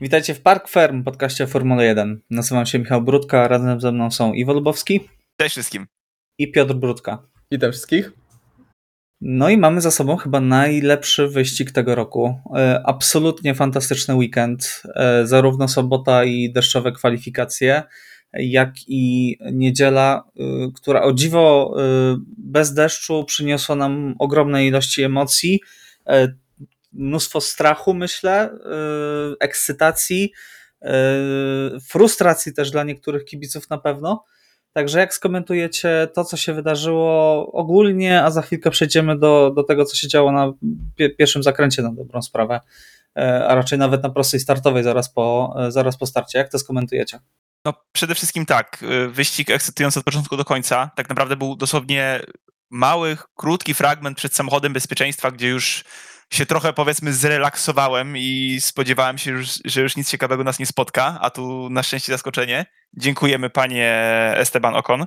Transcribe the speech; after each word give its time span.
Witajcie 0.00 0.34
w 0.34 0.40
Park 0.40 0.68
Ferm, 0.68 1.04
podcaście 1.04 1.46
Formuły 1.46 1.84
1. 1.84 2.20
Nazywam 2.30 2.66
się 2.66 2.78
Michał 2.78 3.02
Brudka, 3.02 3.48
razem 3.48 3.80
ze 3.80 3.92
mną 3.92 4.10
są 4.10 4.32
Iwo 4.32 4.52
Lubowski. 4.52 5.00
Cześć 5.36 5.52
wszystkim. 5.52 5.86
I 6.38 6.52
Piotr 6.52 6.74
Brudka. 6.74 7.22
Witam 7.52 7.72
wszystkich. 7.72 8.12
No 9.20 9.48
i 9.48 9.56
mamy 9.56 9.80
za 9.80 9.90
sobą 9.90 10.16
chyba 10.16 10.40
najlepszy 10.40 11.28
wyścig 11.28 11.70
tego 11.70 11.94
roku. 11.94 12.40
E, 12.56 12.82
absolutnie 12.86 13.54
fantastyczny 13.54 14.14
weekend. 14.14 14.82
E, 14.94 15.26
zarówno 15.26 15.68
sobota 15.68 16.24
i 16.24 16.52
deszczowe 16.52 16.92
kwalifikacje, 16.92 17.82
jak 18.32 18.74
i 18.86 19.36
niedziela, 19.52 20.24
e, 20.36 20.42
która 20.74 21.02
o 21.02 21.12
dziwo 21.12 21.74
bez 22.38 22.74
deszczu 22.74 23.24
przyniosła 23.24 23.76
nam 23.76 24.14
ogromne 24.18 24.66
ilości 24.66 25.02
emocji 25.02 25.60
mnóstwo 26.92 27.40
strachu, 27.40 27.94
myślę, 27.94 28.50
yy, 29.30 29.36
ekscytacji, 29.40 30.32
yy, 30.82 30.90
frustracji 31.88 32.54
też 32.54 32.70
dla 32.70 32.84
niektórych 32.84 33.24
kibiców 33.24 33.70
na 33.70 33.78
pewno. 33.78 34.24
Także 34.72 34.98
jak 34.98 35.14
skomentujecie 35.14 36.08
to, 36.14 36.24
co 36.24 36.36
się 36.36 36.54
wydarzyło 36.54 37.46
ogólnie, 37.52 38.22
a 38.22 38.30
za 38.30 38.42
chwilkę 38.42 38.70
przejdziemy 38.70 39.18
do, 39.18 39.52
do 39.56 39.62
tego, 39.62 39.84
co 39.84 39.96
się 39.96 40.08
działo 40.08 40.32
na 40.32 40.52
pierwszym 41.18 41.42
zakręcie 41.42 41.82
na 41.82 41.92
dobrą 41.92 42.22
sprawę, 42.22 42.60
yy, 43.16 43.22
a 43.46 43.54
raczej 43.54 43.78
nawet 43.78 44.02
na 44.02 44.10
prostej 44.10 44.40
startowej 44.40 44.84
zaraz 44.84 45.12
po, 45.12 45.56
zaraz 45.68 45.96
po 45.96 46.06
starcie. 46.06 46.38
Jak 46.38 46.48
to 46.48 46.58
skomentujecie? 46.58 47.18
No 47.64 47.74
przede 47.92 48.14
wszystkim 48.14 48.46
tak, 48.46 48.84
wyścig 49.08 49.50
ekscytujący 49.50 49.98
od 49.98 50.04
początku 50.04 50.36
do 50.36 50.44
końca. 50.44 50.90
Tak 50.96 51.08
naprawdę 51.08 51.36
był 51.36 51.56
dosłownie 51.56 52.20
mały, 52.70 53.16
krótki 53.34 53.74
fragment 53.74 54.16
przed 54.16 54.34
samochodem 54.34 54.72
bezpieczeństwa, 54.72 55.30
gdzie 55.30 55.48
już 55.48 55.84
się 56.30 56.46
trochę 56.46 56.72
powiedzmy 56.72 57.12
zrelaksowałem 57.12 58.16
i 58.16 58.58
spodziewałem 58.60 59.18
się, 59.18 59.30
już, 59.30 59.48
że 59.64 59.80
już 59.80 59.96
nic 59.96 60.10
ciekawego 60.10 60.44
nas 60.44 60.58
nie 60.58 60.66
spotka, 60.66 61.18
a 61.20 61.30
tu 61.30 61.70
na 61.70 61.82
szczęście 61.82 62.12
zaskoczenie. 62.12 62.66
Dziękujemy 62.94 63.50
panie 63.50 63.92
Esteban 64.36 64.74
Okon. 64.74 65.02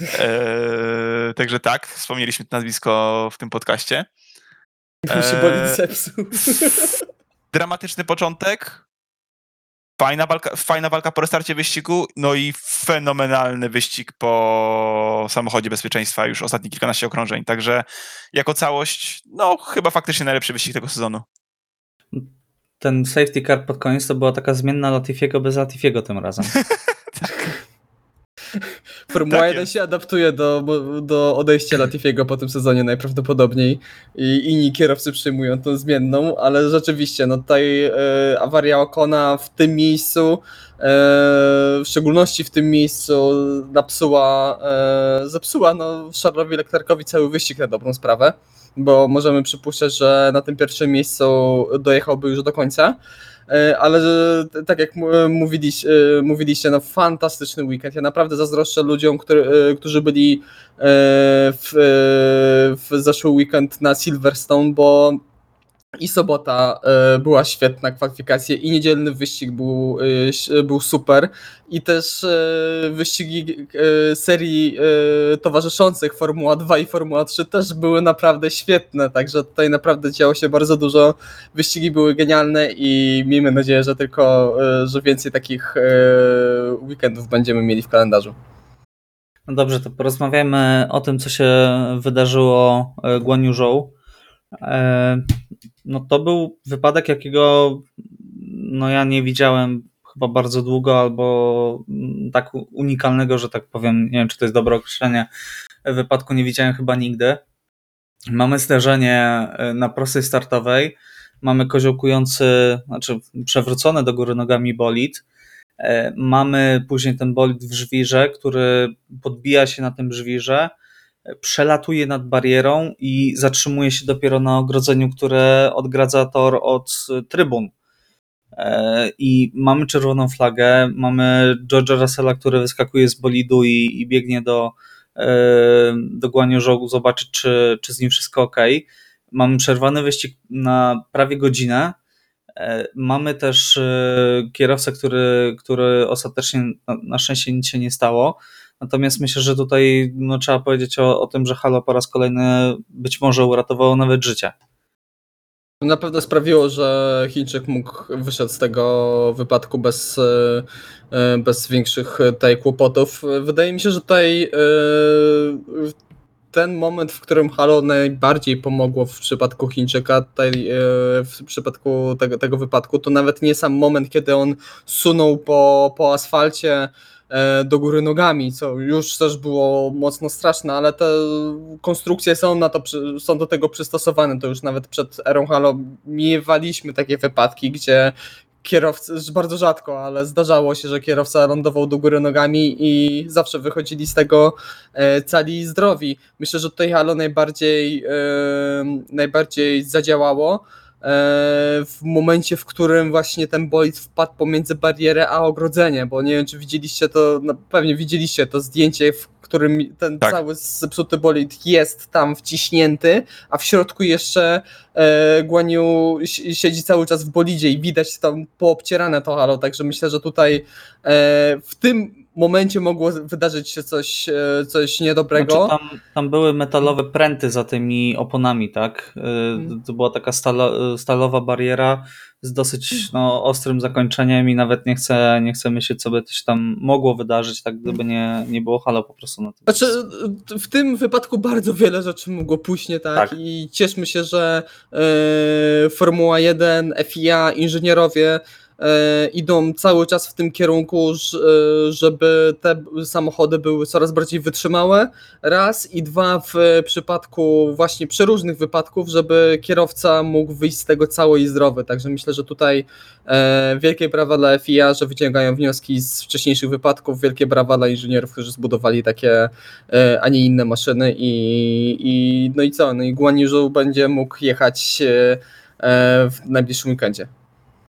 e, 0.00 1.34
także 1.36 1.60
tak, 1.60 1.86
wspomnieliśmy 1.86 2.44
to 2.44 2.56
nazwisko 2.56 3.28
w 3.32 3.38
tym 3.38 3.50
podcaście. 3.50 4.04
E, 5.10 5.22
się 5.22 5.36
boli 5.40 5.74
zepsuł. 5.76 6.24
dramatyczny 7.52 8.04
początek, 8.04 8.85
Fajna 10.00 10.26
walka, 10.26 10.56
fajna 10.56 10.88
walka 10.88 11.12
po 11.12 11.20
restarcie 11.20 11.54
wyścigu, 11.54 12.06
no 12.16 12.34
i 12.34 12.52
fenomenalny 12.62 13.68
wyścig 13.68 14.12
po 14.12 15.26
samochodzie 15.30 15.70
bezpieczeństwa 15.70 16.26
już 16.26 16.42
ostatnie 16.42 16.70
kilkanaście 16.70 17.06
okrążeń. 17.06 17.44
Także 17.44 17.84
jako 18.32 18.54
całość, 18.54 19.22
no 19.32 19.56
chyba 19.56 19.90
faktycznie 19.90 20.24
najlepszy 20.24 20.52
wyścig 20.52 20.74
tego 20.74 20.88
sezonu. 20.88 21.20
Ten 22.78 23.04
safety 23.04 23.42
car 23.42 23.66
pod 23.66 23.78
koniec 23.78 24.06
to 24.06 24.14
była 24.14 24.32
taka 24.32 24.54
zmienna 24.54 24.90
Latifiego 24.90 25.40
bez 25.40 25.56
Latifiego 25.56 26.02
tym 26.02 26.18
razem. 26.18 26.44
tak. 27.20 27.50
Formuła 29.12 29.40
tak 29.40 29.48
1 29.48 29.66
się 29.66 29.82
adaptuje 29.82 30.32
do, 30.32 30.64
do 31.02 31.36
odejścia 31.36 31.78
Latifiego 31.78 32.24
po 32.24 32.36
tym 32.36 32.48
sezonie 32.48 32.84
najprawdopodobniej 32.84 33.78
i 34.14 34.50
inni 34.50 34.72
kierowcy 34.72 35.12
przyjmują 35.12 35.62
tą 35.62 35.76
zmienną, 35.76 36.36
ale 36.36 36.70
rzeczywiście 36.70 37.26
no 37.26 37.36
tutaj 37.36 37.84
e, 37.84 37.92
awaria 38.40 38.80
Okona 38.80 39.36
w 39.36 39.50
tym 39.50 39.76
miejscu, 39.76 40.32
e, 40.32 40.78
w 41.78 41.82
szczególności 41.86 42.44
w 42.44 42.50
tym 42.50 42.70
miejscu 42.70 43.32
napsuła, 43.72 44.58
e, 44.62 45.28
zepsuła 45.28 45.74
no, 45.74 46.10
Charlesowi 46.22 46.56
Leclercowi 46.56 47.04
cały 47.04 47.30
wyścig 47.30 47.58
na 47.58 47.66
dobrą 47.66 47.94
sprawę, 47.94 48.32
bo 48.76 49.08
możemy 49.08 49.42
przypuszczać, 49.42 49.96
że 49.96 50.30
na 50.34 50.42
tym 50.42 50.56
pierwszym 50.56 50.92
miejscu 50.92 51.24
dojechałby 51.80 52.28
już 52.28 52.42
do 52.42 52.52
końca. 52.52 52.96
E, 53.48 53.78
ale 53.78 54.00
tak 54.66 54.78
jak 54.78 54.90
mówiliście, 55.28 55.88
mówiliście, 56.22 56.70
no 56.70 56.80
fantastyczny 56.80 57.64
weekend. 57.64 57.94
Ja 57.94 58.02
naprawdę 58.02 58.36
zazdroszczę 58.36 58.82
ludziom, 58.82 59.18
który, 59.18 59.70
e, 59.70 59.74
którzy 59.74 60.02
byli 60.02 60.42
e, 60.78 60.82
w, 61.52 61.72
w 62.76 63.02
zeszły 63.02 63.30
weekend 63.30 63.80
na 63.80 63.94
Silverstone, 63.94 64.72
bo 64.72 65.12
i 66.00 66.08
sobota 66.08 66.80
e, 66.84 67.18
była 67.18 67.44
świetna 67.44 67.90
kwalifikacja 67.90 68.56
i 68.56 68.70
niedzielny 68.70 69.12
wyścig 69.12 69.50
był, 69.50 69.98
e, 70.50 70.62
był 70.62 70.80
super. 70.80 71.28
I 71.68 71.82
też 71.82 72.24
e, 72.24 72.90
wyścigi 72.90 73.66
serii 74.14 74.78
towarzyszących 75.42 76.14
Formuła 76.14 76.56
2 76.56 76.78
i 76.78 76.86
Formuła 76.86 77.24
3 77.24 77.44
też 77.44 77.74
były 77.74 78.02
naprawdę 78.02 78.50
świetne, 78.50 79.10
także 79.10 79.44
tutaj 79.44 79.70
naprawdę 79.70 80.12
działo 80.12 80.34
się 80.34 80.48
bardzo 80.48 80.76
dużo, 80.76 81.14
wyścigi 81.54 81.90
były 81.90 82.14
genialne 82.14 82.68
i 82.76 83.22
miejmy 83.26 83.52
nadzieję, 83.52 83.82
że 83.82 83.96
tylko, 83.96 84.56
że 84.84 85.02
więcej 85.02 85.32
takich 85.32 85.74
weekendów 86.82 87.28
będziemy 87.28 87.62
mieli 87.62 87.82
w 87.82 87.88
kalendarzu. 87.88 88.34
No 89.48 89.54
dobrze, 89.54 89.80
to 89.80 89.90
porozmawiamy 89.90 90.86
o 90.90 91.00
tym, 91.00 91.18
co 91.18 91.28
się 91.28 91.48
wydarzyło 92.00 92.94
Guan 93.20 93.54
Zhou. 93.54 93.96
E, 94.62 95.22
no 95.86 96.00
to 96.00 96.18
był 96.18 96.58
wypadek, 96.66 97.08
jakiego 97.08 97.72
no 98.52 98.88
ja 98.88 99.04
nie 99.04 99.22
widziałem 99.22 99.88
chyba 100.14 100.28
bardzo 100.28 100.62
długo, 100.62 101.00
albo 101.00 101.84
tak 102.32 102.50
unikalnego, 102.54 103.38
że 103.38 103.48
tak 103.48 103.66
powiem, 103.66 104.04
nie 104.04 104.18
wiem 104.18 104.28
czy 104.28 104.38
to 104.38 104.44
jest 104.44 104.54
dobre 104.54 104.76
określenie, 104.76 105.26
wypadku 105.84 106.34
nie 106.34 106.44
widziałem 106.44 106.74
chyba 106.74 106.96
nigdy. 106.96 107.36
Mamy 108.30 108.58
zderzenie 108.58 109.48
e, 109.52 109.74
na 109.74 109.88
prostej 109.88 110.22
startowej, 110.22 110.96
mamy 111.42 111.66
koziołkujący, 111.66 112.78
znaczy 112.86 113.18
przewrócony 113.44 114.02
do 114.02 114.14
góry 114.14 114.34
nogami 114.34 114.74
bolid, 114.74 115.24
e, 115.78 116.12
mamy 116.16 116.84
później 116.88 117.16
ten 117.16 117.34
bolid 117.34 117.64
w 117.64 117.72
żwirze, 117.72 118.28
który 118.28 118.94
podbija 119.22 119.66
się 119.66 119.82
na 119.82 119.90
tym 119.90 120.12
żwirze, 120.12 120.68
przelatuje 121.40 122.06
nad 122.06 122.28
barierą 122.28 122.94
i 122.98 123.36
zatrzymuje 123.36 123.90
się 123.90 124.06
dopiero 124.06 124.40
na 124.40 124.58
ogrodzeniu, 124.58 125.10
które 125.10 125.70
odgradza 125.74 126.26
tor 126.26 126.58
od 126.62 127.06
trybun. 127.28 127.68
E, 128.52 129.10
I 129.18 129.52
mamy 129.54 129.86
czerwoną 129.86 130.28
flagę, 130.28 130.88
mamy 130.94 131.56
George'a 131.72 132.00
Russella, 132.00 132.34
który 132.34 132.60
wyskakuje 132.60 133.08
z 133.08 133.14
bolidu 133.14 133.64
i, 133.64 134.00
i 134.00 134.08
biegnie 134.08 134.42
do, 134.42 134.70
e, 135.16 135.96
do 136.10 136.30
Guaniu 136.30 136.88
zobaczyć, 136.88 137.30
czy, 137.30 137.78
czy 137.82 137.92
z 137.92 138.00
nim 138.00 138.10
wszystko 138.10 138.42
ok. 138.42 138.56
Mamy 139.32 139.56
przerwany 139.56 140.02
wyścig 140.02 140.38
na 140.50 141.04
prawie 141.12 141.38
godzinę. 141.38 141.92
E, 142.56 142.86
mamy 142.94 143.34
też 143.34 143.78
kierowcę, 144.52 144.92
który, 144.92 145.56
który 145.58 146.08
ostatecznie 146.08 146.62
na 147.02 147.18
szczęście 147.18 147.52
nic 147.52 147.68
się 147.68 147.78
nie 147.78 147.90
stało. 147.90 148.38
Natomiast 148.80 149.20
myślę, 149.20 149.42
że 149.42 149.56
tutaj 149.56 150.12
no, 150.14 150.38
trzeba 150.38 150.58
powiedzieć 150.58 150.98
o, 150.98 151.20
o 151.20 151.26
tym, 151.26 151.46
że 151.46 151.54
Halo 151.54 151.82
po 151.82 151.92
raz 151.92 152.08
kolejny 152.08 152.76
być 152.88 153.20
może 153.20 153.44
uratowało 153.44 153.96
nawet 153.96 154.24
życie. 154.24 154.52
Na 155.82 155.96
pewno 155.96 156.20
sprawiło, 156.20 156.68
że 156.68 157.26
Chińczyk 157.30 157.68
mógł 157.68 157.92
wyszedł 158.08 158.52
z 158.52 158.58
tego 158.58 159.34
wypadku 159.36 159.78
bez, 159.78 160.18
e, 161.10 161.38
bez 161.38 161.68
większych 161.68 162.18
tutaj 162.32 162.58
kłopotów. 162.58 163.22
Wydaje 163.42 163.72
mi 163.72 163.80
się, 163.80 163.90
że 163.90 164.00
tutaj 164.00 164.42
e, 164.42 164.48
ten 166.52 166.76
moment, 166.76 167.12
w 167.12 167.20
którym 167.20 167.50
Halo 167.50 167.82
najbardziej 167.82 168.56
pomogło 168.56 169.06
w 169.06 169.20
przypadku 169.20 169.68
Chińczyka, 169.68 170.16
e, 170.16 170.24
w 171.24 171.44
przypadku 171.46 172.16
tego, 172.18 172.38
tego 172.38 172.56
wypadku, 172.56 172.98
to 172.98 173.10
nawet 173.10 173.42
nie 173.42 173.54
sam 173.54 173.72
moment, 173.72 174.10
kiedy 174.10 174.36
on 174.36 174.54
sunął 174.86 175.38
po, 175.38 175.94
po 175.96 176.14
asfalcie, 176.14 176.88
E, 176.88 176.88
do 177.64 177.78
góry 177.78 178.02
nogami, 178.02 178.52
co 178.52 178.70
już 178.70 179.18
też 179.18 179.36
było 179.36 179.90
mocno 179.90 180.28
straszne, 180.28 180.72
ale 180.72 180.92
te 180.92 181.06
konstrukcje 181.80 182.36
są 182.36 182.54
na 182.54 182.68
to, 182.68 182.82
są 183.18 183.38
do 183.38 183.46
tego 183.46 183.68
przystosowane. 183.68 184.40
To 184.40 184.46
już 184.46 184.62
nawet 184.62 184.88
przed 184.88 185.20
erą 185.24 185.46
Halo 185.46 185.78
miewaliśmy 186.04 186.92
takie 186.92 187.18
wypadki, 187.18 187.70
gdzie 187.70 188.12
kierowcy, 188.66 189.32
bardzo 189.32 189.56
rzadko, 189.56 190.04
ale 190.04 190.26
zdarzało 190.26 190.74
się, 190.74 190.88
że 190.88 191.00
kierowca 191.00 191.46
lądował 191.46 191.86
do 191.86 191.98
góry 191.98 192.20
nogami 192.20 192.76
i 192.78 193.24
zawsze 193.28 193.58
wychodzili 193.58 194.06
z 194.06 194.14
tego 194.14 194.54
e, 194.92 195.22
cali 195.22 195.66
zdrowi. 195.66 196.18
Myślę, 196.38 196.60
że 196.60 196.70
tutaj 196.70 196.90
Halo 196.90 197.14
najbardziej, 197.14 198.04
e, 198.04 198.10
najbardziej 199.12 199.84
zadziałało 199.84 200.64
w 201.86 201.98
momencie, 202.02 202.56
w 202.56 202.64
którym 202.64 203.10
właśnie 203.10 203.48
ten 203.48 203.68
bolid 203.68 203.98
wpadł 203.98 204.32
pomiędzy 204.34 204.74
barierę 204.74 205.28
a 205.28 205.38
ogrodzenie, 205.38 206.06
bo 206.06 206.22
nie 206.22 206.32
wiem, 206.32 206.46
czy 206.46 206.58
widzieliście 206.58 207.08
to, 207.08 207.40
no 207.42 207.54
pewnie 207.70 207.96
widzieliście 207.96 208.46
to 208.46 208.60
zdjęcie, 208.60 209.12
w 209.12 209.28
którym 209.28 209.96
ten 209.96 210.18
tak. 210.18 210.30
cały 210.30 210.54
zepsuty 210.54 211.18
bolid 211.18 211.66
jest 211.66 212.10
tam 212.10 212.36
wciśnięty, 212.36 213.22
a 213.50 213.58
w 213.58 213.64
środku 213.64 214.02
jeszcze 214.02 214.62
e, 214.94 215.42
Guaniu 215.42 216.18
siedzi 216.52 216.82
cały 216.82 217.06
czas 217.06 217.24
w 217.24 217.30
bolidzie 217.30 217.70
i 217.70 217.80
widać 217.80 218.18
tam 218.18 218.46
poobcierane 218.58 219.22
to 219.22 219.36
halo, 219.36 219.58
także 219.58 219.84
myślę, 219.84 220.10
że 220.10 220.20
tutaj 220.20 220.54
e, 220.56 220.62
w 221.64 221.74
tym 221.74 222.25
momencie 222.36 222.80
mogło 222.80 223.12
wydarzyć 223.12 223.70
się 223.70 223.82
coś, 223.82 224.28
e, 224.28 224.66
coś 224.66 225.00
niedobrego. 225.00 225.66
Znaczy, 225.66 225.68
tam, 225.90 226.00
tam 226.14 226.30
były 226.30 226.52
metalowe 226.52 227.04
pręty 227.04 227.50
za 227.50 227.64
tymi 227.64 228.16
oponami, 228.16 228.70
tak? 228.70 229.12
Y, 229.16 229.20
Mhm. 229.56 229.82
To 229.86 229.92
była 229.92 230.10
taka 230.10 230.32
stalo, 230.32 230.98
stalowa 230.98 231.40
bariera 231.40 232.04
z 232.42 232.52
dosyć 232.52 233.12
no, 233.12 233.44
ostrym 233.44 233.80
zakończeniem 233.80 234.48
i 234.50 234.54
nawet 234.54 234.86
nie 234.86 234.94
chcę, 234.94 235.40
nie 235.42 235.52
chcę 235.52 235.70
myśleć, 235.70 236.02
co 236.02 236.10
by 236.10 236.22
się 236.30 236.44
tam 236.46 236.76
mogło 236.80 237.14
wydarzyć, 237.14 237.62
tak 237.62 237.80
gdyby 237.80 238.04
nie, 238.04 238.44
nie 238.48 238.62
było 238.62 238.78
halo 238.78 239.02
po 239.02 239.14
prostu 239.14 239.42
na 239.42 239.52
tym. 239.52 239.62
Znaczy, 239.62 239.86
w 240.58 240.68
tym 240.68 240.96
wypadku 240.96 241.38
bardzo 241.38 241.74
wiele 241.74 242.02
rzeczy 242.02 242.30
mogło 242.30 242.58
pójść 242.58 242.88
nie 242.88 243.00
tak, 243.00 243.30
Tak. 243.30 243.38
i 243.38 243.68
cieszmy 243.72 244.06
się, 244.06 244.24
że 244.24 244.62
e, 244.92 245.90
Formuła 245.90 246.38
1, 246.40 246.94
FIA, 247.04 247.52
inżynierowie 247.52 248.34
e, 248.34 248.40
idą 249.32 249.72
cały 249.72 250.06
czas 250.06 250.28
w 250.28 250.34
tym 250.34 250.52
kierunku, 250.52 251.12
e, 251.12 251.92
żeby 251.92 252.54
te 252.60 252.84
samochody 253.04 253.58
były 253.58 253.86
coraz 253.86 254.12
bardziej 254.12 254.40
wytrzymałe, 254.40 255.10
raz 255.42 255.94
i 255.94 256.02
dwa 256.02 256.40
w 256.40 256.54
przypadku 256.84 257.72
właśnie 257.74 258.06
przeróżnych 258.06 258.58
wypadków, 258.58 259.08
żeby 259.08 259.58
kierowca 259.62 260.22
mógł 260.22 260.54
wyjść 260.54 260.78
z 260.78 260.84
tego 260.84 261.06
cały 261.06 261.40
i 261.40 261.48
zdrowy, 261.48 261.84
także 261.84 262.08
myślę, 262.08 262.32
że 262.32 262.44
tutaj 262.44 262.84
e, 263.26 263.78
wielkie 263.80 264.08
brawa 264.08 264.38
dla 264.38 264.58
FIA, 264.58 264.94
że 264.94 265.06
wyciągają 265.06 265.56
wnioski 265.56 266.00
z 266.00 266.22
wcześniejszych 266.22 266.70
wypadków, 266.70 267.20
wielkie 267.20 267.46
brawa 267.46 267.78
dla 267.78 267.88
inżynierów, 267.88 268.32
którzy 268.32 268.52
zbudowali 268.52 269.02
takie 269.02 269.48
e, 269.92 270.18
a 270.22 270.28
nie 270.28 270.46
inne 270.46 270.64
maszyny 270.64 271.14
i, 271.18 271.96
i 272.00 272.50
no 272.56 272.62
i 272.62 272.70
co, 272.70 272.94
no 272.94 273.02
i 273.02 273.14
Guan 273.14 273.36
będzie 273.70 274.08
mógł 274.08 274.36
jechać 274.40 275.02
e, 275.02 275.32
e, 275.78 276.30
w 276.30 276.40
najbliższym 276.46 276.90
weekendzie. 276.90 277.26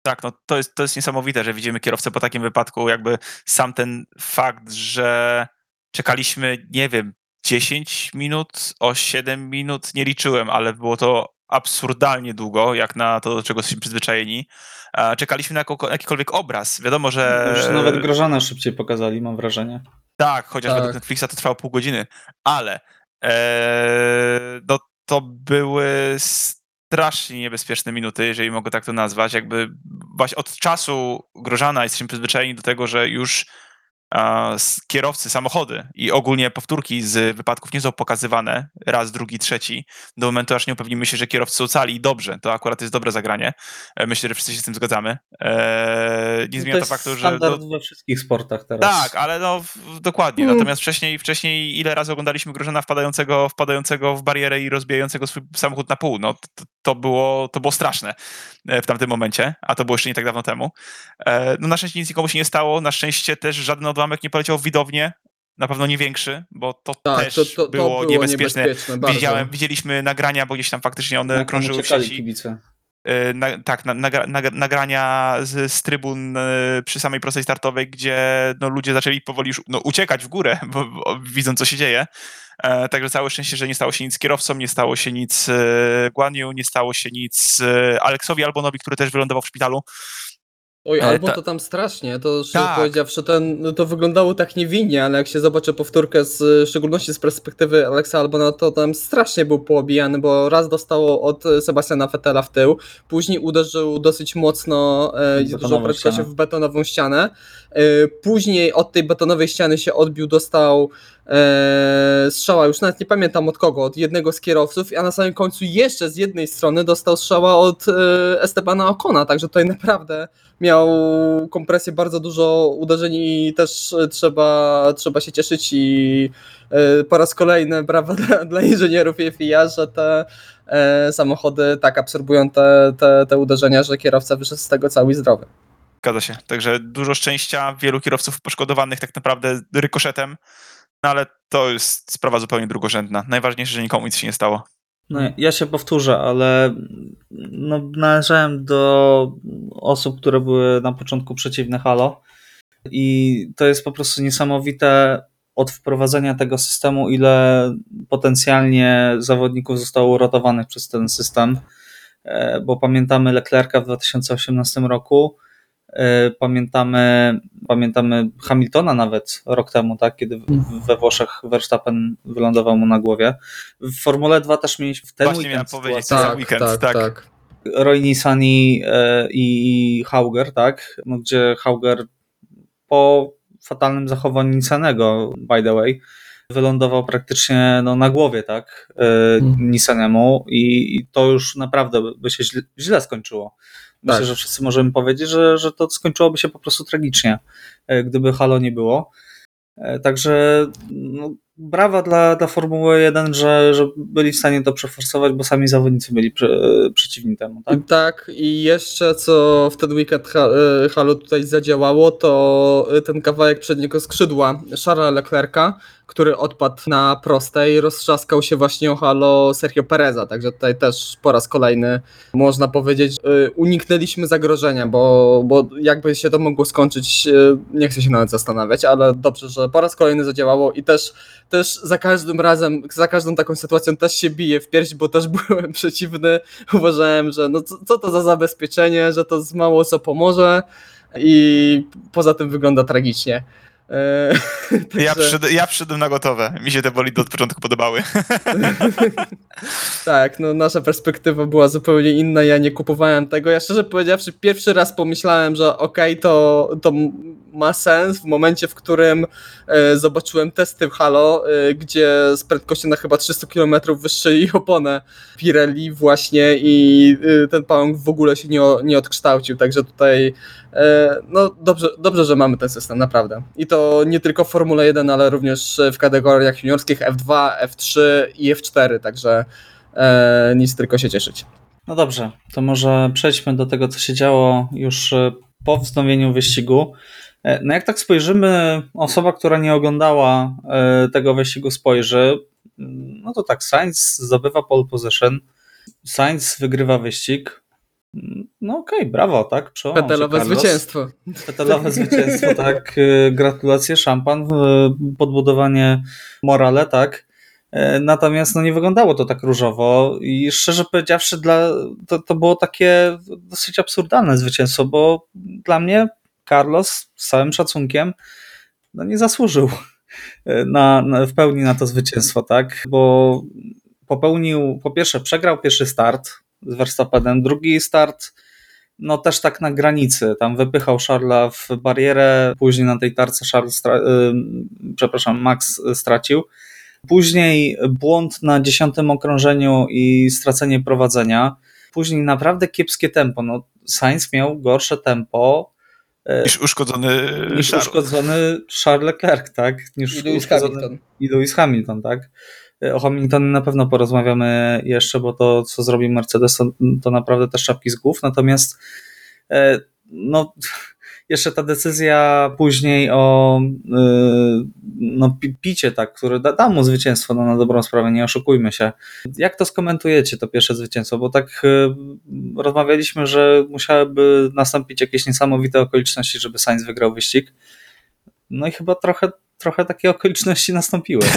Tak, 0.07 0.23
no 0.23 0.33
to 0.47 0.57
jest, 0.57 0.75
to 0.75 0.83
jest 0.83 0.97
niesamowite, 0.97 1.45
że 1.45 1.55
widzimy 1.55 1.81
kierowcę 1.81 2.11
po 2.11 2.21
takim 2.21 2.43
wypadku, 2.43 2.89
jakby 2.89 3.19
sam 3.45 3.73
ten 3.73 4.07
fakt, 4.21 4.73
że 4.73 5.47
czekaliśmy, 5.91 6.67
nie 6.71 6.89
wiem, 6.89 7.15
10 7.47 8.11
minut, 8.15 8.75
o 8.81 8.95
7 8.95 9.51
minut, 9.51 9.95
nie 9.95 10.05
liczyłem, 10.05 10.51
ale 10.51 10.73
było 10.73 10.97
to 10.97 11.35
absurdalnie 11.49 12.35
długo, 12.35 12.75
jak 12.75 12.97
na 12.97 13.21
to, 13.21 13.35
do 13.35 13.43
czego 13.43 13.59
jesteśmy 13.59 13.81
przyzwyczajeni. 13.81 14.49
Czekaliśmy 15.19 15.55
na 15.55 15.65
jakikolwiek 15.91 16.35
obraz. 16.35 16.81
Wiadomo, 16.81 17.11
że... 17.11 17.55
Już 17.57 17.75
nawet 17.75 18.03
Grożana 18.03 18.41
szybciej 18.41 18.73
pokazali, 18.73 19.21
mam 19.21 19.37
wrażenie. 19.37 19.81
Tak, 20.17 20.47
chociaż 20.47 20.71
Tak. 20.71 20.79
według 20.79 20.95
Netflixa 20.95 21.25
to 21.31 21.37
trwało 21.37 21.55
pół 21.55 21.71
godziny, 21.71 22.07
ale 22.45 22.81
e, 23.25 23.31
no, 24.69 24.79
to 25.07 25.21
były 25.21 26.17
strasznie 26.97 27.41
niebezpieczne 27.41 27.93
minuty, 27.93 28.27
jeżeli 28.27 28.51
mogę 28.51 28.71
tak 28.71 28.85
to 28.85 28.93
nazwać. 28.93 29.33
Jakby 29.33 29.69
właśnie 30.17 30.37
od 30.37 30.57
czasu 30.57 31.29
Grożana 31.35 31.83
jesteśmy 31.83 32.07
przyzwyczajeni 32.07 32.55
do 32.55 32.63
tego, 32.63 32.87
że 32.87 33.09
już 33.09 33.47
kierowcy, 34.89 35.31
samochody 35.31 35.89
i 35.95 36.13
ogólnie 36.13 36.51
powtórki 36.51 37.03
z 37.03 37.37
wypadków 37.37 37.73
nie 37.73 37.81
są 37.81 37.93
pokazywane 37.93 38.69
raz, 38.87 39.13
drugi, 39.13 39.39
trzeci, 39.39 39.87
do 40.17 40.27
momentu 40.27 40.55
aż 40.55 40.67
nie 40.67 40.73
upewnimy 40.73 41.07
się, 41.07 41.17
że 41.17 41.27
kierowcy 41.27 41.57
są 41.57 41.69
cali 41.69 41.95
i 41.95 42.01
dobrze. 42.01 42.39
To 42.43 42.53
akurat 42.53 42.81
jest 42.81 42.93
dobre 42.93 43.13
zagranie. 43.13 43.53
E, 43.97 44.07
Myślę, 44.07 44.29
że 44.29 44.35
wszyscy 44.35 44.53
się 44.53 44.61
z 44.61 44.63
tym 44.63 44.75
zgadzamy. 44.75 45.19
E, 45.41 46.49
nie 46.53 46.61
zmienia 46.61 46.75
to 46.75 46.81
to 46.81 46.87
faktu, 46.87 47.11
że... 47.11 47.19
standard 47.19 47.61
no, 47.61 47.69
we 47.69 47.81
wszystkich 47.81 48.21
sportach 48.21 48.65
teraz. 48.69 49.03
tak, 49.03 49.15
ale 49.15 49.39
no 49.39 49.65
dokładnie. 50.01 50.45
Mm. 50.45 50.57
Natomiast 50.57 50.83
wcześniej, 50.83 51.19
wcześniej 51.19 51.79
ile 51.79 51.95
razy 51.95 52.13
oglądaliśmy 52.13 52.53
Grożena 52.53 52.83
wpadającego, 52.83 53.49
wpadającego 53.49 54.17
w 54.17 54.23
barierę 54.23 54.61
i 54.61 54.69
rozbijającego 54.69 55.27
swój 55.27 55.43
samochód 55.57 55.89
na 55.89 55.97
pół. 55.97 56.19
No 56.19 56.35
to, 56.35 56.65
to, 56.87 56.95
było, 56.95 57.49
to 57.49 57.61
było 57.61 57.73
straszne 57.73 58.15
e, 58.69 58.83
w 58.83 58.87
tamtym 58.87 59.11
momencie, 59.11 59.55
a 59.63 59.75
to 59.75 59.85
było 59.85 59.95
jeszcze 59.95 60.11
nie 60.11 60.15
tak 60.15 60.25
dawno 60.25 60.43
temu. 60.43 60.71
E, 61.27 61.57
No 61.61 61.69
na 61.69 61.77
szczęście 61.77 62.01
nic 62.01 62.09
nikomu 62.09 62.29
się 62.29 62.39
nie 62.39 62.45
stało. 62.45 62.81
Na 62.81 62.93
szczęście 62.93 63.37
też 63.37 63.57
żaden 63.57 63.87
odłamek 63.87 64.23
nie 64.23 64.31
poleciał 64.31 64.59
w 64.59 64.63
widownię. 64.63 65.13
Na 65.59 65.69
pewno 65.69 65.87
nie 65.87 65.99
większy, 65.99 66.45
bo 66.51 66.73
to 66.73 66.95
Tak, 66.95 67.25
też 67.25 67.35
to, 67.35 67.45
to, 67.45 67.51
to 67.65 67.69
było, 67.69 68.05
niebezpieczne. 68.05 68.63
niebezpieczne 68.63 68.99
bardzo. 68.99 69.15
Widziałem, 69.15 69.49
widzieliśmy 69.51 70.03
nagrania, 70.03 70.47
bo 70.47 70.55
gdzieś 70.55 70.71
tam 70.71 70.81
faktycznie 70.81 71.21
one 71.21 71.37
tam 71.37 71.47
krążyły 71.47 71.83
w 71.83 71.87
sieci. 71.87 72.17
kibice. 72.17 72.59
E, 73.05 73.35
na, 73.35 73.59
tak, 73.63 73.85
na, 73.85 73.95
nagra, 73.95 74.27
nagrania 74.53 75.37
z, 75.43 75.73
z 75.73 75.83
trybun 75.83 76.39
przy 76.85 77.01
samej 77.01 77.21
prostej 77.21 77.43
startowej, 77.43 77.91
gdzie 77.91 78.19
no, 78.61 78.69
ludzie 78.69 78.93
zaczęli 78.93 79.21
powoli 79.21 79.49
już, 79.49 79.61
no, 79.69 79.79
uciekać 79.79 80.25
w 80.25 80.29
górę, 80.29 80.59
bo, 80.67 80.85
bo 80.85 81.19
widzą, 81.23 81.55
co 81.55 81.65
się 81.65 81.77
dzieje. 81.77 82.07
E, 82.63 82.89
także 82.89 83.11
całe 83.11 83.31
szczęście, 83.31 83.57
że 83.57 83.69
nie 83.69 83.75
stało 83.75 83.93
się 83.93 84.05
nic 84.05 84.15
z 84.15 84.19
kierowcą, 84.19 84.55
nie 84.55 84.69
stało 84.69 84.97
się 84.97 85.13
nic 85.13 85.49
e, 85.49 86.11
Guan 86.15 86.35
Yu, 86.35 86.53
nie 86.53 86.65
stało 86.65 86.95
się 86.95 87.09
nic 87.13 87.59
e, 87.61 88.03
Aleksowi 88.03 88.45
Albonowi, 88.45 88.79
który 88.79 88.97
też 88.97 89.11
wylądował 89.11 89.43
w 89.43 89.47
szpitalu. 89.47 89.81
Oj, 90.89 91.01
albo 91.01 91.27
ta- 91.27 91.33
to 91.33 91.43
tam 91.43 91.61
strasznie, 91.61 92.19
to 92.19 92.45
szczerze 92.45 92.65
Tak. 92.65 92.77
powiedziawszy, 92.77 93.23
ten, 93.23 93.61
no 93.61 93.73
to 93.73 93.87
wyglądało 93.87 94.35
tak 94.35 94.57
niewinnie, 94.57 95.05
ale 95.05 95.19
jak 95.19 95.29
się 95.29 95.41
zobaczy 95.41 95.73
powtórkę, 95.75 96.25
z, 96.25 96.39
w 96.67 96.71
szczególności 96.71 97.15
z 97.15 97.19
perspektywy 97.19 97.87
Aleksa 97.87 98.19
Albona, 98.21 98.53
to 98.53 98.73
tam 98.73 98.95
strasznie 98.95 99.45
był 99.45 99.59
poobijany, 99.59 100.19
bo 100.19 100.49
raz 100.49 100.69
dostało 100.69 101.23
od 101.23 101.45
Sebastiana 101.61 102.07
Vettela 102.07 102.43
w 102.43 102.51
tył, 102.51 102.79
później 103.09 103.39
uderzył 103.39 103.99
dosyć 103.99 104.35
mocno 104.35 105.13
e, 105.39 105.59
prędkością 105.59 106.13
ścianę. 106.13 106.25
w 106.25 106.35
betonową 106.35 106.85
ścianę. 106.85 107.31
E, 107.77 108.09
później 108.09 108.73
od 108.73 108.93
tej 108.93 109.05
betonowej 109.05 109.49
ściany 109.49 109.79
się 109.79 109.95
odbił, 109.95 110.27
dostał 110.27 110.91
e, 111.27 112.27
strzała, 112.31 112.67
już 112.67 112.81
nawet 112.81 113.01
nie 113.01 113.07
pamiętam 113.07 113.49
od 113.49 113.59
kogo, 113.59 113.85
od 113.85 113.97
jednego 113.97 114.33
z 114.33 114.41
kierowców, 114.41 114.89
a 114.99 115.03
na 115.03 115.13
samym 115.13 115.35
końcu 115.35 115.65
jeszcze 115.65 116.11
z 116.11 116.17
jednej 116.17 116.47
strony 116.47 116.85
dostał 116.85 117.17
strzała 117.17 117.57
od 117.57 117.89
e, 117.89 118.43
Estebana 118.43 118.89
Ocona, 118.89 119.25
także 119.25 119.49
tutaj 119.49 119.65
naprawdę 119.65 120.29
miał 120.61 120.89
kompresję 121.51 121.93
bardzo 121.93 122.21
dużo 122.21 122.75
uderzeń 122.79 123.15
i 123.15 123.55
też 123.57 123.95
trzeba, 124.11 124.93
trzeba 124.97 125.21
się 125.21 125.33
cieszyć 125.33 125.71
i 125.73 126.31
po 127.09 127.19
raz 127.19 127.35
kolejny 127.35 127.83
brawa 127.83 128.15
dla, 128.15 128.45
dla 128.51 128.63
inżynierów 128.63 129.17
FIA, 129.39 129.69
że 129.69 129.89
te 129.89 130.25
samochody 131.13 131.77
tak 131.77 131.99
absorbują 131.99 132.51
te, 132.51 132.93
te, 132.99 133.27
te 133.29 133.39
uderzenia, 133.39 133.83
że 133.83 133.97
kierowca 133.97 134.37
wyszedł 134.37 134.61
z 134.61 134.69
tego 134.69 134.89
cały 134.89 135.15
zdrowy. 135.15 135.47
Zgadza 135.99 136.21
się. 136.21 136.37
Także 136.47 136.81
dużo 136.81 137.15
szczęścia, 137.15 137.77
wielu 137.81 138.01
kierowców 138.01 138.41
poszkodowanych 138.41 139.01
tak 139.01 139.15
naprawdę 139.17 139.61
rykoszetem, 139.75 140.37
no 141.03 141.11
ale 141.11 141.27
to 141.49 141.71
jest 141.71 142.13
sprawa 142.13 142.39
zupełnie 142.41 142.67
drugorzędna. 142.67 143.25
Najważniejsze, 143.29 143.75
że 143.75 143.83
nikomu 143.83 144.07
nic 144.07 144.17
się 144.17 144.27
nie 144.27 144.33
stało. 144.33 144.65
No, 145.11 145.21
ja 145.37 145.53
się 145.53 145.67
powtórzę, 145.67 146.19
ale 146.19 146.75
no, 147.51 147.91
należałem 147.97 148.65
do 148.65 149.33
osób, 149.71 150.21
które 150.21 150.41
były 150.41 150.81
na 150.81 150.93
początku 150.93 151.35
przeciwne 151.35 151.79
Halo 151.79 152.23
i 152.91 153.47
to 153.57 153.67
jest 153.67 153.85
po 153.85 153.93
prostu 153.93 154.23
niesamowite 154.23 155.23
od 155.55 155.71
wprowadzenia 155.71 156.35
tego 156.35 156.59
systemu, 156.59 157.09
ile 157.09 157.75
potencjalnie 158.09 159.15
zawodników 159.19 159.81
zostało 159.81 160.09
uratowanych 160.09 160.67
przez 160.67 160.89
ten 160.89 161.09
system, 161.09 161.59
E, 162.27 162.61
bo 162.61 162.77
pamiętamy 162.77 163.33
Leclerca 163.33 163.81
w 163.81 163.85
2018 163.85 164.81
roku, 164.81 165.37
pamiętamy, 166.39 167.39
pamiętamy 167.69 168.29
Hamiltona 168.43 168.95
nawet 168.95 169.43
rok 169.47 169.73
temu, 169.73 169.97
tak, 169.97 170.17
kiedy 170.17 170.39
w- 170.39 170.87
we 170.87 170.97
Włoszech 170.97 171.31
Verstappen 171.45 172.17
wylądował 172.25 172.77
mu 172.77 172.87
na 172.87 172.99
głowie. 172.99 173.35
W 173.81 174.01
Formule 174.03 174.41
2 174.41 174.57
też 174.57 174.79
mieliśmy 174.79 175.09
w 175.09 175.13
ten 175.13 175.25
Właśnie 175.27 175.45
miałem 175.49 175.61
weekend 175.61 175.83
powiedzieć, 175.83 176.05
sytuację. 176.07 176.29
Za 176.29 176.35
weekend, 176.35 176.81
tak. 176.81 177.29
Roy 177.75 178.01
Nissani 178.01 178.83
e, 178.87 179.29
i 179.31 180.05
Hauger, 180.07 180.53
tak? 180.53 181.01
No, 181.07 181.19
gdzie 181.19 181.55
Hauger 181.59 182.05
po 182.89 183.33
fatalnym 183.63 184.09
zachowaniu 184.09 184.55
Nissanego, 184.55 185.33
by 185.39 185.63
the 185.63 185.75
way, 185.75 186.01
wylądował 186.51 187.05
praktycznie 187.05 187.81
no, 187.85 187.97
na 187.97 188.11
głowie, 188.11 188.43
tak? 188.43 188.93
E, 188.97 189.37
Mhm. 189.37 189.71
Nissanemu 189.71 190.45
i, 190.49 190.97
i 190.97 191.07
to 191.13 191.27
już 191.31 191.57
naprawdę 191.57 192.03
by 192.19 192.31
się 192.31 192.45
źle, 192.45 192.63
źle 192.79 193.01
skończyło. 193.01 193.57
Myślę, 194.07 194.19
Tak. 194.19 194.27
że 194.27 194.35
wszyscy 194.35 194.63
możemy 194.65 194.93
powiedzieć, 194.93 195.29
że, 195.29 195.59
że 195.59 195.73
to 195.73 195.91
skończyłoby 195.91 196.39
się 196.39 196.49
po 196.49 196.59
prostu 196.59 196.85
tragicznie, 196.85 197.39
e, 197.87 198.05
gdyby 198.05 198.33
Halo 198.33 198.59
nie 198.59 198.73
było. 198.73 199.11
E, 199.77 200.01
Także 200.01 200.67
no, 200.91 201.35
brawa 201.59 202.03
dla, 202.03 202.37
dla 202.37 202.47
Formuły 202.47 203.01
1, 203.01 203.35
że, 203.35 203.75
że 203.75 203.89
byli 203.97 204.33
w 204.33 204.37
stanie 204.37 204.63
to 204.63 204.73
przeforsować, 204.73 205.33
bo 205.33 205.45
sami 205.45 205.69
zawodnicy 205.69 206.15
byli 206.15 206.33
przeciwni 206.95 207.37
temu. 207.37 207.63
Tak? 207.65 207.79
Tak? 207.89 208.31
i 208.35 208.63
jeszcze 208.63 209.15
co 209.15 209.69
w 209.73 209.77
ten 209.77 209.93
weekend 209.93 210.33
e, 210.37 210.89
Halo 210.89 211.15
tutaj 211.15 211.45
zadziałało, 211.45 212.11
to 212.11 212.89
e, 212.97 213.03
ten 213.03 213.23
kawałek 213.23 213.61
przedniego 213.61 214.01
skrzydła 214.01 214.61
Charlesa 214.85 215.11
Leclerca, 215.11 215.79
który 216.07 216.37
odpadł 216.37 216.83
na 216.87 217.21
prostej, 217.23 217.81
roztrzaskał 217.81 218.43
się 218.43 218.57
właśnie 218.57 218.93
o 218.93 218.97
Halo 218.97 219.55
Sergio 219.55 219.83
Pereza, 219.83 220.27
także 220.27 220.53
tutaj 220.53 220.77
też 220.79 221.17
po 221.23 221.33
raz 221.33 221.49
kolejny 221.49 222.01
można 222.35 222.69
powiedzieć, 222.69 223.17
e, 223.25 223.51
uniknęliśmy 223.51 224.27
zagrożenia, 224.27 224.87
bo, 224.87 225.43
bo 225.45 225.69
jakby 225.81 226.15
się 226.15 226.31
to 226.31 226.39
mogło 226.39 226.65
skończyć, 226.65 227.29
nie 227.75 227.89
chcę 227.89 228.03
się 228.03 228.11
nawet 228.11 228.31
zastanawiać, 228.31 228.85
ale 228.85 229.15
dobrze, 229.15 229.49
że 229.49 229.69
po 229.69 229.81
raz 229.81 229.97
kolejny 229.97 230.25
zadziałało 230.25 230.73
i 230.73 230.83
też 230.83 231.13
też 231.49 231.75
za 231.75 231.99
każdym 231.99 232.41
razem, 232.41 232.83
za 232.95 233.09
każdą 233.09 233.35
taką 233.35 233.57
sytuacją 233.57 233.97
też 233.97 234.15
się 234.15 234.31
biję 234.31 234.61
w 234.61 234.69
pierś, 234.69 234.95
bo 234.95 235.09
też 235.09 235.29
byłem 235.49 235.73
przeciwny. 235.73 236.41
Uważałem, 236.73 237.33
że 237.33 237.49
no 237.49 237.63
co, 237.63 237.79
co 237.87 237.99
to 237.99 238.11
za 238.11 238.23
zabezpieczenie, 238.23 239.13
że 239.13 239.25
to 239.25 239.43
z 239.43 239.55
mało 239.55 239.85
co 239.85 239.99
pomoże 239.99 240.63
i 241.17 241.87
poza 242.13 242.35
tym 242.35 242.51
wygląda 242.51 242.85
tragicznie. 242.85 243.45
E, 243.91 244.33
Ja, 245.05 245.15
przyszedłem, 245.15 245.53
ja 245.53 245.67
przyszedłem 245.67 246.01
na 246.01 246.09
gotowe. 246.09 246.55
Mi 246.65 246.71
się 246.71 246.83
te 246.83 246.91
bolidy 246.91 247.21
od 247.21 247.29
początku 247.29 247.61
podobały. 247.61 248.03
tak, 250.05 250.41
no 250.41 250.55
nasza 250.55 250.81
perspektywa 250.81 251.47
była 251.47 251.69
zupełnie 251.69 252.11
inna, 252.11 252.43
ja 252.43 252.59
nie 252.59 252.71
kupowałem 252.71 253.27
tego. 253.27 253.51
Ja 253.51 253.61
szczerze 253.61 253.85
powiedziawszy, 253.85 254.33
pierwszy 254.33 254.73
raz 254.73 254.93
pomyślałem, 254.93 255.57
że 255.57 255.79
okej, 255.79 256.19
to, 256.19 256.71
to 256.83 256.89
m- 256.89 257.37
ma 257.57 257.73
sens 257.73 258.21
w 258.21 258.25
momencie, 258.25 258.69
w 258.69 258.75
którym 258.75 259.27
e, 259.67 259.97
zobaczyłem 259.97 260.53
testy 260.53 260.89
w 260.89 260.91
Halo, 260.91 261.45
e, 261.51 261.75
gdzie 261.75 262.37
z 262.37 262.45
prędkością 262.45 262.89
na 262.89 262.97
chyba 262.97 263.17
300 263.17 263.47
km 263.47 263.75
wyszczeli 263.97 264.53
oponę 264.53 265.03
Pirelli 265.37 265.93
właśnie 265.93 266.57
i 266.59 267.17
e, 267.45 267.49
ten 267.49 267.65
pałąk 267.65 267.97
w 267.97 268.09
ogóle 268.09 268.37
się 268.37 268.49
nie, 268.49 268.61
nie 268.85 268.99
odkształcił, 268.99 269.57
także 269.57 269.85
tutaj 269.85 270.35
no 271.29 271.51
dobrze, 271.61 271.89
dobrze, 271.99 272.25
że 272.25 272.37
mamy 272.37 272.57
ten 272.57 272.69
system, 272.69 272.99
naprawdę. 272.99 273.43
I 273.57 273.67
to 273.67 274.05
nie 274.07 274.21
tylko 274.21 274.45
w 274.45 274.51
Formule 274.51 274.87
1, 274.87 275.11
ale 275.11 275.31
również 275.31 275.81
w 275.93 275.99
kategoriach 275.99 276.65
juniorskich 276.65 277.01
F2, 277.01 277.51
F3 277.65 278.01
i 278.39 278.55
F4, 278.55 279.01
także 279.01 279.45
e, 279.95 280.55
nic 280.57 280.77
tylko 280.77 280.99
się 280.99 281.11
cieszyć. 281.11 281.47
No 281.87 281.95
dobrze, 281.95 282.31
to 282.53 282.63
może 282.63 283.11
przejdźmy 283.15 283.57
do 283.57 283.67
tego, 283.67 283.89
co 283.89 283.99
się 283.99 284.15
działo 284.15 284.69
już 284.73 285.15
po 285.65 285.79
wznowieniu 285.79 286.33
wyścigu. 286.33 286.93
E, 287.47 287.61
No 287.63 287.75
jak 287.75 287.85
tak 287.85 287.99
spojrzymy, 287.99 288.83
osoba, 288.95 289.33
która 289.33 289.59
nie 289.59 289.75
oglądała 289.75 290.57
e, 290.71 291.09
tego 291.13 291.35
wyścigu 291.35 291.71
spojrzy, 291.71 292.39
mm, 292.79 293.21
no 293.23 293.33
to 293.33 293.43
tak, 293.43 293.65
Sainz 293.65 294.17
zdobywa 294.19 294.63
pole 294.63 294.85
position, 294.91 295.41
Sainz 296.05 296.57
wygrywa 296.61 296.99
wyścig. 296.99 297.63
Mm, 298.15 298.47
No 298.61 298.79
okej, 298.79 299.07
brawo, 299.07 299.45
tak? 299.45 299.73
Przełamał 299.73 300.09
Carlos. 300.39 300.59
zwycięstwo. 300.59 301.07
Petelowe 301.47 301.93
zwycięstwo, 301.93 302.55
tak. 302.65 302.95
E, 302.99 303.31
Gratulacje, 303.31 303.97
szampan, 303.97 304.49
podbudowanie 305.19 306.03
morale, 306.43 306.87
tak. 306.87 307.27
Natomiast 308.01 308.55
no, 308.55 308.63
nie 308.63 308.73
wyglądało 308.73 309.15
to 309.15 309.25
tak 309.25 309.43
różowo 309.43 310.19
i 310.21 310.53
szczerze 310.53 310.85
powiedziawszy, 310.93 311.41
dla, 311.41 311.69
to, 312.09 312.19
to 312.19 312.35
było 312.35 312.57
takie 312.57 313.19
dosyć 313.39 313.79
absurdalne 313.79 314.39
zwycięstwo, 314.39 314.85
bo 314.85 315.27
dla 315.35 315.81
mnie 315.81 316.09
Carlos 316.49 317.11
z 317.17 317.29
całym 317.29 317.53
szacunkiem 317.53 318.13
no, 318.95 319.05
nie 319.05 319.19
zasłużył 319.19 319.71
e, 320.45 320.65
na, 320.65 321.03
na, 321.03 321.27
w 321.27 321.35
pełni 321.35 321.63
na 321.63 321.75
to 321.75 321.87
zwycięstwo, 321.87 322.43
tak? 322.43 322.85
Bo 322.89 323.43
popełnił, 324.07 324.81
po 324.83 324.91
pierwsze, 324.91 325.21
przegrał 325.21 325.61
pierwszy 325.61 325.87
start 325.87 326.31
z 326.63 326.75
Verstappenem, 326.75 327.43
drugi 327.43 327.81
start 327.81 328.33
no 328.99 329.19
też 329.19 329.41
tak 329.41 329.61
na 329.61 329.71
granicy. 329.71 330.35
Tam 330.41 330.57
wypychał 330.57 330.99
Charlesa 331.09 331.51
w 331.51 331.77
barierę, 331.77 332.55
później 332.59 332.87
na 332.87 332.99
tej 332.99 333.15
tarce 333.15 333.45
Charles, 333.53 333.83
y, 333.87 333.91
przepraszam, 334.97 335.41
Max 335.41 335.83
stracił. 335.95 336.43
Później 337.09 337.77
błąd 337.89 338.43
na 338.43 338.61
dziesiątym 338.61 339.11
okrążeniu 339.11 339.87
i 339.91 340.31
stracenie 340.31 340.81
prowadzenia. 340.81 341.57
Później 341.93 342.23
naprawdę 342.23 342.69
kiepskie 342.69 343.09
tempo. 343.09 343.43
No, 343.43 343.67
Sainz 343.85 344.33
miał 344.33 344.59
gorsze 344.59 344.99
tempo 344.99 345.73
Niż 346.45 346.61
uszkodzony 346.61 347.17
niż 347.57 347.71
Charles. 347.71 347.87
uszkodzony 347.87 348.61
Charles 348.85 349.07
Leclerc, 349.07 349.53
tak? 349.53 349.79
Niż 349.97 350.17
I 350.17 350.23
Lewis 350.23 350.43
uszkodzony 350.43 350.75
Hamilton. 350.75 350.99
i 351.21 351.29
Lewis 351.29 351.55
Hamilton, 351.55 352.03
tak? 352.03 352.31
O 352.95 353.01
Hamiltonie 353.01 353.47
na 353.47 353.61
pewno 353.61 353.87
porozmawiamy 353.87 354.83
jeszcze, 354.85 355.21
bo 355.21 355.33
to, 355.33 355.63
co 355.63 355.83
zrobił 355.83 356.13
Mercedes, 356.13 356.57
to, 356.57 356.73
to 357.03 357.11
naprawdę 357.11 357.49
też 357.49 357.65
czapki 357.65 357.91
z 357.91 357.97
głów. 357.97 358.23
Natomiast 358.23 358.79
e, 359.51 359.81
no, 360.07 360.55
jeszcze 361.29 361.53
ta 361.53 361.63
decyzja 361.63 362.51
później 362.59 363.11
o 363.11 363.61
e, 363.97 364.65
no, 365.01 365.37
pi- 365.41 365.55
picie, 365.61 365.93
tak, 365.93 366.13
które 366.13 366.41
da, 366.41 366.53
da 366.53 366.69
mu 366.69 366.85
zwycięstwo 366.85 367.35
no, 367.35 367.45
na 367.45 367.57
dobrą 367.57 367.83
sprawę, 367.83 368.13
nie 368.13 368.25
oszukujmy 368.25 368.73
się. 368.73 368.93
Jak 369.37 369.57
to 369.57 369.65
skomentujecie, 369.65 370.37
to 370.39 370.49
pierwsze 370.49 370.75
zwycięstwo? 370.75 371.19
Bo 371.19 371.29
tak 371.31 371.63
e, 371.65 371.95
rozmawialiśmy, 372.63 373.27
że 373.27 373.65
musiałyby 373.69 374.51
nastąpić 374.55 375.01
jakieś 375.01 375.27
niesamowite 375.27 375.81
okoliczności, 375.81 376.39
żeby 376.39 376.59
Sainz 376.59 376.85
wygrał 376.87 377.15
wyścig. 377.15 377.53
No 378.51 378.67
i 378.67 378.73
chyba 378.73 378.95
trochę, 378.95 379.29
trochę 379.59 379.85
takie 379.85 380.11
okoliczności 380.11 380.73
nastąpiły. 380.73 381.23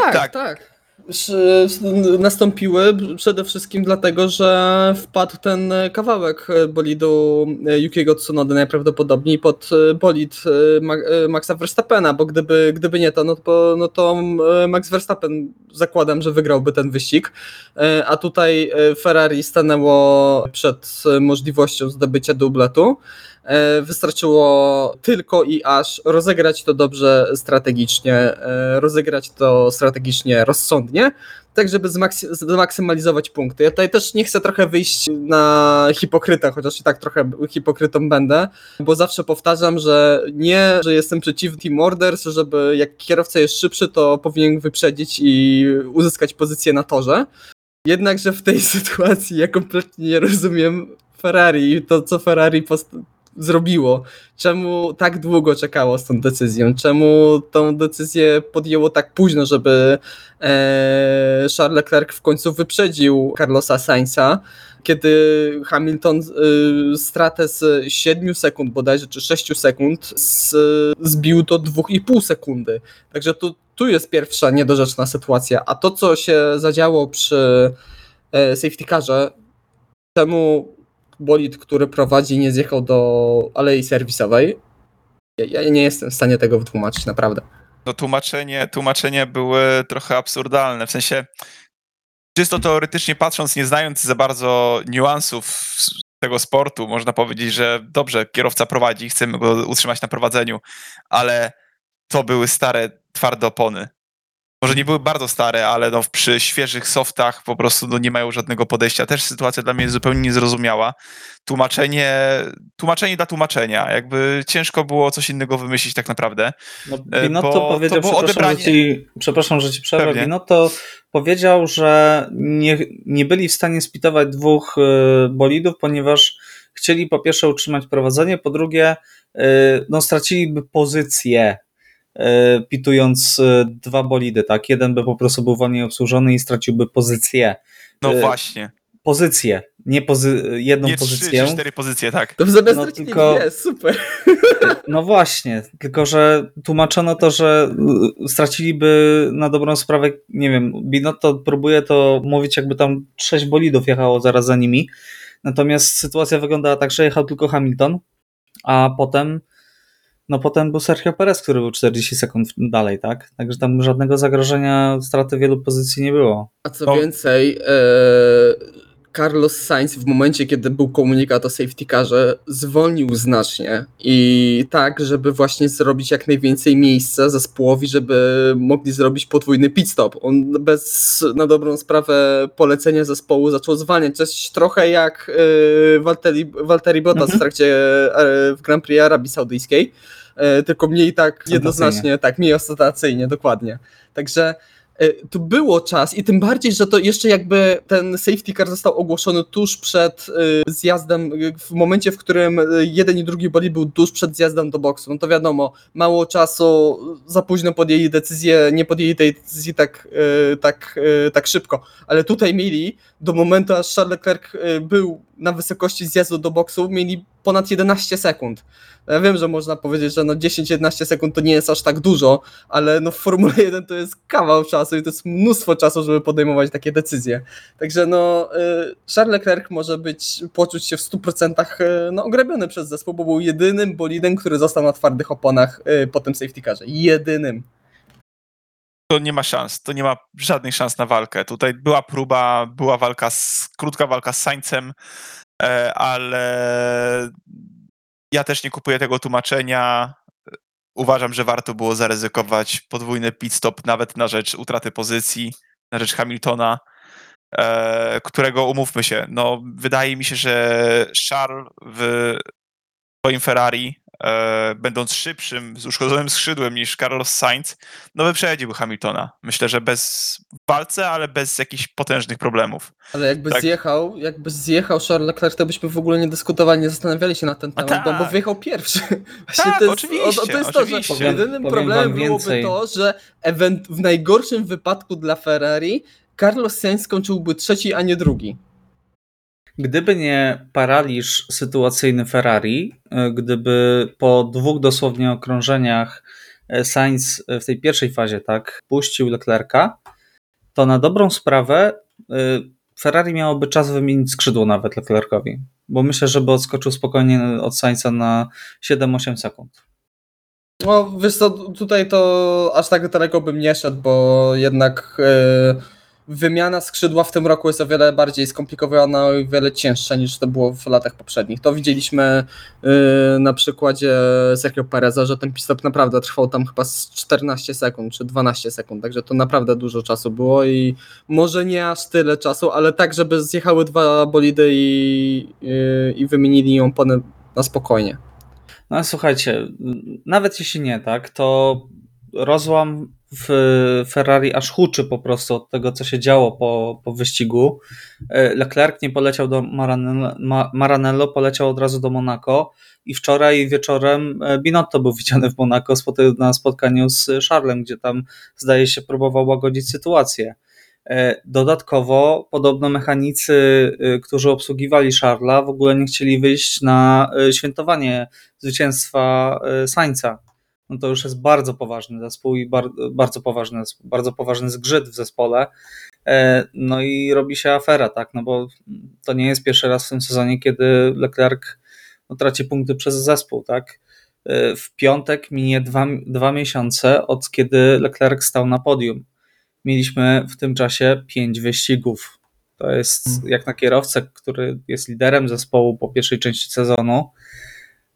Tak, 0.00 0.12
Tak. 0.12 0.32
tak. 0.32 0.79
Nastąpiły 2.18 2.96
przede 3.16 3.44
wszystkim 3.44 3.84
dlatego, 3.84 4.28
że 4.28 4.94
wpadł 4.96 5.36
ten 5.42 5.72
kawałek 5.92 6.46
bolidu 6.68 7.46
Yukiego 7.78 8.14
Tsunody 8.14 8.54
najprawdopodobniej 8.54 9.38
pod 9.38 9.70
bolid 10.00 10.42
Ma- 10.82 11.28
Maxa 11.28 11.54
Verstappena, 11.54 12.14
bo 12.14 12.26
gdyby, 12.26 12.72
gdyby 12.76 13.00
nie 13.00 13.12
to, 13.12 13.24
no 13.24 13.36
to, 13.36 13.74
no 13.78 13.88
to 13.88 14.22
Max 14.68 14.90
Verstappen 14.90 15.52
zakładam, 15.72 16.22
że 16.22 16.32
wygrałby 16.32 16.72
ten 16.72 16.90
wyścig, 16.90 17.32
a 18.06 18.16
tutaj 18.16 18.72
Ferrari 19.00 19.42
stanęło 19.42 20.48
przed 20.52 21.02
możliwością 21.20 21.90
zdobycia 21.90 22.34
dubletu. 22.34 22.96
E, 23.50 23.82
Wystarczyło 23.82 24.96
tylko 25.02 25.42
i 25.42 25.64
aż 25.64 26.02
rozegrać 26.04 26.64
to 26.64 26.74
dobrze 26.74 27.26
strategicznie, 27.34 28.14
e, 28.14 28.80
rozegrać 28.80 29.30
to 29.30 29.70
strategicznie 29.70 30.44
rozsądnie, 30.44 31.12
tak 31.54 31.68
żeby 31.68 31.88
zmaksy- 31.88 32.34
zmaksymalizować 32.34 33.30
punkty. 33.30 33.64
Ja 33.64 33.70
tutaj 33.70 33.90
też 33.90 34.14
nie 34.14 34.24
chcę 34.24 34.40
trochę 34.40 34.66
wyjść 34.66 35.06
na 35.20 35.88
hipokryta, 35.94 36.50
chociaż 36.50 36.80
i 36.80 36.82
tak 36.82 36.98
trochę 36.98 37.30
hipokrytą 37.48 38.08
będę, 38.08 38.48
bo 38.80 38.94
zawsze 38.94 39.24
powtarzam, 39.24 39.78
że 39.78 40.24
nie, 40.32 40.80
że 40.84 40.94
jestem 40.94 41.20
przeciwny 41.20 41.58
Team 41.58 41.80
Orders, 41.80 42.22
żeby 42.22 42.74
jak 42.76 42.96
kierowca 42.96 43.40
jest 43.40 43.60
szybszy, 43.60 43.88
to 43.88 44.18
powinien 44.18 44.60
wyprzedzić 44.60 45.20
i 45.22 45.66
uzyskać 45.92 46.34
pozycję 46.34 46.72
na 46.72 46.82
torze. 46.82 47.26
Jednakże 47.86 48.32
w 48.32 48.42
tej 48.42 48.60
sytuacji 48.74 49.36
ja 49.36 49.48
kompletnie 49.48 50.08
nie 50.08 50.20
rozumiem 50.20 50.96
Ferrari 51.22 51.72
i 51.72 51.82
to, 51.82 52.02
co 52.02 52.18
Ferrari 52.18 52.62
zrobiło. 53.36 54.02
Czemu 54.36 54.94
tak 54.94 55.18
długo 55.18 55.54
czekało 55.54 55.98
z 55.98 56.04
tą 56.04 56.20
decyzją? 56.20 56.74
Czemu 56.74 57.40
tą 57.50 57.76
decyzję 57.76 58.42
podjęło 58.52 58.90
tak 58.90 59.14
późno, 59.14 59.46
żeby 59.46 59.98
e, 60.40 61.46
Charles 61.56 61.76
Leclerc 61.76 62.12
w 62.12 62.22
końcu 62.22 62.52
wyprzedził 62.52 63.34
Carlosa 63.38 63.78
Sainza, 63.78 64.40
kiedy 64.82 65.60
Hamilton 65.66 66.20
y, 66.94 66.98
stratę 66.98 67.48
z 67.48 67.88
7 67.92 68.34
sekund 68.34 68.72
bodajże, 68.72 69.06
czy 69.06 69.20
6 69.20 69.58
sekund 69.58 70.12
z, 70.16 70.54
zbił 71.00 71.42
do 71.42 71.58
2,5 71.58 72.20
sekundy. 72.20 72.80
Także 73.12 73.34
tu, 73.34 73.54
tu 73.74 73.88
jest 73.88 74.10
pierwsza 74.10 74.50
niedorzeczna 74.50 75.06
sytuacja. 75.06 75.64
A 75.66 75.74
to, 75.74 75.90
co 75.90 76.16
się 76.16 76.42
zadziało 76.56 77.06
przy 77.06 77.72
e, 78.32 78.56
safety 78.56 78.84
carze, 78.84 79.30
czemu 80.18 80.68
bolid, 81.20 81.58
który 81.58 81.86
prowadzi, 81.86 82.38
nie 82.38 82.52
zjechał 82.52 82.82
do 82.82 83.50
alei 83.54 83.82
serwisowej. 83.82 84.58
Ja, 85.38 85.70
nie 85.70 85.82
jestem 85.82 86.10
w 86.10 86.14
stanie 86.14 86.38
tego 86.38 86.58
wytłumaczyć, 86.58 87.06
naprawdę. 87.06 87.42
no 87.86 87.92
tłumaczenie, 87.92 88.68
tłumaczenie 88.72 89.26
były 89.26 89.84
trochę 89.88 90.16
absurdalne. 90.16 90.86
W 90.86 90.90
sensie, 90.90 91.26
czysto 92.38 92.58
teoretycznie 92.58 93.14
patrząc, 93.14 93.56
nie 93.56 93.66
znając 93.66 94.02
za 94.02 94.14
bardzo 94.14 94.80
niuansów 94.86 95.62
tego 96.22 96.38
sportu, 96.38 96.88
można 96.88 97.12
powiedzieć, 97.12 97.52
że 97.52 97.80
dobrze, 97.82 98.26
kierowca 98.26 98.66
prowadzi, 98.66 99.08
chcemy 99.08 99.38
go 99.38 99.66
utrzymać 99.66 100.02
na 100.02 100.08
prowadzeniu, 100.08 100.60
ale 101.10 101.52
to 102.08 102.24
były 102.24 102.48
stare, 102.48 102.90
twarde 103.12 103.46
opony. 103.46 103.88
Może 104.62 104.74
nie 104.74 104.84
były 104.84 104.98
bardzo 104.98 105.28
stare, 105.28 105.68
ale 105.68 105.90
no, 105.90 106.00
przy 106.12 106.40
świeżych 106.40 106.88
softach 106.88 107.42
po 107.44 107.56
prostu 107.56 107.86
no, 107.86 107.98
nie 107.98 108.10
mają 108.10 108.30
żadnego 108.32 108.66
podejścia. 108.66 109.06
Też 109.06 109.22
sytuacja 109.22 109.62
dla 109.62 109.74
mnie 109.74 109.82
jest 109.82 109.92
zupełnie 109.92 110.20
niezrozumiała. 110.20 110.94
Tłumaczenie, 111.44 112.14
tłumaczenie 112.76 113.16
dla 113.16 113.26
tłumaczenia. 113.26 113.92
Jakby 113.92 114.44
ciężko 114.48 114.84
było 114.84 115.10
coś 115.10 115.30
innego 115.30 115.58
wymyślić 115.58 115.94
tak 115.94 116.08
naprawdę. 116.08 116.52
No, 116.86 116.98
E, 117.12 117.22
Binotto 117.22 117.52
bo 117.60 117.68
powiedział, 117.74 118.00
to 118.00 118.08
przepraszam, 118.08 118.24
odebranie- 118.24 118.58
że 118.58 118.64
ci, 118.64 119.06
przepraszam, 119.18 119.60
że 119.60 119.70
ci 119.70 119.82
przerwę, 119.82 120.06
Pewnie. 120.06 120.22
Binotto 120.22 120.70
powiedział, 121.10 121.66
że 121.66 122.26
nie, 122.32 122.78
nie 123.06 123.24
byli 123.24 123.48
w 123.48 123.52
stanie 123.52 123.80
spitować 123.80 124.28
dwóch 124.28 124.76
e, 124.78 125.28
bolidów, 125.28 125.74
ponieważ 125.80 126.36
chcieli 126.74 127.06
po 127.06 127.18
pierwsze 127.18 127.48
utrzymać 127.48 127.86
prowadzenie, 127.86 128.38
po 128.38 128.50
drugie 128.50 128.96
e, 129.34 129.44
no, 129.88 130.00
straciliby 130.00 130.62
pozycję 130.62 131.56
pitując 132.68 133.38
e, 133.38 133.64
dwa 133.82 134.02
bolidy, 134.02 134.42
tak? 134.42 134.68
Jeden 134.68 134.94
by 134.94 135.04
po 135.04 135.16
prostu 135.16 135.42
był 135.42 135.56
wolniej 135.56 135.82
obsłużony 135.82 136.34
i 136.34 136.38
straciłby 136.38 136.86
pozycję. 136.86 137.56
No 138.02 138.12
E, 138.14 138.20
właśnie. 138.20 138.70
Pozycję, 139.02 139.62
nie 139.86 140.02
pozy- 140.02 140.42
jedną 140.56 140.88
Nie 140.88 140.96
trzy 140.96 141.04
pozycję. 141.08 141.46
czy 141.46 141.52
cztery 141.52 141.72
pozycje, 141.72 142.12
tak. 142.12 142.34
To 142.34 142.46
zamiast 142.46 142.76
No, 142.76 142.86
tylko- 142.86 143.34
dwie, 143.40 143.50
super. 143.50 143.96
No 144.88 145.02
właśnie, 145.02 145.62
tylko 145.78 146.06
że 146.06 146.50
tłumaczono 146.64 147.14
to, 147.14 147.30
że 147.30 147.74
straciliby 148.28 149.28
na 149.32 149.50
dobrą 149.50 149.76
sprawę, 149.76 150.10
nie 150.28 150.50
wiem, 150.50 150.72
Binotto 150.84 151.34
próbuje 151.34 151.82
to 151.82 152.20
mówić, 152.24 152.56
jakby 152.56 152.74
tam 152.74 153.06
sześć 153.16 153.44
bolidów 153.46 153.88
jechało 153.88 154.20
zaraz 154.20 154.46
za 154.46 154.56
nimi. 154.56 154.88
Natomiast 155.44 155.86
sytuacja 155.96 156.38
wyglądała 156.38 156.76
tak, 156.76 156.90
że 156.90 157.04
jechał 157.04 157.24
tylko 157.24 157.48
Hamilton, 157.48 157.98
a 158.64 158.90
potem 158.98 159.40
no 160.30 160.38
potem 160.38 160.70
był 160.70 160.80
Sergio 160.80 161.12
Perez, 161.12 161.42
który 161.42 161.60
był 161.60 161.70
40 161.70 162.16
sekund 162.16 162.48
dalej, 162.58 162.98
tak? 162.98 163.30
Także 163.36 163.58
tam 163.58 163.82
żadnego 163.82 164.18
zagrożenia, 164.18 164.98
straty 165.02 165.38
wielu 165.38 165.62
pozycji 165.62 166.02
nie 166.02 166.12
było. 166.12 166.50
A 166.64 166.70
co 166.70 166.84
No. 166.84 166.94
więcej, 166.94 167.58
e, 167.66 167.70
Carlos 169.16 169.56
Sainz 169.56 169.94
w 169.94 170.06
momencie, 170.06 170.46
kiedy 170.46 170.70
był 170.70 170.88
komunikat 170.88 171.44
o 171.44 171.50
safety 171.50 171.86
carze, 171.90 172.38
zwolnił 172.46 173.14
znacznie 173.14 173.84
i 173.98 174.64
tak, 174.70 175.00
żeby 175.00 175.32
właśnie 175.32 175.68
zrobić 175.68 176.10
jak 176.10 176.28
najwięcej 176.28 176.76
miejsca 176.76 177.28
zespołowi, 177.28 177.86
żeby 177.86 178.52
mogli 178.56 178.92
zrobić 178.92 179.26
podwójny 179.26 179.70
pit 179.70 179.90
stop. 179.90 180.16
On 180.22 180.52
bez 180.52 181.24
na 181.34 181.46
dobrą 181.46 181.76
sprawę 181.76 182.48
polecenia 182.56 183.04
zespołu 183.04 183.50
zaczął 183.50 183.76
zwalniać. 183.76 184.16
Coś 184.16 184.50
trochę 184.50 184.88
jak 184.90 185.30
e, 185.96 186.00
Valtteri, 186.00 186.52
Valtteri 186.64 187.02
Bottas 187.02 187.22
Mhm. 187.22 187.38
w 187.38 187.40
trakcie 187.40 187.66
e, 188.16 188.56
w 188.56 188.62
Grand 188.62 188.84
Prix 188.84 189.00
Arabii 189.02 189.28
Saudyjskiej, 189.28 189.92
tylko 190.66 190.88
mniej 190.88 191.14
tak 191.14 191.44
jednoznacznie, 191.48 192.18
tak, 192.18 192.38
mniej 192.38 192.54
ostentacyjnie, 192.54 193.26
dokładnie. 193.26 193.78
Także 194.14 194.54
e, 194.98 195.12
tu 195.12 195.40
było 195.40 195.80
czas 195.80 196.14
i 196.14 196.24
tym 196.24 196.40
bardziej, 196.40 196.72
że 196.72 196.86
to 196.86 196.98
jeszcze 196.98 197.28
jakby 197.28 197.78
ten 197.86 198.18
safety 198.18 198.52
car 198.52 198.70
został 198.70 198.96
ogłoszony 198.96 199.44
tuż 199.44 199.76
przed 199.76 200.26
e, 200.66 200.72
zjazdem, 200.72 201.32
e, 201.32 201.58
w 201.58 201.70
momencie, 201.70 202.12
w 202.12 202.18
którym 202.18 202.58
e, 202.58 202.64
jeden 202.80 203.18
i 203.18 203.24
drugi 203.24 203.50
bolid 203.50 203.72
był 203.72 203.86
tuż 203.86 204.12
przed 204.12 204.36
zjazdem 204.36 204.70
do 204.70 204.78
boksu. 204.78 205.12
No 205.12 205.18
to 205.18 205.28
wiadomo, 205.28 205.72
mało 205.94 206.26
czasu, 206.26 206.98
za 207.26 207.42
późno 207.42 207.72
podjęli 207.72 208.10
decyzję, 208.10 208.70
nie 208.72 208.84
podjęli 208.84 209.16
tej 209.16 209.34
decyzji 209.34 209.74
tak, 209.74 210.08
e, 210.52 210.56
tak, 210.56 210.98
e, 211.26 211.30
tak 211.30 211.46
szybko. 211.46 211.82
Ale 212.06 212.24
tutaj 212.24 212.54
mieli 212.54 212.96
do 213.20 213.32
momentu, 213.32 213.74
aż 213.74 213.94
Charles 213.94 214.10
Leclerc 214.10 214.42
e, 214.54 214.80
był 214.80 215.20
na 215.38 215.52
wysokości 215.52 216.06
zjazdu 216.06 216.38
do 216.38 216.50
boksu, 216.50 216.88
mieli 216.88 217.24
ponad 217.42 217.70
11 217.70 218.16
sekund. 218.16 218.64
Ja 219.06 219.20
wiem, 219.20 219.36
że 219.36 219.48
można 219.48 219.76
powiedzieć, 219.76 220.14
że 220.14 220.24
no 220.24 220.34
10-11 220.34 221.04
sekund 221.04 221.34
to 221.34 221.40
nie 221.40 221.52
jest 221.52 221.70
aż 221.70 221.82
tak 221.82 222.00
dużo, 222.00 222.40
ale 222.68 223.00
no 223.00 223.10
w 223.10 223.16
Formule 223.16 223.54
1 223.56 223.86
to 223.86 223.94
jest 223.94 224.16
kawał 224.26 224.64
czasu 224.64 224.96
i 224.96 225.02
to 225.02 225.10
jest 225.10 225.24
mnóstwo 225.24 225.76
czasu, 225.76 226.02
żeby 226.02 226.20
podejmować 226.20 226.70
takie 226.70 226.92
decyzje. 226.92 227.40
Także 227.78 228.06
no 228.06 228.50
y, 228.56 228.94
Charles 229.14 229.32
Leclerc 229.32 229.70
może 229.70 229.98
być, 229.98 230.44
poczuć 230.52 230.86
się 230.86 230.96
w 230.96 231.00
100% 231.00 231.64
y, 231.80 232.12
no, 232.12 232.24
ograbiony 232.24 232.68
przez 232.68 232.88
zespół, 232.88 233.14
bo 233.14 233.24
był 233.24 233.40
jedynym 233.40 233.96
bolidem, 233.96 234.36
który 234.36 234.58
został 234.58 234.82
na 234.82 234.92
twardych 234.92 235.30
oponach 235.30 235.80
y, 236.02 236.06
po 236.06 236.20
tym 236.20 236.34
safety 236.34 236.62
carze. 236.62 236.84
Jedynym. 236.86 237.62
to 239.10 239.18
nie 239.18 239.32
ma 239.32 239.42
szans, 239.42 239.82
to 239.82 239.92
nie 239.92 240.02
ma 240.02 240.16
żadnych 240.38 240.74
szans 240.74 240.98
na 240.98 241.06
walkę. 241.06 241.44
Tutaj 241.44 241.74
była 241.74 242.02
próba, 242.02 242.66
była 242.66 242.98
walka, 242.98 243.30
z, 243.30 243.68
krótka 243.76 244.06
walka 244.06 244.32
z 244.32 244.42
Sańcem, 244.42 244.92
ale 245.94 247.30
ja 248.34 248.44
też 248.44 248.64
nie 248.64 248.70
kupuję 248.70 248.98
tego 248.98 249.18
tłumaczenia. 249.18 250.14
Uważam, 250.94 251.32
że 251.32 251.44
warto 251.44 251.74
było 251.74 251.94
zaryzykować 251.94 252.80
podwójny 252.80 253.32
pit 253.32 253.52
stop 253.52 253.86
nawet 253.86 254.16
na 254.16 254.28
rzecz 254.28 254.54
utraty 254.54 254.90
pozycji, 254.90 255.52
na 255.92 255.98
rzecz 255.98 256.14
Hamiltona, 256.14 256.78
e, 257.56 258.20
którego 258.20 258.64
umówmy 258.64 259.04
się, 259.04 259.26
no 259.28 259.62
wydaje 259.74 260.16
mi 260.16 260.24
się, 260.24 260.36
że 260.36 261.06
Charles 261.28 261.68
w 261.86 262.36
swoim 263.26 263.40
Ferrari, 263.40 263.99
e, 264.24 264.74
będąc 264.74 265.12
szybszym, 265.12 265.76
z 265.76 265.86
uszkodzonym 265.86 266.30
skrzydłem 266.30 266.74
niż 266.74 266.96
Carlos 266.96 267.30
Sainz, 267.30 267.76
no 268.14 268.24
wyprzedził 268.24 268.72
Hamiltona. 268.72 269.30
Myślę, 269.42 269.68
że 269.68 269.80
bez 269.80 270.38
walce, 270.68 271.10
ale 271.10 271.28
bez 271.28 271.58
jakichś 271.58 271.88
potężnych 271.88 272.38
problemów. 272.38 272.92
Ale 273.12 273.26
jakby 273.26 273.50
Tak. 273.50 273.60
zjechał, 273.60 274.16
jakby 274.16 274.50
zjechał 274.50 275.00
Charles 275.08 275.26
Leclerc, 275.26 275.56
to 275.56 275.66
byśmy 275.66 275.88
w 275.88 275.98
ogóle 275.98 276.18
nie 276.18 276.28
dyskutowali, 276.28 276.80
nie 276.80 276.90
zastanawiali 276.90 277.34
się 277.34 277.46
na 277.46 277.54
ten 277.54 277.72
temat, 277.72 278.06
no 278.06 278.12
bo 278.12 278.18
tak. 278.18 278.30
wyjechał 278.30 278.56
pierwszy. 278.56 279.00
Właśnie 279.46 279.64
Tak, 279.64 279.78
to 279.78 279.84
jest, 279.84 279.92
oczywiście, 279.94 280.42
o, 280.42 280.46
to 280.46 280.58
jest 280.58 280.72
to, 280.72 280.86
że 280.86 280.96
oczywiście. 280.96 281.24
jedynym 281.24 281.62
Powiem 281.62 281.72
problemem 281.72 282.12
byłoby 282.12 282.62
to, 282.62 282.86
że 282.86 283.14
event, 283.42 283.88
w 283.88 284.00
najgorszym 284.00 284.64
wypadku 284.64 285.16
dla 285.16 285.36
Ferrari 285.36 286.04
Carlos 286.40 286.78
Sainz 286.78 287.02
skończyłby 287.02 287.54
trzeci, 287.54 287.94
a 287.94 288.02
nie 288.02 288.16
drugi. 288.16 288.56
Gdyby 289.80 290.16
nie 290.16 290.66
paraliż 290.72 291.46
sytuacyjny 291.50 292.24
Ferrari, 292.24 292.94
e, 293.10 293.30
gdyby 293.30 294.08
po 294.18 294.44
dwóch 294.44 294.80
dosłownie 294.80 295.32
okrążeniach 295.32 296.22
e, 296.68 296.84
Sainz 296.84 297.44
w 297.48 297.64
tej 297.64 297.80
pierwszej 297.80 298.12
fazie 298.12 298.40
tak 298.40 298.80
puścił 298.88 299.28
Leclerca, 299.28 299.98
to 300.74 300.86
na 300.86 300.98
dobrą 300.98 301.30
sprawę 301.30 301.92
e, 302.30 302.34
Ferrari 303.00 303.32
miałoby 303.32 303.66
czas 303.66 303.90
wymienić 303.90 304.32
skrzydło 304.32 304.66
nawet 304.66 304.96
Leclercowi, 304.96 305.58
bo 305.88 306.02
myślę, 306.02 306.28
że 306.28 306.40
by 306.40 306.52
odskoczył 306.52 306.92
spokojnie 306.92 307.40
od 307.60 307.78
Sainza 307.78 308.10
na 308.10 308.48
7-8 308.90 309.36
sekund. 309.36 309.82
No 310.84 311.18
wiesz 311.18 311.36
co, 311.36 311.50
tutaj 311.50 312.08
to 312.08 312.72
aż 312.74 312.88
tak 312.88 313.08
daleko 313.08 313.40
bym 313.40 313.58
nie 313.58 313.74
szedł, 313.74 314.02
bo 314.02 314.54
jednak 314.54 315.16
e, 315.18 315.99
wymiana 316.30 316.80
skrzydła 316.80 317.24
w 317.24 317.32
tym 317.32 317.46
roku 317.46 317.68
jest 317.68 317.80
o 317.80 317.86
wiele 317.86 318.12
bardziej 318.12 318.46
skomplikowana 318.46 319.26
o 319.26 319.30
wiele 319.48 319.72
cięższa 319.72 320.16
niż 320.16 320.38
to 320.38 320.46
było 320.46 320.72
w 320.74 320.86
latach 320.86 321.14
poprzednich. 321.14 321.60
To 321.60 321.74
widzieliśmy 321.74 322.22
e, 322.22 322.46
na 323.38 323.52
przykładzie 323.52 324.14
Sergio 324.56 324.84
Pereza, 324.84 325.26
że 325.26 325.36
ten 325.36 325.52
pistop 325.52 325.84
naprawdę 325.84 326.20
trwał 326.20 326.48
tam 326.48 326.66
chyba 326.66 326.84
z 326.84 327.10
14 327.10 327.74
sekund 327.74 328.12
czy 328.12 328.24
12 328.24 328.70
sekund, 328.70 329.02
także 329.02 329.22
to 329.22 329.34
naprawdę 329.34 329.76
dużo 329.76 330.02
czasu 330.02 330.30
było 330.30 330.64
i 330.64 330.94
może 331.28 331.64
nie 331.64 331.88
aż 331.88 332.08
tyle 332.08 332.36
czasu, 332.36 332.70
ale 332.70 332.92
tak, 332.92 333.14
żeby 333.14 333.42
zjechały 333.42 333.84
dwa 333.84 334.26
bolidy 334.26 334.68
i, 334.72 335.48
i, 335.62 335.70
i 336.16 336.26
wymienili 336.26 336.74
ją 336.74 336.92
pone 336.92 337.20
na 337.56 337.62
spokojnie. 337.62 338.16
No 338.90 339.04
słuchajcie, 339.04 339.68
nawet 340.26 340.58
jeśli 340.58 340.80
nie, 340.80 341.00
tak, 341.00 341.30
to 341.30 341.76
rozłam 342.34 343.19
w 343.32 343.48
Ferrari 344.10 344.54
aż 344.54 344.70
huczy 344.70 345.04
po 345.04 345.18
prostu 345.18 345.54
od 345.54 345.70
tego, 345.70 345.92
co 345.92 346.04
się 346.04 346.18
działo 346.18 346.52
po, 346.52 347.00
po 347.04 347.12
wyścigu. 347.12 347.80
E, 348.30 348.54
Leclerc 348.54 349.02
nie 349.02 349.10
poleciał 349.10 349.48
do 349.48 349.62
Maranello, 349.62 350.34
Ma- 350.38 350.70
Maranello, 350.74 351.28
poleciał 351.28 351.68
od 351.68 351.78
razu 351.80 352.00
do 352.00 352.10
Monaco 352.10 352.70
i 353.04 353.14
wczoraj 353.14 353.68
wieczorem 353.68 354.42
e, 354.42 354.58
Binotto 354.58 355.00
był 355.00 355.12
widziany 355.14 355.50
w 355.50 355.58
Monaco 355.58 355.94
na 356.38 356.52
spotkaniu 356.52 357.08
z 357.08 357.30
Charlem, 357.48 357.82
gdzie 357.82 357.98
tam 357.98 358.22
zdaje 358.56 358.86
się 358.86 359.02
próbował 359.02 359.46
łagodzić 359.46 359.90
sytuację. 359.90 360.54
E, 361.06 361.40
Dodatkowo 361.44 362.48
podobno 362.50 362.88
mechanicy, 362.88 363.52
którzy 364.22 364.50
obsługiwali 364.50 365.12
Charla 365.12 365.62
w 365.62 365.68
ogóle 365.68 365.94
nie 365.94 366.06
chcieli 366.06 366.40
wyjść 366.40 366.80
na 366.80 367.30
świętowanie 367.52 368.28
zwycięstwa 368.58 369.58
Sańca. 369.86 370.49
No 370.90 370.98
to 370.98 371.08
już 371.08 371.24
jest 371.24 371.40
bardzo 371.40 371.74
poważny 371.74 372.20
zespół 372.20 372.56
i 372.56 372.68
bar, 372.68 372.84
bardzo 373.12 373.42
poważny 373.42 373.82
bardzo 374.04 374.32
poważny 374.32 374.70
zgrzyt 374.70 375.08
w 375.08 375.14
zespole. 375.14 375.66
E, 376.26 376.64
No 376.74 377.02
i 377.02 377.34
robi 377.34 377.56
się 377.56 377.70
afera, 377.72 378.08
tak, 378.08 378.30
no 378.34 378.42
bo 378.42 378.68
to 379.24 379.32
nie 379.32 379.48
jest 379.48 379.64
pierwszy 379.64 379.88
raz 379.88 380.06
w 380.06 380.08
tym 380.08 380.20
sezonie, 380.20 380.58
kiedy 380.58 381.12
Leclerc 381.16 381.62
no, 382.30 382.36
traci 382.36 382.64
punkty 382.64 382.94
przez 382.94 383.14
zespół, 383.14 383.62
tak. 383.62 384.00
E, 384.44 384.76
W 384.76 384.94
piątek 384.96 385.50
minie 385.50 385.80
dwa, 385.80 386.06
dwa 386.26 386.52
miesiące 386.52 387.26
od 387.26 387.50
kiedy 387.50 387.98
Leclerc 388.00 388.44
stał 388.44 388.66
na 388.66 388.78
podium. 388.78 389.24
Mieliśmy 389.84 390.46
w 390.50 390.56
tym 390.56 390.74
czasie 390.74 391.24
pięć 391.26 391.60
wyścigów. 391.60 392.38
To 392.76 392.90
jest 392.90 393.48
jak 393.48 393.66
na 393.66 393.74
kierowcę, 393.74 394.22
który 394.34 394.78
jest 394.88 395.08
liderem 395.08 395.48
zespołu 395.48 395.98
po 395.98 396.08
pierwszej 396.08 396.38
części 396.38 396.70
sezonu, 396.70 397.30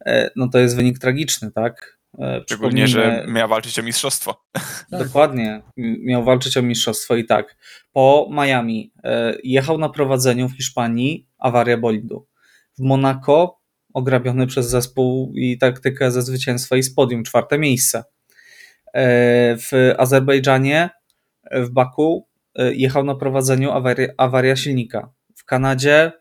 e, 0.07 0.31
no 0.37 0.49
to 0.49 0.59
jest 0.59 0.77
wynik 0.77 0.99
tragiczny, 0.99 1.51
tak? 1.53 1.99
E, 2.19 2.41
Szczególnie, 2.43 2.89
że 2.89 3.27
miał 3.29 3.49
walczyć 3.49 3.79
o 3.79 3.83
mistrzostwo. 3.83 4.45
Dokładnie. 4.91 5.63
M- 5.79 5.97
Miał 6.05 6.25
walczyć 6.25 6.57
o 6.57 6.63
mistrzostwo 6.63 7.17
i 7.17 7.25
tak. 7.25 7.57
Po 7.93 8.29
Miami 8.33 8.93
e, 9.05 9.35
jechał 9.45 9.79
na 9.79 9.89
prowadzeniu 9.89 10.49
w 10.49 10.57
Hiszpanii, 10.57 11.29
awaria 11.39 11.77
bolidu. 11.79 12.27
W 12.79 12.83
Monaco 12.83 13.61
ograbiony 13.95 14.47
przez 14.47 14.71
zespół 14.71 15.33
i 15.35 15.59
taktykę 15.59 16.11
ze 16.11 16.23
zwycięstwa 16.23 16.77
i 16.77 16.83
z 16.83 16.95
podium, 16.95 17.25
czwarte 17.25 17.59
miejsce. 17.59 18.05
E, 18.95 19.57
W 19.57 19.95
Azerbejdżanie, 19.99 20.91
w 21.53 21.71
Baku 21.71 22.29
jechał 22.75 23.05
na 23.05 23.15
prowadzeniu 23.15 23.71
awaria, 23.73 24.09
awaria 24.17 24.57
silnika. 24.57 25.13
W 25.37 25.45
Kanadzie 25.45 26.13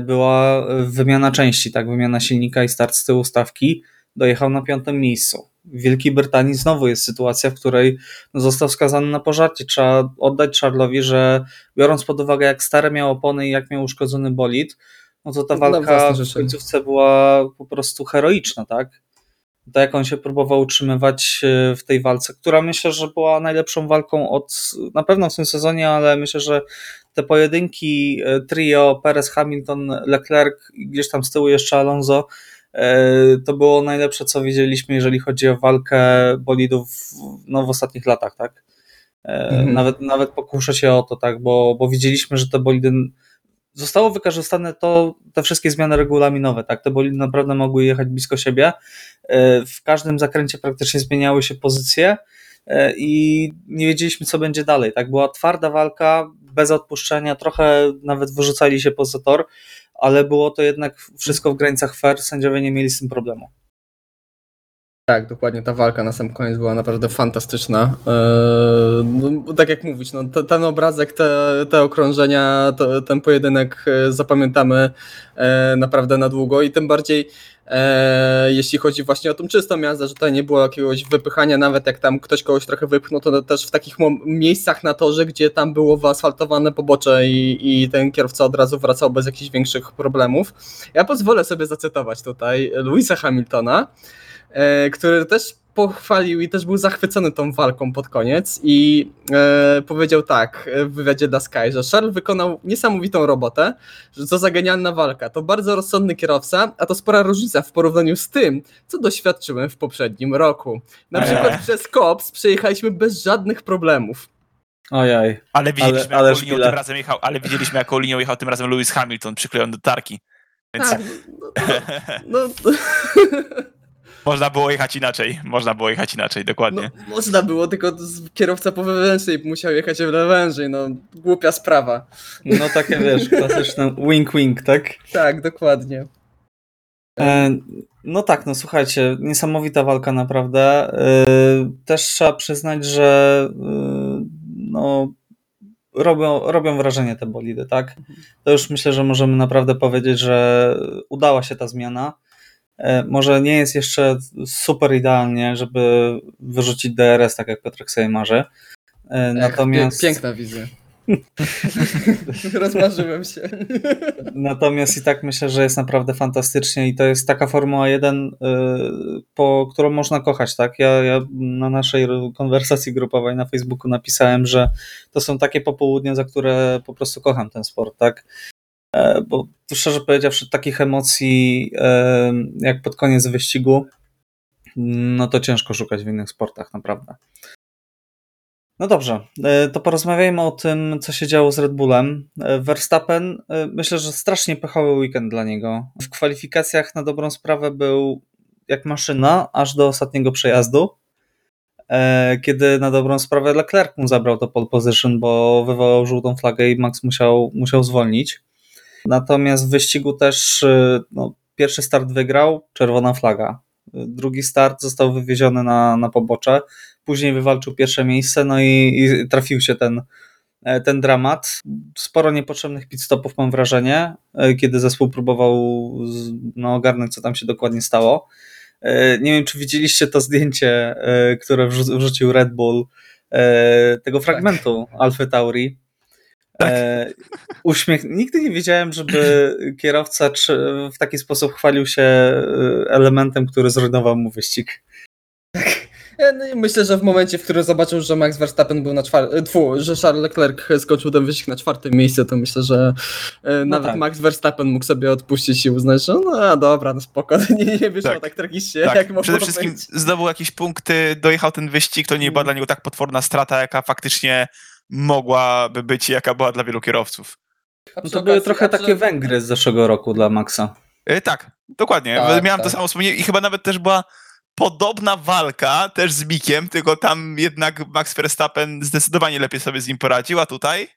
była 0.00 0.66
wymiana 0.84 1.30
części, 1.30 1.72
tak, 1.72 1.88
wymiana 1.88 2.20
silnika 2.20 2.64
i 2.64 2.68
start 2.68 2.94
z 2.94 3.04
tyłu 3.04 3.24
stawki. 3.24 3.82
Dojechał 4.16 4.50
na 4.50 4.62
piątym 4.62 5.00
miejscu. 5.00 5.48
W 5.64 5.80
Wielkiej 5.80 6.12
Brytanii 6.12 6.54
znowu 6.54 6.88
jest 6.88 7.04
sytuacja, 7.04 7.50
w 7.50 7.54
której 7.54 7.98
no, 8.34 8.40
został 8.40 8.68
skazany 8.68 9.06
na 9.06 9.20
pożarcie. 9.20 9.64
Trzeba 9.64 10.14
oddać 10.18 10.60
Charlesowi, 10.60 11.02
że 11.02 11.44
biorąc 11.76 12.04
pod 12.04 12.20
uwagę, 12.20 12.46
jak 12.46 12.62
stare 12.62 12.90
miał 12.90 13.10
opony 13.10 13.48
i 13.48 13.50
jak 13.50 13.70
miał 13.70 13.82
uszkodzony 13.82 14.30
bolid, 14.30 14.76
no 15.24 15.32
to 15.32 15.44
ta 15.44 15.56
walka 15.56 16.12
w 16.12 16.34
końcówce 16.34 16.80
była 16.80 17.44
po 17.58 17.66
prostu 17.66 18.04
heroiczna, 18.04 18.66
tak? 18.66 18.88
To 19.72 19.80
jak 19.80 19.94
on 19.94 20.04
się 20.04 20.16
próbował 20.16 20.60
utrzymywać 20.60 21.40
e, 21.44 21.76
w 21.76 21.84
tej 21.84 22.02
walce, 22.02 22.34
która 22.34 22.62
myślę, 22.62 22.92
że 22.92 23.08
była 23.08 23.40
najlepszą 23.40 23.88
walką 23.88 24.30
od 24.30 24.72
na 24.94 25.02
pewno 25.02 25.30
w 25.30 25.36
tym 25.36 25.46
sezonie, 25.46 25.88
ale 25.88 26.16
myślę, 26.16 26.40
że 26.40 26.62
te 27.14 27.22
pojedynki 27.22 28.22
e, 28.24 28.40
trio 28.40 29.00
Perez, 29.02 29.30
Hamilton, 29.30 30.00
Leclerc 30.06 30.54
i 30.74 30.88
gdzieś 30.88 31.08
tam 31.08 31.24
z 31.24 31.30
tyłu 31.30 31.48
jeszcze 31.48 31.76
Alonso 31.76 32.26
to 33.46 33.52
było 33.56 33.82
najlepsze, 33.82 34.24
co 34.24 34.42
widzieliśmy, 34.42 34.94
jeżeli 34.94 35.18
chodzi 35.18 35.48
o 35.48 35.56
walkę 35.56 36.00
bolidów 36.38 36.88
no, 37.46 37.66
w 37.66 37.70
ostatnich 37.70 38.06
latach, 38.06 38.36
tak? 38.36 38.64
Mhm. 39.24 39.74
Nawet, 39.74 40.00
nawet 40.00 40.30
pokuszę 40.30 40.74
się 40.74 40.92
o 40.92 41.02
to, 41.02 41.16
tak, 41.16 41.42
bo, 41.42 41.76
bo 41.78 41.88
widzieliśmy, 41.88 42.36
że 42.36 42.48
te 42.48 42.58
bolidy 42.58 42.92
zostało 43.72 44.10
wykorzystane 44.10 44.74
to, 44.74 45.14
te 45.34 45.42
wszystkie 45.42 45.70
zmiany 45.70 45.96
regulaminowe, 45.96 46.64
tak, 46.64 46.82
te 46.82 46.90
bolidy 46.90 47.16
naprawdę 47.16 47.54
mogły 47.54 47.84
jechać 47.84 48.08
blisko 48.08 48.36
siebie, 48.36 48.72
w 49.66 49.82
każdym 49.84 50.18
zakręcie 50.18 50.58
praktycznie 50.58 51.00
zmieniały 51.00 51.42
się 51.42 51.54
pozycje 51.54 52.16
i 52.96 53.52
nie 53.66 53.86
wiedzieliśmy, 53.86 54.26
co 54.26 54.38
będzie 54.38 54.64
dalej, 54.64 54.92
tak, 54.92 55.10
była 55.10 55.28
twarda 55.28 55.70
walka, 55.70 56.30
bez 56.52 56.70
odpuszczenia, 56.70 57.34
trochę 57.34 57.92
nawet 58.02 58.34
wyrzucali 58.34 58.80
się 58.80 58.90
poza 58.90 59.18
tor, 59.18 59.46
ale 59.98 60.24
było 60.24 60.50
to 60.50 60.62
jednak 60.62 61.10
wszystko 61.18 61.54
w 61.54 61.56
granicach 61.56 61.96
fair, 61.96 62.22
sędziowie 62.22 62.60
nie 62.60 62.72
mieli 62.72 62.90
z 62.90 62.98
tym 62.98 63.08
problemu. 63.08 63.48
Tak, 65.08 65.26
dokładnie, 65.26 65.62
ta 65.62 65.74
walka 65.74 66.04
na 66.04 66.12
sam 66.12 66.28
koniec 66.28 66.58
była 66.58 66.74
naprawdę 66.74 67.08
fantastyczna. 67.08 67.82
Eee, 68.06 69.04
no, 69.04 69.54
tak 69.54 69.68
jak 69.68 69.84
mówisz, 69.84 70.12
no, 70.12 70.24
ten 70.48 70.64
obrazek, 70.64 71.12
te, 71.12 71.66
te 71.70 71.82
okrążenia, 71.82 72.72
to, 72.76 73.02
ten 73.02 73.20
pojedynek 73.20 73.84
e, 73.86 74.12
zapamiętamy 74.12 74.90
e, 75.36 75.76
naprawdę 75.76 76.18
na 76.18 76.28
długo 76.28 76.62
i 76.62 76.70
tym 76.70 76.88
bardziej 76.88 77.28
e, 77.66 78.52
jeśli 78.52 78.78
chodzi 78.78 79.02
właśnie 79.02 79.30
o 79.30 79.34
tą 79.34 79.48
czystą 79.48 79.80
jazdę, 79.80 80.08
że 80.08 80.14
tutaj 80.14 80.32
nie 80.32 80.42
było 80.42 80.62
jakiegoś 80.62 81.04
wypychania, 81.04 81.58
nawet 81.58 81.86
jak 81.86 81.98
tam 81.98 82.20
ktoś 82.20 82.42
kogoś 82.42 82.66
trochę 82.66 82.86
wypchnął, 82.86 83.20
to 83.20 83.42
też 83.42 83.66
w 83.66 83.70
takich 83.70 83.96
miejscach 84.26 84.84
na 84.84 84.94
torze, 84.94 85.26
gdzie 85.26 85.50
tam 85.50 85.74
było 85.74 85.96
wyasfaltowane 85.96 86.72
pobocze 86.72 87.26
i, 87.26 87.82
i 87.82 87.88
ten 87.90 88.12
kierowca 88.12 88.44
od 88.44 88.56
razu 88.56 88.78
wracał 88.78 89.10
bez 89.10 89.26
jakichś 89.26 89.50
większych 89.50 89.92
problemów. 89.92 90.54
Ja 90.94 91.04
pozwolę 91.04 91.44
sobie 91.44 91.66
zacytować 91.66 92.22
tutaj 92.22 92.72
Louisa 92.74 93.16
Hamiltona, 93.16 93.86
który 94.92 95.26
też 95.26 95.54
pochwalił 95.78 96.40
i 96.40 96.48
też 96.48 96.66
był 96.66 96.76
zachwycony 96.76 97.32
tą 97.32 97.52
walką 97.52 97.92
pod 97.92 98.08
koniec 98.08 98.60
i 98.62 99.10
e, 99.32 99.82
powiedział 99.82 100.22
tak 100.22 100.70
w 100.86 100.94
wywiadzie 100.94 101.28
dla 101.28 101.40
Sky, 101.40 101.72
że 101.72 101.80
Charles 101.92 102.14
wykonał 102.14 102.60
niesamowitą 102.64 103.26
robotę, 103.26 103.74
że 104.16 104.26
co 104.26 104.38
za 104.38 104.50
genialna 104.50 104.92
walka. 104.92 105.30
To 105.30 105.42
bardzo 105.42 105.76
rozsądny 105.76 106.16
kierowca, 106.16 106.72
a 106.78 106.86
to 106.86 106.94
spora 106.94 107.22
różnica 107.22 107.62
w 107.62 107.72
porównaniu 107.72 108.16
z 108.16 108.28
tym, 108.28 108.62
co 108.86 108.98
doświadczyłem 108.98 109.70
w 109.70 109.76
poprzednim 109.76 110.34
roku. 110.34 110.80
Na 111.10 111.20
przykład 111.20 111.52
eee. 111.52 111.58
przez 111.58 111.88
Kops 111.88 112.30
przejechaliśmy 112.30 112.90
bez 112.90 113.22
żadnych 113.22 113.62
problemów. 113.62 114.28
Ojej. 114.90 115.40
Ale 115.52 115.72
widzieliśmy, 115.72 116.16
ale, 116.16 116.28
ale 116.28 116.40
linią 116.40 116.56
tym 116.56 116.74
razem 116.74 116.96
jechał, 116.96 117.18
ale 117.22 117.40
widzieliśmy, 117.40 117.78
jaką 117.78 117.98
linią 117.98 118.18
jechał 118.18 118.36
tym 118.36 118.48
razem 118.48 118.70
Lewis 118.70 118.90
Hamilton 118.90 119.34
przyklejony 119.34 119.72
do 119.72 119.78
tarki. 119.78 120.20
Więc... 120.74 120.90
Tak, 120.90 121.00
no, 122.26 122.38
no, 122.48 122.48
no, 122.64 122.72
Można 124.26 124.50
było 124.50 124.70
jechać 124.70 124.96
inaczej, 124.96 125.40
można 125.44 125.74
było 125.74 125.90
jechać 125.90 126.14
inaczej, 126.14 126.44
dokładnie. 126.44 126.90
No, 126.96 127.14
można 127.14 127.42
było, 127.42 127.66
tylko 127.66 127.92
kierowca 128.34 128.72
po 128.72 128.84
wewnętrznej 128.84 129.42
musiał 129.44 129.72
jechać 129.72 129.98
w 129.98 130.10
wężej, 130.10 130.70
no 130.70 130.88
głupia 131.14 131.52
sprawa. 131.52 132.06
No 132.44 132.68
takie 132.74 132.98
wiesz, 132.98 133.28
klasyczne 133.38 133.90
wink-wink, 133.90 134.62
tak? 134.62 134.94
Tak, 135.12 135.40
dokładnie. 135.40 136.04
E, 137.20 137.58
no 138.04 138.22
tak, 138.22 138.46
no 138.46 138.54
słuchajcie, 138.54 139.16
niesamowita 139.20 139.82
walka 139.84 140.12
naprawdę. 140.12 140.92
E, 140.92 141.26
też 141.84 142.02
trzeba 142.02 142.32
przyznać, 142.32 142.84
że 142.84 143.48
e, 143.50 144.24
no, 144.56 145.12
robią, 145.94 146.40
robią 146.52 146.76
wrażenie 146.76 147.16
te 147.16 147.26
bolidy, 147.26 147.66
tak? 147.66 147.96
To 148.44 148.52
już 148.52 148.70
myślę, 148.70 148.92
że 148.92 149.04
możemy 149.04 149.36
naprawdę 149.36 149.74
powiedzieć, 149.74 150.18
że 150.18 150.76
udała 151.08 151.42
się 151.42 151.56
ta 151.56 151.68
zmiana. 151.68 152.12
E, 152.78 153.04
może 153.04 153.40
nie 153.40 153.56
jest 153.58 153.74
jeszcze 153.74 154.18
super 154.46 154.94
idealnie, 154.94 155.56
żeby 155.56 156.12
wyrzucić 156.40 156.94
DRS, 156.94 157.36
tak 157.36 157.48
jak 157.48 157.62
Piotrek 157.62 157.90
sobie 157.90 158.08
marzy. 158.08 158.44
E, 159.10 159.32
natomiast... 159.34 160.00
Piękna 160.00 160.32
wizja. 160.32 160.66
Rozmarzyłem 162.60 163.24
się. 163.24 163.40
Natomiast 164.34 164.96
i 164.96 165.02
tak 165.02 165.22
myślę, 165.22 165.48
że 165.48 165.62
jest 165.62 165.76
naprawdę 165.76 166.14
fantastycznie 166.14 166.88
i 166.88 166.94
to 166.94 167.04
jest 167.04 167.26
taka 167.26 167.46
Formuła 167.46 167.88
1, 167.88 168.30
e, 168.42 168.58
po 169.34 169.68
którą 169.72 169.90
można 169.90 170.20
kochać, 170.20 170.56
tak? 170.56 170.78
Ja, 170.78 170.88
ja 170.88 171.20
na 171.32 171.70
naszej 171.70 172.08
konwersacji 172.36 172.92
grupowej 172.92 173.36
na 173.36 173.46
Facebooku 173.46 173.90
napisałem, 173.90 174.46
że 174.46 174.68
to 175.10 175.20
są 175.20 175.38
takie 175.38 175.60
popołudnie, 175.60 176.14
za 176.14 176.24
które 176.24 176.80
po 176.86 176.94
prostu 176.94 177.20
kocham 177.20 177.50
ten 177.50 177.64
sport, 177.64 177.98
tak? 177.98 178.24
E, 178.96 179.22
bo 179.22 179.46
szczerze 179.72 180.00
powiedziawszy, 180.00 180.50
takich 180.50 180.80
emocji 180.80 181.70
e, 181.76 182.32
jak 182.58 182.82
pod 182.82 182.96
koniec 182.96 183.26
wyścigu, 183.26 183.86
no 184.76 185.26
to 185.26 185.40
ciężko 185.40 185.74
szukać 185.74 186.04
w 186.04 186.08
innych 186.08 186.30
sportach, 186.30 186.74
naprawdę. 186.74 187.14
No 188.78 188.86
dobrze, 188.86 189.20
e, 189.44 189.68
to 189.68 189.80
porozmawiajmy 189.80 190.42
o 190.42 190.50
tym, 190.50 190.98
co 191.00 191.12
się 191.12 191.26
działo 191.26 191.52
z 191.52 191.58
Red 191.58 191.72
Bullem. 191.72 192.28
Verstappen, 192.60 193.42
myślę, 193.72 193.98
że 193.98 194.12
strasznie 194.12 194.56
pechowy 194.56 194.92
weekend 194.92 195.30
dla 195.30 195.44
niego. 195.44 195.86
W 196.02 196.08
kwalifikacjach 196.08 196.94
na 196.94 197.02
dobrą 197.02 197.30
sprawę 197.30 197.70
był 197.70 198.22
jak 198.68 198.84
maszyna, 198.84 199.48
aż 199.52 199.74
do 199.74 199.88
ostatniego 199.88 200.32
przejazdu, 200.32 200.90
kiedy 202.44 202.78
na 202.78 202.90
dobrą 202.90 203.18
sprawę 203.18 203.54
Leclerc 203.54 203.92
mu 203.96 204.08
zabrał 204.08 204.38
to 204.38 204.48
pole 204.48 204.66
position, 204.66 205.20
bo 205.20 205.64
wywołał 205.64 206.06
żółtą 206.06 206.36
flagę 206.36 206.70
i 206.70 206.78
Max 206.78 207.04
musiał, 207.04 207.52
musiał 207.54 207.84
zwolnić. 207.84 208.42
Natomiast 209.06 209.66
w 209.66 209.70
wyścigu 209.70 210.12
też 210.12 210.62
y, 210.62 211.00
no, 211.10 211.34
pierwszy 211.54 211.82
start 211.82 212.12
wygrał, 212.12 212.66
czerwona 212.72 213.14
flaga. 213.14 213.60
Drugi 213.94 214.42
start 214.42 214.82
został 214.82 215.12
wywieziony 215.12 215.62
na, 215.62 215.96
na 215.96 216.08
pobocze, 216.08 216.60
później 217.04 217.32
wywalczył 217.32 217.74
pierwsze 217.74 218.04
miejsce, 218.04 218.44
no 218.44 218.60
i, 218.60 218.98
i 218.98 219.28
trafił 219.28 219.60
się 219.60 219.74
ten, 219.74 220.02
e, 220.64 220.80
ten 220.80 221.00
dramat. 221.00 221.62
Sporo 221.98 222.30
niepotrzebnych 222.30 222.88
pit 222.88 223.02
stopów 223.02 223.38
mam 223.38 223.50
wrażenie, 223.50 224.14
e, 224.34 224.54
kiedy 224.54 224.80
zespół 224.80 225.10
próbował 225.10 225.54
no, 226.56 226.74
ogarnąć, 226.74 227.14
co 227.14 227.20
tam 227.20 227.34
się 227.34 227.46
dokładnie 227.46 227.82
stało. 227.82 228.28
E, 228.80 229.18
nie 229.18 229.32
wiem, 229.32 229.44
czy 229.44 229.58
widzieliście 229.58 230.06
to 230.06 230.20
zdjęcie, 230.20 230.94
które 231.42 231.68
wrzucił 231.68 232.32
Red 232.32 232.54
Bull, 232.54 232.84
tego 234.04 234.20
fragmentu 234.20 234.86
tak. 234.90 235.00
Alfa 235.00 235.26
Tauri, 235.26 235.78
tak. 236.58 236.72
E, 236.72 237.12
uśmiech. 237.64 238.04
Nigdy 238.04 238.40
nie 238.40 238.50
wiedziałem, 238.50 238.92
żeby 238.92 239.56
kierowca 239.80 240.30
w 240.94 240.98
taki 240.98 241.18
sposób 241.18 241.52
chwalił 241.52 241.86
się 241.86 242.02
e, 242.02 242.44
elementem, 242.90 243.46
który 243.46 243.70
zrujnował 243.70 244.16
mu 244.16 244.30
wyścig. 244.30 244.82
Tak. 245.52 245.88
No 246.18 246.44
myślę, 246.54 246.84
że 246.84 246.96
w 246.96 247.02
momencie, 247.02 247.38
w 247.38 247.44
którym 247.44 247.62
zobaczył, 247.62 248.00
że 248.00 248.16
Max 248.16 248.36
Verstappen 248.36 248.82
był 248.82 248.92
na 248.94 249.02
czwartym, 249.02 249.44
że 249.76 249.96
Charles 249.96 250.22
Leclerc 250.22 250.60
skończył 250.78 251.10
ten 251.10 251.26
wyścig 251.26 251.48
na 251.48 251.56
czwartym 251.56 251.92
miejscu, 251.92 252.24
to 252.24 252.36
myślę, 252.36 252.62
że 252.62 252.94
e, 253.42 253.58
no 253.58 253.64
nawet 253.64 253.86
tak. 253.86 253.96
Max 253.96 254.18
Verstappen 254.18 254.66
mógł 254.66 254.84
sobie 254.84 255.12
odpuścić 255.12 255.66
i 255.66 255.70
uznać, 255.70 256.04
że 256.04 256.14
no 256.14 256.56
dobra, 256.56 256.94
no 256.94 257.00
spoko, 257.00 257.36
nie, 257.58 257.64
nie 257.64 257.90
wyszło 257.90 258.10
tak, 258.10 258.20
tak 258.20 258.34
tragicznie, 258.34 258.82
tak. 258.82 258.94
jak 258.94 259.22
Przede 259.22 259.40
wszystkim 259.40 259.70
być. 259.70 259.80
zdobył 259.80 260.26
jakieś 260.26 260.50
punkty, 260.50 261.16
dojechał 261.20 261.52
ten 261.52 261.68
wyścig, 261.68 262.06
to 262.06 262.16
nie 262.16 262.30
była 262.30 262.40
mm. 262.40 262.46
dla 262.46 262.54
niego 262.54 262.66
tak 262.66 262.80
potworna 262.80 263.22
strata, 263.22 263.60
jaka 263.60 263.82
faktycznie 263.82 264.48
mogłaby 264.90 265.82
być, 265.82 266.08
jaka 266.08 266.34
była 266.34 266.52
dla 266.52 266.64
wielu 266.64 266.80
kierowców. 266.80 267.38
No 268.04 268.10
to 268.10 268.22
były 268.22 268.40
trochę 268.40 268.68
takie 268.68 268.94
Węgry 268.94 269.40
z 269.40 269.46
zeszłego 269.46 269.86
roku 269.86 270.14
dla 270.14 270.28
Maxa. 270.28 270.74
Yy, 271.06 271.20
tak, 271.20 271.50
dokładnie. 271.68 272.16
Tak, 272.16 272.44
Miałem 272.44 272.60
tak. 272.60 272.66
to 272.66 272.70
samo 272.70 272.88
wspomnienie 272.88 273.16
i 273.16 273.22
chyba 273.22 273.40
nawet 273.40 273.62
też 273.62 273.78
była 273.78 274.04
podobna 274.54 275.16
walka 275.16 275.88
też 275.88 276.12
z 276.12 276.24
Mikiem, 276.24 276.68
tylko 276.68 276.96
tam 276.96 277.38
jednak 277.38 277.88
Max 277.88 278.14
Verstappen 278.14 278.82
zdecydowanie 278.82 279.38
lepiej 279.38 279.60
sobie 279.60 279.80
z 279.80 279.88
nim 279.88 279.98
poradził, 279.98 280.40
a 280.40 280.46
tutaj 280.46 280.88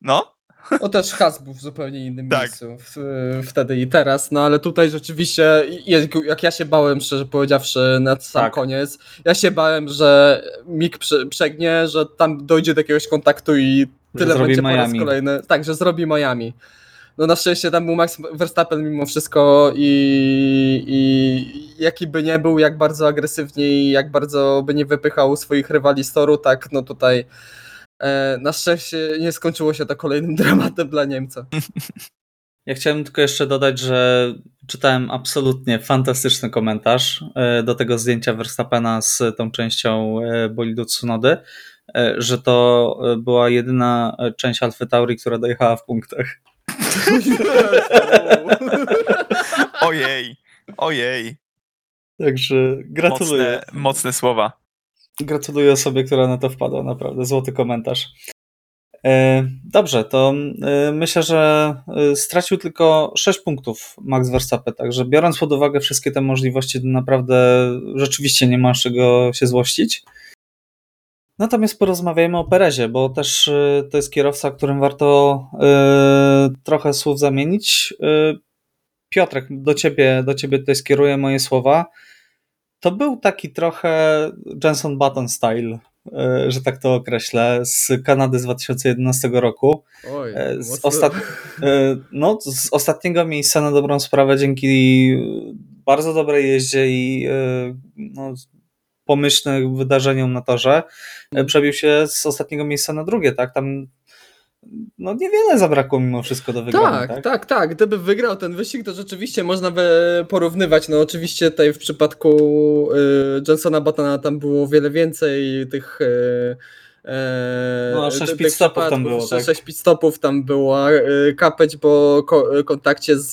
no, 0.00 0.35
no 0.82 0.88
też 0.88 1.12
Has 1.12 1.42
był 1.42 1.54
w 1.54 1.60
zupełnie 1.60 2.06
innym 2.06 2.28
tak. 2.28 2.40
miejscu 2.40 2.76
w, 2.78 2.96
wtedy 3.46 3.76
i 3.76 3.86
teraz, 3.86 4.30
no 4.30 4.40
ale 4.40 4.58
tutaj 4.58 4.90
rzeczywiście, 4.90 5.64
jak 6.26 6.42
ja 6.42 6.50
się 6.50 6.64
bałem, 6.64 7.00
szczerze 7.00 7.26
powiedziawszy, 7.26 7.98
na 8.00 8.20
sam 8.20 8.42
tak. 8.42 8.52
koniec, 8.52 8.98
ja 9.24 9.34
się 9.34 9.50
bałem, 9.50 9.88
że 9.88 10.42
Mik 10.66 10.98
przegnie, 11.30 11.88
że 11.88 12.06
tam 12.06 12.46
dojdzie 12.46 12.74
do 12.74 12.80
jakiegoś 12.80 13.08
kontaktu 13.08 13.56
i 13.56 13.86
tyle 14.18 14.38
będzie 14.38 14.62
Miami. 14.62 14.76
po 14.76 14.82
raz 14.82 14.92
kolejny. 14.92 15.42
Tak, 15.48 15.64
że 15.64 15.74
zrobi 15.74 16.06
Miami. 16.06 16.52
No 17.18 17.26
na 17.26 17.36
szczęście 17.36 17.70
tam 17.70 17.86
był 17.86 17.94
Max 17.94 18.18
Verstappen 18.34 18.90
mimo 18.90 19.06
wszystko 19.06 19.72
i, 19.74 20.84
i 20.86 21.82
jaki 21.82 22.06
by 22.06 22.22
nie 22.22 22.38
był, 22.38 22.58
jak 22.58 22.78
bardzo 22.78 23.08
agresywnie 23.08 23.68
i 23.68 23.90
jak 23.90 24.10
bardzo 24.10 24.62
by 24.66 24.74
nie 24.74 24.86
wypychał 24.86 25.36
swoich 25.36 25.70
rywali 25.70 26.04
z 26.04 26.12
toru, 26.12 26.36
tak 26.36 26.72
no 26.72 26.82
tutaj 26.82 27.24
na 28.40 28.52
szczęście 28.52 28.98
nie 29.20 29.32
skończyło 29.32 29.74
się 29.74 29.86
to 29.86 29.96
kolejnym 29.96 30.34
dramatem 30.42 30.88
dla 30.88 31.04
Niemca. 31.04 31.46
Ja 32.66 32.74
chciałem 32.74 33.04
tylko 33.04 33.20
jeszcze 33.20 33.46
dodać, 33.46 33.78
że 33.78 34.32
czytałem 34.66 35.10
absolutnie 35.10 35.78
fantastyczny 35.78 36.50
komentarz 36.50 37.24
e, 37.34 37.62
do 37.62 37.74
tego 37.74 37.98
zdjęcia 37.98 38.34
Verstappena 38.34 39.02
z 39.02 39.22
tą 39.36 39.50
częścią 39.50 40.20
e, 40.22 40.48
bolidu 40.48 40.84
Tsunody, 40.84 41.36
że 42.18 42.38
to 42.38 42.98
była 43.18 43.48
jedyna 43.48 44.16
część 44.36 44.62
Alfa 44.62 44.86
Tauri, 44.86 45.16
która 45.16 45.38
dojechała 45.38 45.76
w 45.76 45.84
punktach. 45.84 46.26
Ojej. 49.80 50.36
Ojej, 50.76 51.36
Także 52.18 52.76
gratuluję. 52.84 53.44
mocne, 53.44 53.80
mocne 53.80 54.12
słowa. 54.12 54.52
Gratuluję 55.20 55.72
osobie, 55.72 56.04
która 56.04 56.28
na 56.28 56.38
to 56.38 56.50
wpadła, 56.50 56.82
naprawdę. 56.82 57.24
Złoty 57.24 57.52
komentarz. 57.52 58.08
E, 59.06 59.44
Dobrze, 59.64 60.04
to 60.04 60.34
e, 60.62 60.92
myślę, 60.92 61.22
że 61.22 61.74
e, 62.12 62.16
stracił 62.16 62.56
tylko 62.56 63.12
6 63.16 63.40
punktów 63.40 63.96
Max 64.00 64.30
Verstappen, 64.30 64.74
także 64.74 65.04
biorąc 65.04 65.38
pod 65.38 65.52
uwagę 65.52 65.80
wszystkie 65.80 66.10
te 66.10 66.20
możliwości, 66.20 66.80
to 66.80 66.86
naprawdę 66.88 67.68
rzeczywiście 67.94 68.46
nie 68.46 68.58
ma 68.58 68.74
z 68.74 68.80
czego 68.80 69.30
się 69.34 69.46
złościć. 69.46 70.02
Natomiast 71.38 71.78
porozmawiajmy 71.78 72.38
o 72.38 72.44
Perezie, 72.44 72.88
bo 72.88 73.08
też 73.08 73.50
to 73.90 73.96
jest 73.96 74.12
kierowca, 74.12 74.50
którym 74.50 74.80
warto 74.80 75.50
trochę 76.62 76.92
słów 76.92 77.18
zamienić. 77.18 77.94
Piotrek, 79.08 79.46
do 79.50 79.74
ciebie, 79.74 80.22
do 80.26 80.34
ciebie 80.34 80.58
tutaj 80.58 80.74
skieruję 80.74 81.16
moje 81.16 81.38
słowa. 81.38 81.86
To 82.80 82.90
był 82.92 83.16
taki 83.16 83.52
trochę 83.52 84.30
Jenson 84.64 84.98
Button 84.98 85.28
style, 85.28 85.78
e, 86.12 86.50
że 86.50 86.60
tak 86.62 86.78
to 86.78 86.94
określę, 86.94 87.60
z 87.64 87.92
Kanady 88.04 88.38
z 88.38 88.42
2011 88.42 89.30
roku. 89.32 89.82
Oj, 90.10 90.32
E, 90.34 90.62
Z, 90.62 90.84
ostat... 90.84 91.12
e, 91.62 91.96
no, 92.12 92.38
z 92.40 92.72
ostatniego 92.72 93.24
miejsca 93.24 93.60
na 93.60 93.70
dobrą 93.70 94.00
sprawę 94.00 94.38
dzięki 94.38 95.10
bardzo 95.86 96.14
dobrej 96.14 96.48
jeździe 96.48 96.88
i 96.88 97.28
no, 97.96 98.34
pomyślnym 99.04 99.76
wydarzeniom 99.76 100.32
na 100.32 100.40
torze 100.42 100.82
przebił 101.46 101.72
się 101.72 102.04
z 102.06 102.26
ostatniego 102.26 102.64
miejsca 102.64 102.92
na 102.92 103.04
drugie, 103.04 103.32
tak? 103.32 103.54
Tam 103.54 103.86
no 104.98 105.14
niewiele 105.14 105.58
zabrakło 105.58 106.00
mimo 106.00 106.22
wszystko 106.22 106.52
do 106.52 106.62
wygrania, 106.62 106.90
Tak, 106.90 107.08
tak? 107.08 107.24
tak, 107.24 107.46
tak, 107.46 107.74
Gdyby 107.74 107.98
wygrał 107.98 108.36
ten 108.36 108.54
wyścig, 108.56 108.84
to 108.84 108.92
rzeczywiście 108.92 109.44
można 109.44 109.70
by 109.70 109.88
porównywać. 110.28 110.88
No 110.88 111.00
oczywiście 111.00 111.50
tutaj 111.50 111.72
w 111.72 111.78
przypadku 111.78 112.38
y, 112.92 113.42
Jensona 113.48 113.80
Buttona 113.80 114.18
tam 114.18 114.38
było 114.38 114.68
wiele 114.68 114.90
więcej 114.90 115.66
tych. 115.70 116.00
Y, 116.00 116.56
No, 117.94 118.10
sześć 118.10 118.34
pit 118.34 118.52
stopów 118.54 118.84
tam 118.90 119.02
było, 119.02 119.26
tak? 119.28 119.44
Sześć 119.44 119.62
pit 119.62 119.76
stopów 119.78 120.18
tam 120.18 120.42
była. 120.42 120.92
y, 120.92 121.34
Kapeć 121.34 121.76
po 121.76 122.22
ko- 122.26 122.50
kontakcie 122.64 123.18
z, 123.18 123.30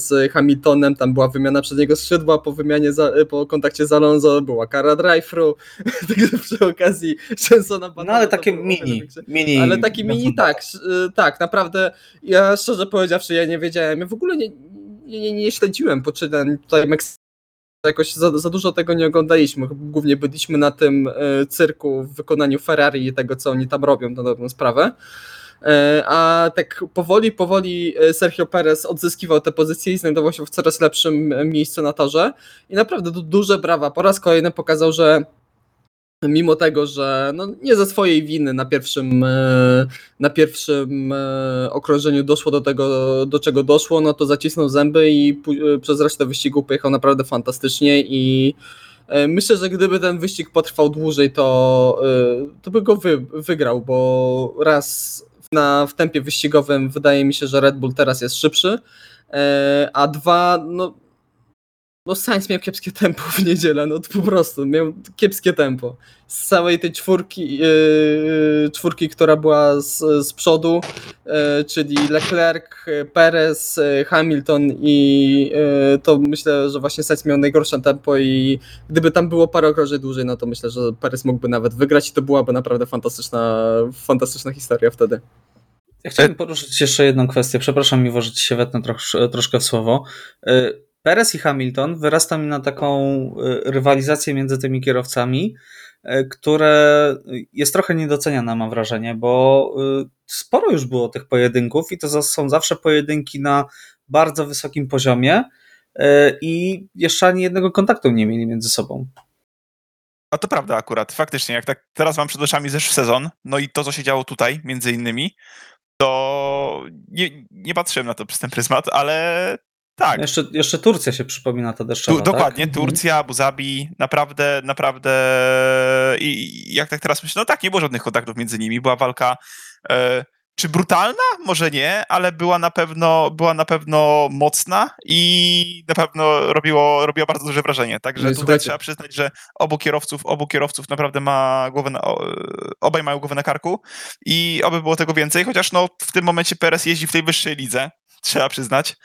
z 0.00 0.32
Hamiltonem, 0.32 0.94
tam 0.96 1.14
była 1.14 1.28
wymiana 1.28 1.62
przedniego 1.62 1.96
skrzydła, 1.96 2.38
po 2.38 2.52
wymianie 2.52 2.92
za, 2.92 3.12
po 3.28 3.46
kontakcie 3.46 3.86
z 3.86 3.92
Alonso 3.92 4.40
była 4.42 4.66
kara 4.66 4.96
drive-thru. 4.96 5.54
Także 6.08 6.38
przy 6.38 6.58
okazji 6.66 7.16
Jensona 7.50 7.88
Buttona. 7.88 8.12
No 8.12 8.18
ale 8.18 8.28
takie 8.28 8.52
mini, 8.52 9.02
mini. 9.28 9.58
Ale 9.58 9.78
taki 9.78 10.04
mini 10.04 10.34
tak, 10.34 10.62
y, 11.08 11.12
tak, 11.14 11.40
naprawdę 11.40 11.90
ja 12.22 12.56
szczerze 12.56 12.86
powiedziawszy, 12.86 13.34
ja 13.34 13.44
nie 13.44 13.58
wiedziałem, 13.58 14.00
ja 14.00 14.06
w 14.06 14.12
ogóle 14.12 14.36
nie, 14.36 14.48
nie, 15.06 15.20
nie, 15.20 15.32
nie 15.32 15.52
śledziłem 15.52 16.02
poczynań 16.02 16.58
tutaj 16.58 16.86
Meksyku. 16.86 17.21
Jakoś 17.86 18.14
za, 18.14 18.38
za 18.38 18.50
dużo 18.50 18.72
tego 18.72 18.94
nie 18.94 19.06
oglądaliśmy. 19.06 19.68
Głównie 19.70 20.16
byliśmy 20.16 20.58
na 20.58 20.70
tym 20.70 21.08
y, 21.08 21.46
cyrku 21.46 22.02
w 22.02 22.14
wykonaniu 22.14 22.58
Ferrari 22.58 23.06
i 23.06 23.12
tego, 23.12 23.36
co 23.36 23.50
oni 23.50 23.68
tam 23.68 23.84
robią, 23.84 24.10
na 24.10 24.22
dobrą 24.22 24.48
sprawę. 24.48 24.92
E, 25.62 26.04
A 26.06 26.50
tak 26.56 26.84
powoli, 26.94 27.32
powoli 27.32 27.94
e, 27.98 28.14
Sergio 28.14 28.46
Perez 28.46 28.86
odzyskiwał 28.86 29.40
te 29.40 29.52
pozycje 29.52 29.92
i 29.92 29.98
znajdował 29.98 30.32
się 30.32 30.46
w 30.46 30.50
coraz 30.50 30.80
lepszym 30.80 31.32
e, 31.32 31.44
miejscu 31.44 31.82
na 31.82 31.92
torze. 31.92 32.32
I 32.70 32.74
naprawdę 32.74 33.10
du- 33.10 33.22
duże 33.22 33.58
brawa. 33.58 33.90
Po 33.90 34.02
raz 34.02 34.20
kolejny 34.20 34.50
pokazał, 34.50 34.92
że 34.92 35.24
mimo 36.28 36.56
tego, 36.56 36.86
że 36.86 37.32
no 37.34 37.48
nie 37.62 37.76
ze 37.76 37.86
swojej 37.86 38.24
winy 38.24 38.52
na 38.52 38.64
pierwszym, 38.64 39.24
e, 39.24 39.86
na 40.20 40.30
pierwszym 40.30 41.12
e, 41.12 41.68
okrążeniu 41.70 42.24
doszło 42.24 42.52
do 42.52 42.60
tego, 42.60 43.26
do 43.26 43.38
czego 43.38 43.62
doszło, 43.62 44.00
no 44.00 44.12
to 44.12 44.26
zacisnął 44.26 44.68
zęby 44.68 45.10
i 45.10 45.40
e, 45.74 45.78
przez 45.78 46.00
resztę 46.00 46.26
wyścigu 46.26 46.62
pojechał 46.62 46.90
naprawdę 46.90 47.24
fantastycznie 47.24 48.00
i 48.00 48.54
myślę, 49.28 49.56
że 49.56 49.68
gdyby 49.68 50.00
ten 50.00 50.18
wyścig 50.18 50.50
potrwał 50.50 50.88
dłużej, 50.88 51.32
to, 51.32 52.02
to 52.62 52.70
by 52.70 52.82
go 52.82 52.96
wy, 52.96 53.26
wygrał, 53.32 53.80
bo 53.80 54.54
raz 54.60 55.24
na, 55.52 55.86
w 55.86 55.94
tempie 55.94 56.20
wyścigowym 56.20 56.90
wydaje 56.90 57.24
mi 57.24 57.34
się, 57.34 57.46
że 57.46 57.60
Red 57.60 57.76
Bull 57.76 57.94
teraz 57.94 58.20
jest 58.20 58.36
szybszy, 58.36 58.78
a 59.92 60.08
dwa, 60.08 60.64
no 60.66 60.94
no 62.06 62.14
Sainz 62.14 62.48
miał 62.48 62.58
kiepskie 62.58 62.92
tempo 62.92 63.22
w 63.22 63.44
niedzielę, 63.44 63.86
no 63.86 64.00
po 64.12 64.22
prostu 64.22 64.66
miał 64.66 64.92
kiepskie 65.16 65.52
tempo. 65.52 65.96
Z 66.26 66.46
całej 66.46 66.78
tej 66.78 66.92
czwórki, 66.92 67.58
yy, 67.58 68.70
czwórki 68.72 69.08
która 69.08 69.36
była 69.36 69.80
z, 69.80 69.98
z 70.26 70.32
przodu, 70.32 70.80
yy, 71.26 71.32
czyli 71.64 71.96
Leclerc, 72.08 72.64
yy, 72.86 73.04
Perez, 73.04 73.76
yy, 73.76 74.04
Hamilton 74.04 74.62
i 74.80 75.50
yy, 75.92 75.98
to 75.98 76.18
myślę, 76.18 76.70
że 76.70 76.80
właśnie 76.80 77.04
Sainz 77.04 77.24
miał 77.24 77.38
najgorsze 77.38 77.80
tempo 77.80 78.16
i 78.16 78.58
gdyby 78.90 79.10
tam 79.10 79.28
było 79.28 79.48
parę 79.48 79.68
okrążeń 79.68 79.98
dłużej, 79.98 80.24
no 80.24 80.36
to 80.36 80.46
myślę, 80.46 80.70
że 80.70 80.80
Perez 81.00 81.24
mógłby 81.24 81.48
nawet 81.48 81.74
wygrać 81.74 82.08
i 82.08 82.12
to 82.12 82.22
byłaby 82.22 82.52
naprawdę 82.52 82.86
fantastyczna, 82.86 83.66
fantastyczna 83.92 84.52
historia 84.52 84.90
wtedy. 84.90 85.20
Ja 86.04 86.10
chciałem 86.10 86.34
poruszyć 86.34 86.80
jeszcze 86.80 87.04
jedną 87.04 87.28
kwestię. 87.28 87.58
Przepraszam, 87.58 88.02
Miwo, 88.02 88.22
że 88.22 88.30
ci 88.30 88.46
się 88.46 88.56
wetnę 88.56 88.82
trosz, 88.82 89.16
troszkę 89.32 89.58
w 89.60 89.64
słowo. 89.64 90.04
Y, 90.48 90.91
Perez 91.02 91.34
i 91.34 91.38
Hamilton 91.38 91.98
wyrasta 91.98 92.38
mi 92.38 92.46
na 92.46 92.60
taką 92.60 93.00
y, 93.66 93.70
rywalizację 93.70 94.34
między 94.34 94.58
tymi 94.58 94.80
kierowcami, 94.80 95.54
y, 96.04 96.28
które 96.30 97.16
jest 97.52 97.72
trochę 97.72 97.94
niedoceniana, 97.94 98.56
mam 98.56 98.70
wrażenie, 98.70 99.14
bo 99.14 99.74
y, 100.02 100.08
sporo 100.26 100.70
już 100.70 100.86
było 100.86 101.08
tych 101.08 101.28
pojedynków 101.28 101.92
i 101.92 101.98
to 101.98 102.22
są 102.22 102.48
zawsze 102.48 102.76
pojedynki 102.76 103.40
na 103.40 103.64
bardzo 104.08 104.46
wysokim 104.46 104.88
poziomie 104.88 105.44
i 106.40 106.84
jeszcze 106.94 107.26
ani 107.26 107.42
jednego 107.42 107.70
kontaktu 107.70 108.10
nie 108.10 108.26
mieli 108.26 108.46
między 108.46 108.68
sobą. 108.68 109.06
A 110.30 110.38
to 110.38 110.48
prawda 110.48 110.76
akurat, 110.76 111.12
faktycznie, 111.12 111.54
jak 111.54 111.64
tak 111.64 111.86
teraz 111.92 112.16
mam 112.16 112.28
przed 112.28 112.42
oczami 112.42 112.68
zeszły 112.68 112.94
sezon, 112.94 113.30
no 113.44 113.58
i 113.58 113.68
to, 113.68 113.84
co 113.84 113.92
się 113.92 114.02
działo 114.02 114.24
tutaj, 114.24 114.60
między 114.64 114.92
innymi, 114.92 115.36
to 115.96 116.84
nie, 117.08 117.30
nie 117.50 117.74
patrzyłem 117.74 118.06
na 118.06 118.14
to 118.14 118.26
przez 118.26 118.38
ten 118.38 118.50
pryzmat, 118.50 118.88
ale 118.92 119.58
tak. 120.02 120.20
Jeszcze, 120.20 120.44
jeszcze 120.52 120.78
Turcja 120.78 121.12
się 121.12 121.24
przypomina 121.24 121.72
ta 121.72 121.84
deszczowa, 121.84 122.18
Tu, 122.18 122.24
tak? 122.24 122.34
dokładnie, 122.34 122.66
Turcja, 122.66 123.16
Abu 123.16 123.32
Zabi, 123.32 123.88
naprawdę, 123.98 124.60
naprawdę 124.64 125.10
i 126.20 126.74
jak 126.74 126.88
tak 126.88 127.00
teraz 127.00 127.22
myślę, 127.22 127.40
no 127.40 127.44
tak, 127.44 127.62
nie 127.62 127.70
było 127.70 127.80
żadnych 127.80 128.02
kontaktów 128.02 128.36
między 128.36 128.58
nimi, 128.58 128.80
była 128.80 128.96
walka 128.96 129.36
e, 129.90 130.24
czy 130.54 130.68
brutalna? 130.68 131.22
Może 131.46 131.70
nie, 131.70 132.04
ale 132.08 132.32
była 132.32 132.58
na 132.58 132.70
pewno, 132.70 133.30
była 133.30 133.54
na 133.54 133.64
pewno 133.64 134.28
mocna 134.30 134.90
i 135.06 135.84
na 135.88 135.94
pewno 135.94 136.52
robiło, 136.52 137.06
robiło 137.06 137.26
bardzo 137.26 137.44
duże 137.46 137.62
wrażenie. 137.62 138.00
Także 138.00 138.24
No 138.24 138.30
tutaj 138.30 138.40
słuchajcie- 138.40 138.62
trzeba 138.62 138.78
przyznać, 138.78 139.14
że 139.14 139.30
obu 139.54 139.78
kierowców, 139.78 140.26
obu 140.26 140.46
kierowców 140.46 140.88
naprawdę 140.88 141.20
ma 141.20 141.68
głowę 141.72 141.90
na, 141.90 142.00
o, 142.02 142.24
obaj 142.80 143.02
mają 143.02 143.18
głowę 143.18 143.34
na 143.34 143.42
karku 143.42 143.82
i 144.26 144.62
oby 144.64 144.82
było 144.82 144.96
tego 144.96 145.14
więcej, 145.14 145.44
chociaż 145.44 145.72
no 145.72 145.88
w 146.02 146.12
tym 146.12 146.24
momencie 146.24 146.56
Perez 146.56 146.86
jeździ 146.86 147.06
w 147.06 147.12
tej 147.12 147.22
wyższej 147.22 147.56
lidze, 147.56 147.90
trzeba 148.22 148.48
przyznać. 148.48 148.96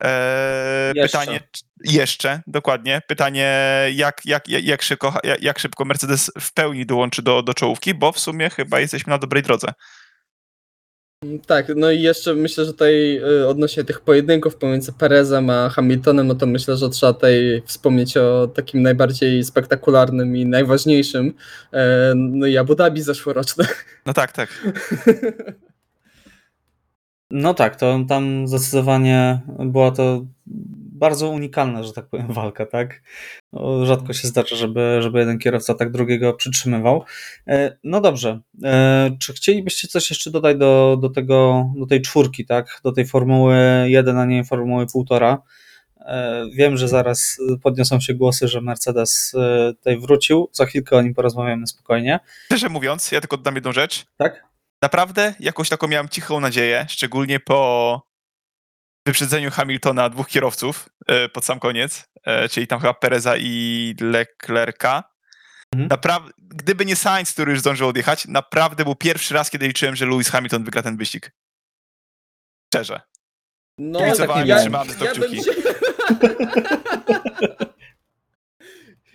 Eee, 0.00 0.92
Jeszcze. 0.94 1.18
pytanie, 1.18 1.40
jeszcze, 1.84 2.42
dokładnie. 2.46 3.02
Pytanie, 3.06 3.56
jak, 3.94 4.20
jak, 4.24 4.48
jak, 4.48 4.82
szybko, 4.82 5.14
jak, 5.24 5.42
jak 5.42 5.58
szybko 5.58 5.84
Mercedes 5.84 6.30
w 6.40 6.52
pełni 6.52 6.86
dołączy 6.86 7.22
do, 7.22 7.42
do 7.42 7.54
czołówki, 7.54 7.94
bo 7.94 8.12
w 8.12 8.18
sumie 8.18 8.50
chyba 8.50 8.80
jesteśmy 8.80 9.10
na 9.10 9.18
dobrej 9.18 9.42
drodze. 9.42 9.72
Tak, 11.46 11.72
no 11.76 11.90
i 11.90 12.02
jeszcze 12.02 12.34
myślę, 12.34 12.64
że 12.64 12.72
tutaj 12.72 13.20
y, 13.40 13.48
odnośnie 13.48 13.84
tych 13.84 14.00
pojedynków 14.00 14.56
pomiędzy 14.56 14.92
Perezem 14.92 15.50
a 15.50 15.68
Hamiltonem, 15.68 16.26
no 16.26 16.34
to 16.34 16.46
myślę, 16.46 16.76
że 16.76 16.90
trzeba 16.90 17.12
tutaj 17.12 17.62
wspomnieć 17.66 18.16
o 18.16 18.46
takim 18.54 18.82
najbardziej 18.82 19.44
spektakularnym 19.44 20.36
i 20.36 20.46
najważniejszym, 20.46 21.34
e, 21.72 22.12
no 22.16 22.46
i 22.46 22.56
Abu 22.58 22.74
Dhabi 22.74 23.02
zeszłoroczne. 23.02 23.66
No 24.06 24.12
tak, 24.12 24.32
tak. 24.32 24.48
No 27.30 27.54
tak, 27.54 27.76
to 27.76 27.98
tam 28.08 28.48
zdecydowanie 28.48 29.40
była 29.58 29.90
to 29.90 30.24
bardzo 30.92 31.28
unikalna, 31.28 31.82
że 31.82 31.92
tak 31.92 32.06
powiem, 32.06 32.26
walka, 32.32 32.66
tak? 32.66 33.02
O, 33.52 33.86
Rzadko 33.86 34.12
się 34.12 34.28
zdarza, 34.28 34.56
żeby, 34.56 34.98
żeby 35.02 35.18
jeden 35.18 35.38
kierowca 35.38 35.74
tak 35.74 35.90
drugiego 35.90 36.32
przytrzymywał. 36.32 37.04
E, 37.48 37.76
No 37.84 38.00
dobrze, 38.00 38.40
E, 38.64 39.10
czy 39.20 39.32
chcielibyście 39.32 39.88
coś 39.88 40.10
jeszcze 40.10 40.30
dodać 40.30 40.56
do, 40.58 40.98
do, 41.00 41.10
tego, 41.10 41.66
do 41.76 41.86
tej 41.86 42.00
czwórki, 42.02 42.46
tak? 42.46 42.80
Do 42.84 42.92
tej 42.92 43.06
Formuły 43.06 43.56
1, 43.86 44.18
a 44.18 44.24
nie 44.24 44.44
Formuły 44.44 44.84
1,5? 44.86 45.38
E, 46.00 46.44
Wiem, 46.54 46.76
że 46.76 46.88
zaraz 46.88 47.38
podniosą 47.62 48.00
się 48.00 48.14
głosy, 48.14 48.48
że 48.48 48.60
Mercedes 48.60 49.32
tutaj 49.78 49.98
wrócił. 50.00 50.48
Za 50.52 50.66
chwilkę 50.66 50.96
o 50.96 51.02
nim 51.02 51.14
porozmawiamy 51.14 51.66
spokojnie, 51.66 52.20
Szczerze 52.46 52.68
mówiąc, 52.68 53.12
ja 53.12 53.20
tylko 53.20 53.36
dodam 53.36 53.54
jedną 53.54 53.72
rzecz. 53.72 54.04
tak? 54.16 54.49
Naprawdę 54.82 55.34
jakąś 55.40 55.68
taką 55.68 55.88
miałem 55.88 56.08
cichą 56.08 56.40
nadzieję, 56.40 56.86
szczególnie 56.88 57.40
po 57.40 58.02
wyprzedzeniu 59.06 59.50
Hamiltona 59.50 60.08
dwóch 60.08 60.28
kierowców 60.28 60.88
e, 61.06 61.28
pod 61.28 61.44
sam 61.44 61.60
koniec, 61.60 62.04
e, 62.24 62.48
czyli 62.48 62.66
tam 62.66 62.80
chyba 62.80 62.94
Pereza 62.94 63.34
i 63.36 63.94
Leclerca. 64.00 65.04
Mhm. 65.74 65.88
Naprawdę, 65.88 66.30
gdyby 66.38 66.86
nie 66.86 66.96
Sainz, 66.96 67.32
który 67.32 67.50
już 67.50 67.60
zdążył 67.60 67.88
odjechać, 67.88 68.26
naprawdę 68.26 68.84
był 68.84 68.94
pierwszy 68.94 69.34
raz, 69.34 69.50
kiedy 69.50 69.68
liczyłem, 69.68 69.96
że 69.96 70.06
Lewis 70.06 70.28
Hamilton 70.28 70.64
wygra 70.64 70.82
ten 70.82 70.96
wyścig. 70.96 71.32
Szczerze. 72.74 73.00
No, 73.78 73.98
Kibicowałem 73.98 74.46
i 74.46 74.48
ja, 74.48 74.58
trzymałem 74.60 74.90
za 74.90 74.98
to 74.98 75.04
ja, 75.04 75.14
bym 75.14 75.22
kciuki. 75.22 75.50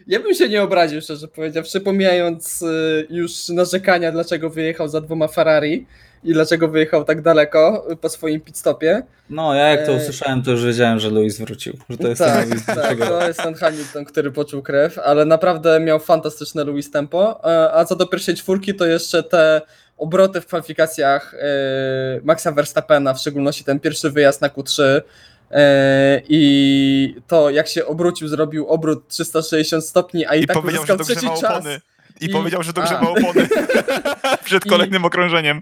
Ja 0.07 0.19
bym 0.19 0.33
się 0.33 0.49
nie 0.49 0.63
obraził, 0.63 1.01
szczerze 1.01 1.27
powiedziawszy, 1.27 1.81
pomijając 1.81 2.61
y, 2.61 3.07
już 3.09 3.49
narzekania, 3.49 4.11
dlaczego 4.11 4.49
wyjechał 4.49 4.87
za 4.87 5.01
dwoma 5.01 5.27
Ferrari 5.27 5.85
i 6.23 6.33
dlaczego 6.33 6.67
wyjechał 6.67 7.03
tak 7.03 7.21
daleko 7.21 7.85
y, 7.91 7.95
po 7.95 8.09
swoim 8.09 8.41
pit 8.41 8.57
stopie. 8.57 9.03
No, 9.29 9.55
ja 9.55 9.67
jak 9.67 9.85
to 9.85 9.91
E, 9.91 9.95
usłyszałem, 9.95 10.43
to 10.43 10.51
już 10.51 10.65
wiedziałem, 10.65 10.99
że 10.99 11.09
Lewis 11.09 11.39
wrócił. 11.39 11.77
Że 11.89 11.97
to 11.97 12.07
jest 12.07 12.21
tak, 12.21 12.49
ten 12.49 12.59
tak, 12.61 12.75
dlaczego. 12.75 13.05
to 13.05 13.27
jest 13.27 13.39
ten 13.39 13.53
Hamilton, 13.53 14.05
który 14.05 14.31
poczuł 14.31 14.61
krew, 14.61 14.99
ale 14.99 15.25
naprawdę 15.25 15.79
miał 15.79 15.99
fantastyczne 15.99 16.63
Lewis 16.63 16.91
tempo. 16.91 17.39
E, 17.43 17.73
A 17.73 17.85
co 17.85 17.95
do 17.95 18.07
pierwszej 18.07 18.35
czwórki, 18.35 18.75
to 18.75 18.85
jeszcze 18.85 19.23
te 19.23 19.61
obroty 19.97 20.41
w 20.41 20.45
kwalifikacjach 20.45 21.33
e, 21.33 21.47
Maxa 22.23 22.51
Verstappena, 22.51 23.13
w 23.13 23.19
szczególności 23.19 23.63
ten 23.63 23.79
pierwszy 23.79 24.09
wyjazd 24.09 24.41
na 24.41 24.49
Q3 24.49 24.83
e, 24.83 25.01
i 26.29 27.15
to 27.27 27.49
jak 27.49 27.67
się 27.67 27.85
obrócił, 27.85 28.27
zrobił 28.27 28.67
obrót 28.67 29.07
360 29.07 29.85
stopni, 29.85 30.25
a 30.25 30.35
i, 30.35 30.43
I 30.43 30.47
tak 30.47 30.57
powiedział, 30.57 30.83
uzyskał 30.83 31.05
trzeci 31.05 31.27
czas. 31.41 31.43
opony. 31.43 31.81
I, 32.21 32.25
I- 32.25 32.29
powiedział, 32.29 32.63
że 32.63 32.73
dogrzewa 32.73 32.99
a. 33.01 33.09
opony 33.09 33.47
przed 34.45 34.65
I- 34.65 34.69
kolejnym 34.69 35.05
okrążeniem. 35.05 35.61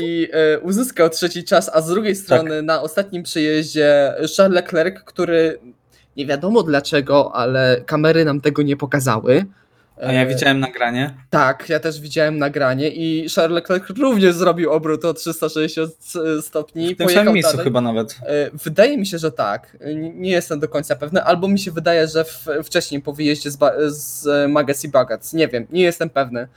i 0.00 0.28
e, 0.32 0.58
uzyskał 0.60 1.08
trzeci 1.10 1.44
czas, 1.44 1.70
a 1.74 1.80
z 1.80 1.88
drugiej 1.88 2.16
strony 2.16 2.62
na 2.62 2.82
ostatnim 2.82 3.22
przejeździe 3.22 4.14
Charles 4.36 4.54
Leclerc, 4.54 5.00
który 5.04 5.58
nie 6.16 6.26
wiadomo 6.26 6.62
dlaczego, 6.62 7.34
ale 7.34 7.82
kamery 7.86 8.24
nam 8.24 8.40
tego 8.40 8.62
nie 8.62 8.76
pokazały. 8.76 9.44
A 10.02 10.12
ja 10.12 10.22
E, 10.22 10.26
widziałem 10.26 10.60
nagranie. 10.60 11.14
Tak, 11.30 11.68
ja 11.68 11.80
też 11.80 12.00
widziałem 12.00 12.38
nagranie 12.38 12.88
i 12.90 13.28
Charles 13.34 13.54
Leclerc 13.54 13.84
również 13.98 14.34
zrobił 14.34 14.70
obrót 14.72 15.04
o 15.04 15.14
360 15.14 15.92
stopni. 16.42 16.94
W 16.94 16.98
tym 16.98 17.08
samym 17.08 17.34
miejscu 17.34 17.52
dalej. 17.52 17.64
chyba 17.64 17.80
nawet. 17.80 18.18
E, 18.22 18.50
Wydaje 18.64 18.98
mi 18.98 19.06
się, 19.06 19.18
że 19.18 19.32
tak. 19.32 19.76
Nie 20.14 20.30
jestem 20.30 20.60
do 20.60 20.68
końca 20.68 20.96
pewny. 20.96 21.22
Albo 21.22 21.48
mi 21.48 21.58
się 21.58 21.70
wydaje, 21.70 22.08
że 22.08 22.24
wcześniej 22.64 23.02
po 23.02 23.12
wyjeździe 23.12 23.50
z, 23.50 23.56
ba- 23.56 23.72
z 23.88 24.26
Magazine 24.50 24.90
Bagac. 24.90 25.32
Nie 25.32 25.48
wiem, 25.48 25.66
nie 25.70 25.82
jestem 25.82 26.10
pewny. 26.10 26.48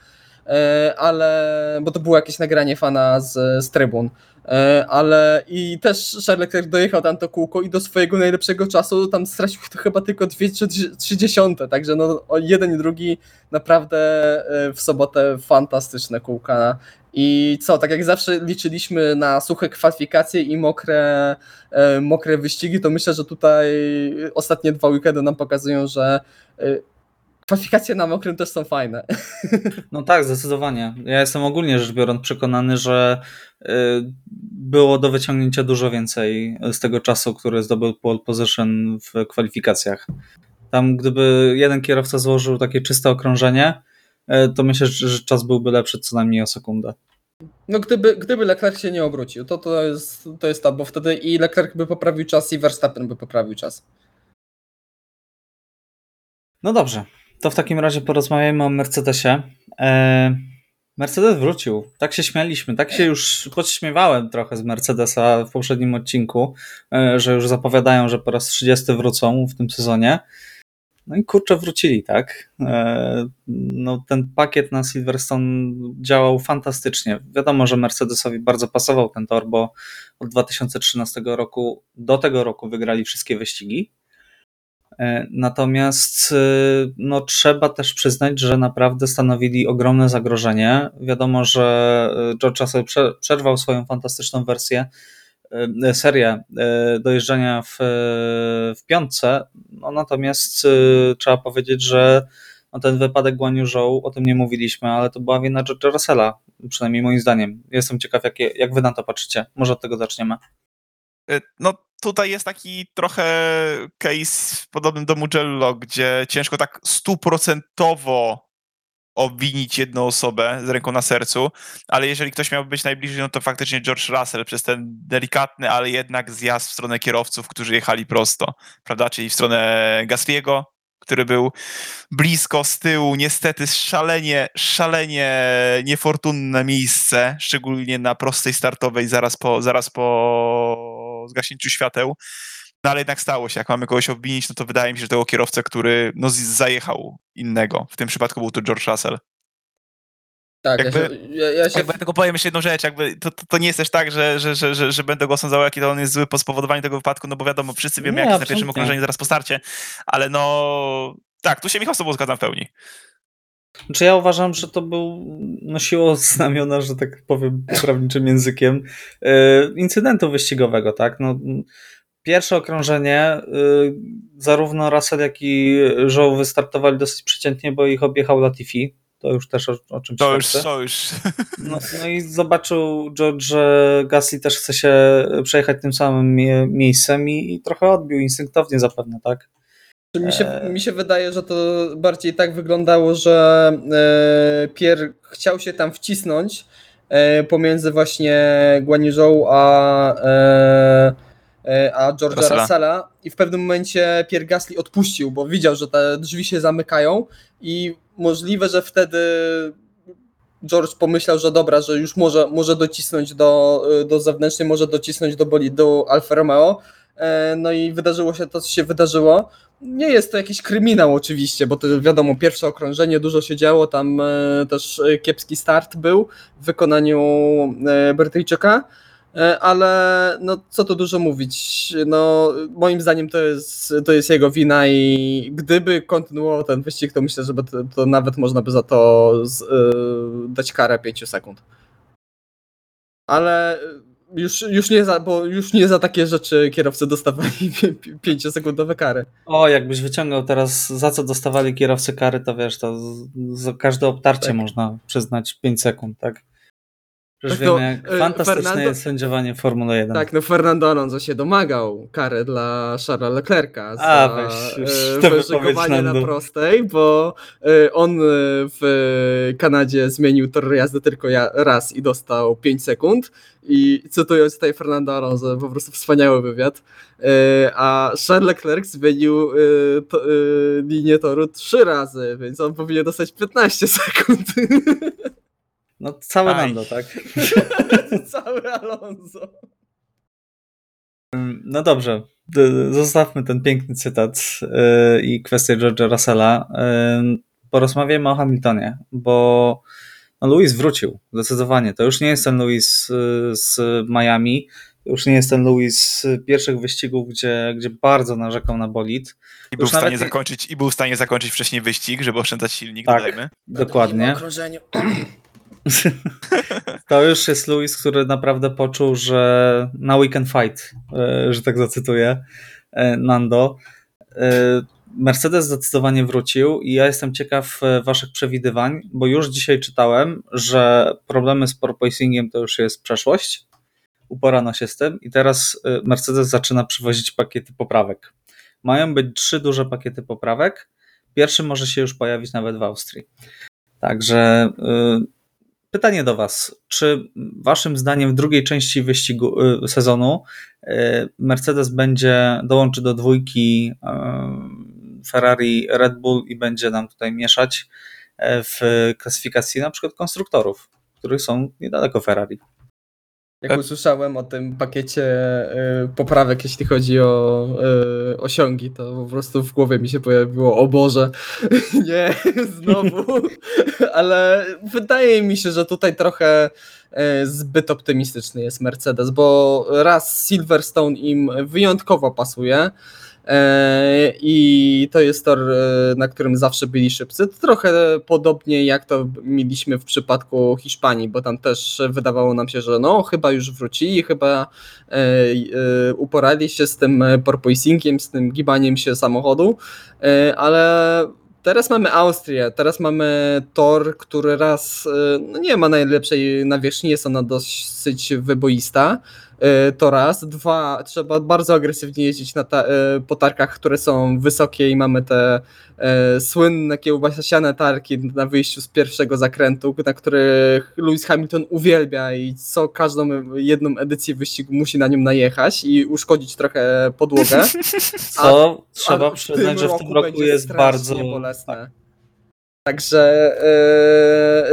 E, 0.46 0.94
Ale. 0.98 1.78
Bo 1.82 1.90
to 1.90 2.00
było 2.00 2.16
jakieś 2.16 2.38
nagranie 2.38 2.76
fana 2.76 3.20
z, 3.20 3.64
z 3.64 3.70
trybun. 3.70 4.10
E, 4.48 4.86
Ale 4.88 5.42
i 5.48 5.78
też 5.78 6.16
Charles 6.26 6.40
Leclerc 6.40 6.68
dojechał 6.68 7.02
tam 7.02 7.16
to 7.16 7.28
kółko 7.28 7.62
i 7.62 7.70
do 7.70 7.80
swojego 7.80 8.18
najlepszego 8.18 8.66
czasu 8.66 9.06
tam 9.06 9.26
stracił 9.26 9.60
to 9.72 9.78
chyba 9.78 10.00
tylko 10.00 10.26
dwie 10.26 10.50
czy 10.50 10.68
trzy- 10.68 10.96
trzy 10.96 11.16
dziesiąte. 11.16 11.68
Także 11.68 11.96
no, 11.96 12.24
jeden 12.40 12.74
i 12.74 12.78
drugi 12.78 13.18
naprawdę 13.50 13.98
e, 14.68 14.72
w 14.72 14.80
sobotę 14.80 15.38
fantastyczne 15.38 16.20
kółka. 16.20 16.78
I 17.16 17.58
co, 17.62 17.78
tak 17.78 17.90
jak 17.90 18.04
zawsze 18.04 18.40
liczyliśmy 18.40 19.14
na 19.16 19.40
suche 19.40 19.68
kwalifikacje 19.68 20.42
i 20.42 20.56
mokre, 20.56 21.36
e, 21.70 22.00
mokre 22.00 22.38
wyścigi, 22.38 22.80
to 22.80 22.90
myślę, 22.90 23.14
że 23.14 23.24
tutaj 23.24 23.66
ostatnie 24.34 24.72
dwa 24.72 24.88
weekendy 24.88 25.22
nam 25.22 25.36
pokazują, 25.36 25.86
że 25.86 26.20
kwalifikacje 27.46 27.94
na 27.94 28.06
mokrym 28.06 28.36
też 28.36 28.48
są 28.48 28.64
fajne. 28.64 29.04
No 29.92 30.02
tak, 30.02 30.24
zdecydowanie. 30.24 30.94
Ja 31.04 31.20
jestem 31.20 31.42
ogólnie 31.42 31.78
rzecz 31.78 31.92
biorąc 31.92 32.20
przekonany, 32.20 32.76
że 32.76 33.20
y, 33.62 33.68
było 34.52 34.98
do 34.98 35.10
wyciągnięcia 35.10 35.62
dużo 35.62 35.90
więcej 35.90 36.58
z 36.72 36.80
tego 36.80 37.00
czasu, 37.00 37.34
który 37.34 37.62
zdobył 37.62 37.94
pole 37.94 38.18
position 38.18 38.98
w 39.00 39.26
kwalifikacjach. 39.26 40.06
Tam 40.70 40.96
gdyby 40.96 41.54
jeden 41.56 41.80
kierowca 41.80 42.18
złożył 42.18 42.58
takie 42.58 42.80
czyste 42.80 43.10
okrążenie, 43.10 43.82
y, 44.30 44.54
to 44.56 44.62
myślę, 44.62 44.86
że 44.86 45.08
że 45.08 45.18
czas 45.18 45.46
byłby 45.46 45.70
lepszy 45.70 45.98
co 45.98 46.16
najmniej 46.16 46.42
o 46.42 46.46
sekundę. 46.46 46.94
No 47.68 47.80
gdyby, 47.80 48.16
gdyby 48.16 48.44
Leclerc 48.44 48.78
się 48.78 48.90
nie 48.90 49.04
obrócił, 49.04 49.44
to 49.44 49.58
to 49.58 49.82
jest, 49.82 50.28
to 50.40 50.46
jest 50.46 50.62
to, 50.62 50.72
bo 50.72 50.84
wtedy 50.84 51.14
i 51.14 51.38
Leclerc 51.38 51.76
by 51.76 51.86
poprawił 51.86 52.26
czas 52.26 52.52
i 52.52 52.58
Verstappen 52.58 53.08
by 53.08 53.16
poprawił 53.16 53.54
czas. 53.54 53.86
No 56.62 56.72
dobrze, 56.72 57.04
to 57.40 57.50
w 57.50 57.54
takim 57.54 57.78
razie 57.78 58.00
porozmawiajmy 58.00 58.64
o 58.64 58.68
Mercedesie. 58.68 59.42
E, 59.80 60.36
Mercedes 60.98 61.38
wrócił. 61.38 61.84
Tak 61.98 62.14
się 62.14 62.22
śmialiśmy, 62.22 62.74
tak 62.74 62.92
się 62.92 63.04
już 63.04 63.50
podśmiewałem 63.54 64.30
trochę 64.30 64.56
z 64.56 64.62
Mercedesa 64.62 65.44
w 65.44 65.50
poprzednim 65.50 65.94
odcinku, 65.94 66.54
e, 66.92 67.20
że 67.20 67.34
już 67.34 67.48
zapowiadają, 67.48 68.08
że 68.08 68.18
po 68.18 68.30
raz 68.30 68.46
30 68.46 68.92
wrócą 68.92 69.46
w 69.46 69.54
tym 69.54 69.70
sezonie. 69.70 70.18
No 71.06 71.16
i 71.16 71.24
kurczę, 71.24 71.56
wrócili, 71.56 72.02
tak? 72.02 72.50
E, 72.60 73.28
No, 73.72 74.04
ten 74.08 74.28
pakiet 74.36 74.72
na 74.72 74.84
Silverstone 74.84 75.72
działał 76.00 76.38
fantastycznie. 76.38 77.20
Wiadomo, 77.34 77.66
że 77.66 77.76
Mercedesowi 77.76 78.38
bardzo 78.38 78.68
pasował 78.68 79.08
ten 79.08 79.26
tor, 79.26 79.48
bo 79.48 79.72
od 80.20 80.28
2013 80.28 81.22
roku 81.24 81.82
do 81.94 82.18
tego 82.18 82.44
roku 82.44 82.68
wygrali 82.68 83.04
wszystkie 83.04 83.38
wyścigi. 83.38 83.90
E, 84.98 85.26
Natomiast 85.30 86.32
e, 86.32 86.36
no, 86.98 87.20
trzeba 87.20 87.68
też 87.68 87.94
przyznać, 87.94 88.40
że 88.40 88.58
naprawdę 88.58 89.06
stanowili 89.06 89.66
ogromne 89.66 90.08
zagrożenie. 90.08 90.90
Wiadomo, 91.00 91.44
że 91.44 92.10
e, 92.34 92.38
George 92.38 92.58
prze- 92.84 93.12
przerwał 93.20 93.56
swoją 93.56 93.84
fantastyczną 93.84 94.44
wersję, 94.44 94.86
serię 95.92 96.42
dojeżdżania 97.00 97.62
w, 97.62 97.76
w 98.78 98.86
piątce. 98.86 99.46
No, 99.70 99.90
natomiast 99.90 100.66
trzeba 101.18 101.36
powiedzieć, 101.36 101.82
że 101.82 102.26
no, 102.72 102.80
ten 102.80 102.98
wypadek 102.98 103.36
Guan 103.36 103.66
Zhou, 103.66 104.00
o 104.04 104.10
tym 104.10 104.24
nie 104.24 104.34
mówiliśmy, 104.34 104.88
ale 104.88 105.10
to 105.10 105.20
była 105.20 105.40
wina 105.40 105.62
George'a 105.62 105.92
Russella, 105.92 106.38
przynajmniej 106.68 107.02
moim 107.02 107.20
zdaniem. 107.20 107.62
Jestem 107.70 107.98
ciekaw, 107.98 108.24
jak, 108.24 108.38
jak 108.40 108.74
wy 108.74 108.82
na 108.82 108.92
to 108.92 109.04
patrzycie. 109.04 109.46
Może 109.56 109.72
od 109.72 109.80
tego 109.80 109.96
zaczniemy. 109.96 110.34
Y, 111.30 111.40
No 111.60 111.74
tutaj 112.02 112.30
jest 112.30 112.44
taki 112.44 112.86
trochę 112.94 113.24
case 113.98 114.56
podobny 114.70 115.04
do 115.04 115.14
Mugello, 115.14 115.74
gdzie 115.74 116.26
ciężko 116.28 116.56
tak 116.56 116.80
stuprocentowo 116.84 118.44
obwinić 119.14 119.78
jedną 119.78 120.06
osobę 120.06 120.60
z 120.64 120.68
ręką 120.68 120.92
na 120.92 121.02
sercu, 121.02 121.50
ale 121.88 122.06
jeżeli 122.06 122.30
ktoś 122.30 122.52
miałby 122.52 122.70
być 122.70 122.84
najbliżej, 122.84 123.18
no 123.18 123.28
to 123.28 123.40
faktycznie 123.40 123.80
George 123.80 124.08
Russell 124.08 124.44
przez 124.44 124.62
ten 124.62 124.84
delikatny, 125.06 125.70
ale 125.70 125.90
jednak 125.90 126.30
zjazd 126.30 126.68
w 126.68 126.72
stronę 126.72 126.98
kierowców, 126.98 127.48
którzy 127.48 127.74
jechali 127.74 128.06
prosto, 128.06 128.54
prawda, 128.84 129.10
czyli 129.10 129.30
w 129.30 129.34
stronę 129.34 130.02
Gasliego, 130.06 130.74
który 130.98 131.24
był 131.24 131.52
blisko 132.10 132.64
z 132.64 132.78
tyłu, 132.78 133.14
niestety 133.14 133.66
szalenie, 133.66 134.48
szalenie 134.56 135.42
niefortunne 135.84 136.64
miejsce, 136.64 137.36
szczególnie 137.40 137.98
na 137.98 138.14
prostej 138.14 138.52
startowej 138.52 139.08
zaraz 139.08 139.36
po, 139.36 139.62
zaraz 139.62 139.90
po 139.90 141.03
zgaśnięciu 141.28 141.70
świateł. 141.70 142.16
No 142.84 142.90
ale 142.90 143.00
jednak 143.00 143.20
stało 143.20 143.48
się. 143.48 143.60
Jak 143.60 143.68
mamy 143.68 143.86
kogoś 143.86 144.10
obwinić, 144.10 144.48
no 144.48 144.54
to 144.54 144.64
wydaje 144.64 144.92
mi 144.92 144.98
się, 144.98 145.02
że 145.02 145.08
tego 145.08 145.24
kierowcę, 145.24 145.62
który 145.62 146.12
no, 146.14 146.30
zajechał 146.30 147.18
innego. 147.34 147.86
W 147.90 147.96
tym 147.96 148.08
przypadku 148.08 148.40
był 148.40 148.50
to 148.50 148.62
George 148.62 148.86
Russell. 148.86 149.18
Tak, 150.62 150.84
Jakby- 150.84 151.00
ja 151.00 151.08
się, 151.08 151.14
ja, 151.30 151.52
ja 151.52 151.70
się 151.70 151.78
Jakby 151.78 151.92
tylko 151.92 152.14
powiem 152.14 152.34
jeszcze 152.34 152.48
jedną 152.48 152.60
rzecz, 152.60 152.84
jakby 152.84 153.16
to, 153.16 153.30
to, 153.30 153.46
to 153.46 153.58
nie 153.58 153.66
jest 153.66 153.76
też 153.76 153.90
tak, 153.90 154.10
że, 154.10 154.40
że, 154.40 154.54
że, 154.54 154.74
że, 154.74 154.92
że 154.92 155.04
będę 155.04 155.26
go 155.26 155.34
osądzał, 155.34 155.62
jaki 155.62 155.80
to 155.80 155.90
on 155.90 156.00
jest 156.00 156.12
zły 156.12 156.26
po 156.26 156.38
spowodowaniu 156.38 156.82
tego 156.82 156.96
wypadku, 156.96 157.28
no 157.28 157.36
bo 157.36 157.44
wiadomo, 157.44 157.72
wszyscy 157.72 158.02
wiemy, 158.02 158.16
Nie, 158.16 158.20
jak 158.20 158.30
jest 158.30 158.40
na 158.40 158.46
pierwszym 158.46 158.70
okrążeniu 158.70 159.00
zaraz 159.00 159.16
po 159.16 159.24
starcie, 159.24 159.60
ale 160.06 160.28
no 160.28 161.14
tak, 161.42 161.60
tu 161.60 161.68
się 161.68 161.80
Michał 161.80 161.94
z 161.94 161.98
tobą 161.98 162.12
zgadzam 162.12 162.36
w 162.36 162.40
pełni. 162.40 162.66
Znaczy 163.86 164.04
ja 164.04 164.16
uważam, 164.16 164.54
że 164.54 164.68
to 164.68 164.82
był 164.82 165.38
nosiło 165.62 166.16
znamiona, 166.16 166.80
że 166.80 166.96
tak 166.96 167.22
powiem 167.26 167.66
prawniczym 167.82 168.26
językiem, 168.26 168.82
e, 169.22 169.64
incydentu 169.76 170.30
wyścigowego, 170.30 170.92
tak? 170.92 171.20
No, 171.20 171.38
pierwsze 172.22 172.56
okrążenie, 172.56 173.20
e, 173.20 173.42
zarówno 174.38 174.90
Russell, 174.90 175.20
jak 175.20 175.34
i 175.40 175.78
Zhou 176.06 176.36
wystartowali 176.36 176.98
dosyć 176.98 177.22
przeciętnie, 177.22 177.72
bo 177.72 177.86
ich 177.86 178.02
objechał 178.02 178.40
Latifi. 178.40 178.96
To 179.18 179.32
już 179.32 179.48
też 179.48 179.68
o, 179.68 179.78
o 179.90 180.00
czym 180.00 180.16
To 180.16 180.34
już, 180.34 180.52
to 180.52 180.82
już. 180.82 181.10
No, 181.58 181.78
no 182.00 182.08
i 182.08 182.20
zobaczył 182.20 183.10
George, 183.14 183.42
że 183.42 184.04
Gasly 184.06 184.40
też 184.40 184.56
chce 184.58 184.72
się 184.74 184.92
przejechać 185.44 185.82
tym 185.82 185.92
samym 185.92 186.36
mie- 186.36 186.66
miejscem 186.66 187.28
i, 187.28 187.54
i 187.54 187.60
trochę 187.60 187.90
odbił 187.90 188.20
instynktownie 188.20 188.78
zapewne, 188.78 189.18
tak? 189.24 189.50
Mi 190.20 190.32
się, 190.32 190.46
Eee. 190.46 190.70
mi 190.70 190.80
się 190.80 190.92
wydaje, 190.92 191.32
że 191.32 191.42
to 191.42 191.54
bardziej 191.96 192.34
tak 192.34 192.54
wyglądało, 192.54 193.14
że 193.14 193.72
e, 193.92 194.68
Pierre 194.68 195.12
chciał 195.22 195.58
się 195.58 195.72
tam 195.72 195.92
wcisnąć 195.92 196.64
e, 197.08 197.44
pomiędzy 197.44 197.90
właśnie 197.90 198.42
Guanizhou 198.82 199.46
a, 199.50 200.14
e, 200.22 201.14
e, 201.64 201.94
a 201.94 202.12
George'a 202.12 202.36
Russella. 202.36 202.62
Russella 202.62 203.08
i 203.24 203.30
w 203.30 203.36
pewnym 203.36 203.60
momencie 203.60 204.26
Pierre 204.28 204.46
Gasly 204.46 204.76
odpuścił, 204.78 205.30
bo 205.30 205.46
widział, 205.46 205.76
że 205.76 205.88
te 205.88 206.18
drzwi 206.18 206.44
się 206.44 206.60
zamykają 206.60 207.26
i 207.60 207.96
możliwe, 208.18 208.68
że 208.68 208.82
wtedy 208.82 209.18
George 210.66 210.94
pomyślał, 210.98 211.38
że 211.38 211.50
dobra, 211.52 211.80
że 211.80 211.98
już 211.98 212.16
może, 212.16 212.46
może 212.46 212.76
docisnąć 212.76 213.34
do, 213.34 213.82
do 214.08 214.20
zewnętrznej, 214.20 214.68
może 214.68 214.86
docisnąć 214.86 215.36
do 215.36 215.46
bolidu 215.46 216.04
Alfa 216.08 216.34
Romeo. 216.34 216.80
E, 217.16 217.56
No 217.56 217.72
i 217.72 217.92
wydarzyło 217.92 218.34
się 218.34 218.46
to, 218.46 218.60
co 218.60 218.68
się 218.68 218.84
wydarzyło. 218.84 219.50
Nie 219.80 220.08
jest 220.08 220.32
to 220.32 220.36
jakiś 220.36 220.62
kryminał 220.62 221.14
oczywiście, 221.14 221.66
bo 221.66 221.76
to 221.76 222.00
wiadomo, 222.00 222.36
pierwsze 222.36 222.66
okrążenie, 222.66 223.20
dużo 223.20 223.42
się 223.42 223.56
działo, 223.56 223.86
tam 223.86 224.20
e, 224.20 224.66
też 224.70 224.98
e, 224.98 225.18
kiepski 225.18 225.56
start 225.56 225.96
był 225.96 226.28
w 226.60 226.64
wykonaniu 226.64 227.20
Brytyjczyka. 228.14 228.84
Ale 229.60 230.38
no 230.40 230.56
co 230.70 230.84
tu 230.84 230.94
dużo 230.94 231.18
mówić, 231.18 231.94
no 232.06 232.52
moim 232.70 233.00
zdaniem 233.00 233.28
to 233.28 233.38
jest, 233.38 233.94
to 234.04 234.12
jest 234.12 234.30
jego 234.30 234.50
wina 234.50 234.86
i 234.86 235.50
gdyby 235.54 236.02
kontynuował 236.02 236.64
ten 236.64 236.82
wyścig, 236.82 237.12
to 237.12 237.22
myślę, 237.22 237.44
że 237.44 237.54
to, 237.54 237.62
to 237.94 238.06
nawet 238.06 238.36
można 238.36 238.62
by 238.62 238.70
za 238.70 238.82
to 238.82 239.32
z, 239.44 239.64
dać 240.54 240.72
karę 240.72 240.98
5 240.98 241.28
sekund. 241.28 241.62
Ale 243.26 243.80
już, 244.36 244.62
już, 244.70 244.90
nie 244.90 245.04
za, 245.04 245.20
bo 245.20 245.44
już 245.44 245.72
nie 245.72 245.88
za 245.88 245.98
takie 245.98 246.26
rzeczy 246.26 246.70
kierowcy 246.70 247.06
dostawali 247.06 247.50
5-sekundowe 248.26 248.94
kary. 248.94 249.24
O, 249.46 249.68
jakbyś 249.68 250.00
wyciągał 250.00 250.44
teraz, 250.44 250.88
za 250.88 251.10
co 251.10 251.24
dostawali 251.24 251.74
kierowcy 251.74 252.12
kary, 252.12 252.40
to 252.40 252.56
wiesz, 252.56 252.78
to 252.78 253.00
za 253.52 253.72
każde 253.72 254.06
obtarcie 254.06 254.46
Tak. 254.46 254.56
można 254.56 254.98
przyznać 255.06 255.54
5 255.62 255.80
sekund, 255.80 256.18
tak? 256.18 256.42
Tak, 257.48 257.58
to, 257.58 257.76
wiemy, 257.76 258.00
jak 258.04 258.14
e, 258.14 258.18
fantastyczne 258.18 258.62
Fernando- 258.62 258.88
jest 258.88 259.02
sędziowanie 259.02 259.54
w 259.54 259.60
Formule 259.60 259.96
1. 259.96 260.14
Tak, 260.14 260.32
no 260.32 260.42
Fernando 260.42 260.90
Alonso 260.90 261.20
się 261.20 261.34
domagał 261.34 262.08
kary 262.12 262.44
dla 262.44 262.96
Charlesa 263.06 263.28
Leclerca 263.28 263.96
za 263.96 264.02
A, 264.02 264.28
weź 264.36 264.78
już, 264.78 264.90
e, 265.24 265.30
wyszykowanie 265.30 266.02
na 266.02 266.12
prostej, 266.12 266.84
bo 266.84 267.34
e, 267.62 267.92
on 267.92 268.18
w 268.80 269.52
Kanadzie 269.58 270.10
zmienił 270.10 270.50
tor 270.50 270.74
jazdy 270.74 271.00
tylko 271.00 271.28
raz 271.54 271.92
i 271.92 272.02
dostał 272.02 272.56
5 272.56 272.84
sekund 272.84 273.32
i 273.62 274.02
cytując 274.10 274.54
tutaj 274.54 274.74
Fernando 274.74 275.16
Alonso, 275.16 275.56
po 275.56 275.68
prostu 275.68 275.92
wspaniały 275.92 276.42
wywiad, 276.42 276.82
a 277.74 278.12
Charles 278.26 278.46
Leclerc 278.46 278.86
zmienił 278.86 279.50
to, 280.08 280.20
linię 280.82 281.18
toru 281.18 281.48
trzy 281.48 281.84
razy, 281.84 282.36
więc 282.40 282.60
on 282.60 282.74
powinien 282.74 283.04
dostać 283.04 283.32
15 283.32 283.86
sekund. 283.88 284.40
No 286.04 286.12
cały 286.12 286.50
Aj. 286.50 286.56
Nando, 286.56 286.84
tak? 286.84 287.06
Cały 288.32 288.72
Alonso. 288.72 289.48
No 291.64 291.82
dobrze, 291.82 292.22
zostawmy 292.90 293.44
ten 293.44 293.62
piękny 293.62 293.94
cytat 293.94 294.60
yy, 294.62 295.22
i 295.22 295.42
kwestię 295.42 295.76
George'a 295.76 296.10
Russella. 296.10 296.68
Yy, 296.70 297.38
porozmawiamy 297.70 298.28
o 298.28 298.34
Hamiltonie, 298.34 298.98
bo 299.12 299.82
no, 300.40 300.48
Lewis 300.48 300.72
wrócił, 300.72 301.18
zdecydowanie. 301.32 301.94
To 301.94 302.04
już 302.04 302.20
nie 302.20 302.28
jest 302.28 302.44
ten 302.44 302.58
Lewis 302.58 303.08
yy, 303.08 303.56
z 303.56 303.78
Miami, 304.08 304.68
to 305.04 305.10
już 305.10 305.26
nie 305.26 305.32
jest 305.32 305.50
ten 305.50 305.64
Lewis 305.64 306.20
z 306.20 306.46
pierwszych 306.46 306.80
wyścigów, 306.80 307.28
gdzie, 307.28 307.74
gdzie 307.76 307.90
bardzo 307.90 308.36
narzekał 308.36 308.78
na 308.78 308.88
bolid. 308.88 309.36
I 309.72 309.76
był, 309.76 309.84
Już 309.84 309.90
w 309.90 309.92
stanie 309.92 310.04
nawet 310.04 310.18
zakończyć, 310.18 310.70
I 310.70 310.76
był 310.76 310.90
w 310.90 310.94
stanie 310.94 311.16
zakończyć 311.16 311.52
wcześniej 311.52 311.80
wyścig, 311.80 312.22
żeby 312.22 312.38
oszczędzać 312.38 312.72
silnik, 312.72 313.06
Tak. 313.06 313.18
dodajmy. 313.18 313.48
Dokładnie. 313.66 314.34
To 317.08 317.22
już 317.22 317.48
jest 317.48 317.68
Lewis, 317.68 317.96
który 317.96 318.26
naprawdę 318.26 318.70
poczuł, 318.70 319.14
że 319.14 319.90
na 319.98 320.16
weekend 320.16 320.48
fight, 320.48 320.94
e, 321.12 321.52
że 321.52 321.62
tak 321.62 321.78
zacytuję 321.78 322.44
e, 322.92 323.16
Nando. 323.16 323.76
E, 324.36 324.82
Mercedes 325.16 325.64
zdecydowanie 325.64 326.26
wrócił 326.26 326.80
i 326.80 326.92
ja 326.92 327.06
jestem 327.06 327.34
ciekaw 327.34 327.80
waszych 328.04 328.32
przewidywań, 328.32 329.00
bo 329.12 329.26
już 329.26 329.48
dzisiaj 329.48 329.80
czytałem, 329.80 330.42
że 330.52 331.12
problemy 331.26 331.68
z 331.68 331.74
porpoisingiem 331.74 332.50
to 332.50 332.58
już 332.58 332.78
jest 332.78 333.02
przeszłość. 333.02 333.66
Uporano 334.28 334.72
się 334.72 334.86
z 334.86 334.96
tym 334.96 335.20
i 335.20 335.30
teraz 335.30 335.80
Mercedes 336.04 336.48
zaczyna 336.48 336.84
przywozić 336.84 337.30
pakiety 337.30 337.72
poprawek. 337.76 338.32
Mają 338.82 339.14
być 339.14 339.36
trzy 339.36 339.60
duże 339.60 339.84
pakiety 339.86 340.22
poprawek. 340.22 340.88
Pierwszy 341.34 341.62
może 341.62 341.86
się 341.86 342.00
już 342.00 342.14
pojawić 342.14 342.52
nawet 342.52 342.78
w 342.78 342.82
Austrii. 342.82 343.22
Także 344.00 344.70
Pytanie 345.94 346.24
do 346.24 346.36
Was. 346.36 346.76
Czy 346.88 347.30
Waszym 347.62 347.96
zdaniem 347.96 348.30
w 348.30 348.34
drugiej 348.34 348.64
części 348.64 349.02
wyścigu 349.02 349.60
y, 349.84 349.88
sezonu 349.88 350.42
y, 350.82 350.88
Mercedes 351.38 351.88
będzie 351.88 352.60
dołączy 352.64 353.02
do 353.02 353.14
dwójki 353.14 353.92
y, 353.92 355.26
Ferrari 355.30 355.86
Red 355.90 356.18
Bull 356.18 356.44
i 356.48 356.56
będzie 356.56 356.90
nam 356.90 357.08
tutaj 357.08 357.32
mieszać 357.32 357.86
w 358.40 358.80
klasyfikacji 359.18 359.80
na 359.80 359.90
przykład 359.90 360.14
konstruktorów, 360.14 360.88
których 361.18 361.42
są 361.42 361.68
niedaleko 361.80 362.20
Ferrari? 362.20 362.58
Jak 363.64 363.78
usłyszałem 363.78 364.36
o 364.36 364.42
tym 364.42 364.76
pakiecie 364.76 365.22
y, 366.04 366.08
poprawek, 366.16 366.64
jeśli 366.64 366.86
chodzi 366.86 367.20
o 367.20 367.68
y, 368.32 368.40
osiągi, 368.40 368.90
to 368.90 369.12
po 369.12 369.24
prostu 369.30 369.62
w 369.62 369.72
głowie 369.72 369.98
mi 369.98 370.08
się 370.08 370.20
pojawiło, 370.20 370.76
o 370.76 370.88
Boże, 370.88 371.30
nie, 372.08 372.34
znowu. 372.76 373.48
Ale 374.12 374.66
wydaje 374.92 375.42
mi 375.42 375.56
się, 375.56 375.72
że 375.72 375.84
tutaj 375.84 376.16
trochę 376.16 376.70
y, 377.12 377.46
zbyt 377.46 377.90
optymistyczny 377.90 378.62
jest 378.62 378.80
Mercedes, 378.80 379.30
bo 379.30 379.86
raz 379.90 380.48
Silverstone 380.48 381.16
im 381.16 381.50
wyjątkowo 381.66 382.30
pasuje. 382.30 382.90
E, 383.46 384.32
I 384.40 385.08
to 385.12 385.20
jest 385.20 385.44
tor, 385.44 385.58
e, 385.58 386.14
na 386.16 386.28
którym 386.28 386.56
zawsze 386.56 386.86
byli 386.86 387.10
szybcy. 387.10 387.46
Trochę 387.46 387.92
podobnie 388.26 388.84
jak 388.84 389.04
to 389.04 389.28
mieliśmy 389.42 389.98
w 389.98 390.04
przypadku 390.04 390.76
Hiszpanii, 390.80 391.28
bo 391.28 391.42
tam 391.42 391.58
też 391.58 392.02
wydawało 392.10 392.54
nam 392.54 392.68
się, 392.68 392.80
że 392.80 392.98
no 392.98 393.22
chyba 393.22 393.52
już 393.52 393.72
wrócili, 393.72 394.22
chyba 394.22 394.66
e, 395.08 396.14
uporali 396.14 396.68
się 396.68 396.86
z 396.86 396.96
tym 396.96 397.24
porpoisingiem, 397.44 398.20
z 398.20 398.30
tym 398.30 398.52
gibaniem 398.52 398.96
się 398.96 399.16
samochodu, 399.16 399.76
ale 400.56 401.26
teraz 401.62 401.90
mamy 401.90 402.12
Austrię, 402.12 402.70
teraz 402.70 403.00
mamy 403.00 403.62
tor, 403.74 404.16
który 404.16 404.56
raz 404.56 405.08
no 405.52 405.58
nie 405.58 405.76
ma 405.76 405.88
najlepszej 405.88 406.66
nawierzchni, 406.66 407.10
jest 407.10 407.26
ona 407.26 407.42
dosyć 407.42 408.34
wyboista. 408.34 409.18
E, 409.60 409.92
To 409.92 410.10
raz. 410.10 410.44
Dwa, 410.48 411.02
trzeba 411.06 411.40
bardzo 411.40 411.74
agresywnie 411.74 412.24
jeździć 412.24 412.54
na 412.54 412.64
ta, 412.64 412.82
e, 412.82 413.20
po 413.26 413.36
tarkach, 413.36 413.74
które 413.74 413.98
są 413.98 414.38
wysokie 414.40 414.90
i 414.90 414.96
mamy 414.96 415.22
te 415.22 415.60
e, 415.98 416.40
słynne 416.40 416.98
kiełbasiane 416.98 417.74
tarki 417.74 418.18
na 418.18 418.46
wyjściu 418.46 418.80
z 418.80 418.88
pierwszego 418.88 419.36
zakrętu, 419.36 419.94
na 420.06 420.14
których 420.14 420.92
Lewis 420.96 421.24
Hamilton 421.24 421.64
uwielbia 421.70 422.32
i 422.32 422.54
co 422.54 422.88
każdą 422.88 423.54
jedną 423.54 423.98
edycję 423.98 424.34
wyścigu 424.34 424.74
musi 424.74 424.98
na 424.98 425.06
nią 425.06 425.18
najechać 425.18 425.84
i 425.84 426.04
uszkodzić 426.04 426.56
trochę 426.56 427.12
podłogę. 427.18 427.64
Co 428.30 428.82
trzeba 428.92 429.30
przyznać, 429.30 429.80
że 429.80 429.88
w 429.88 429.98
tym 429.98 430.12
roku 430.12 430.22
będzie 430.32 430.44
jest 430.46 430.72
bardzo. 430.72 431.14
bolesne. 431.14 432.03
Także, 432.86 433.20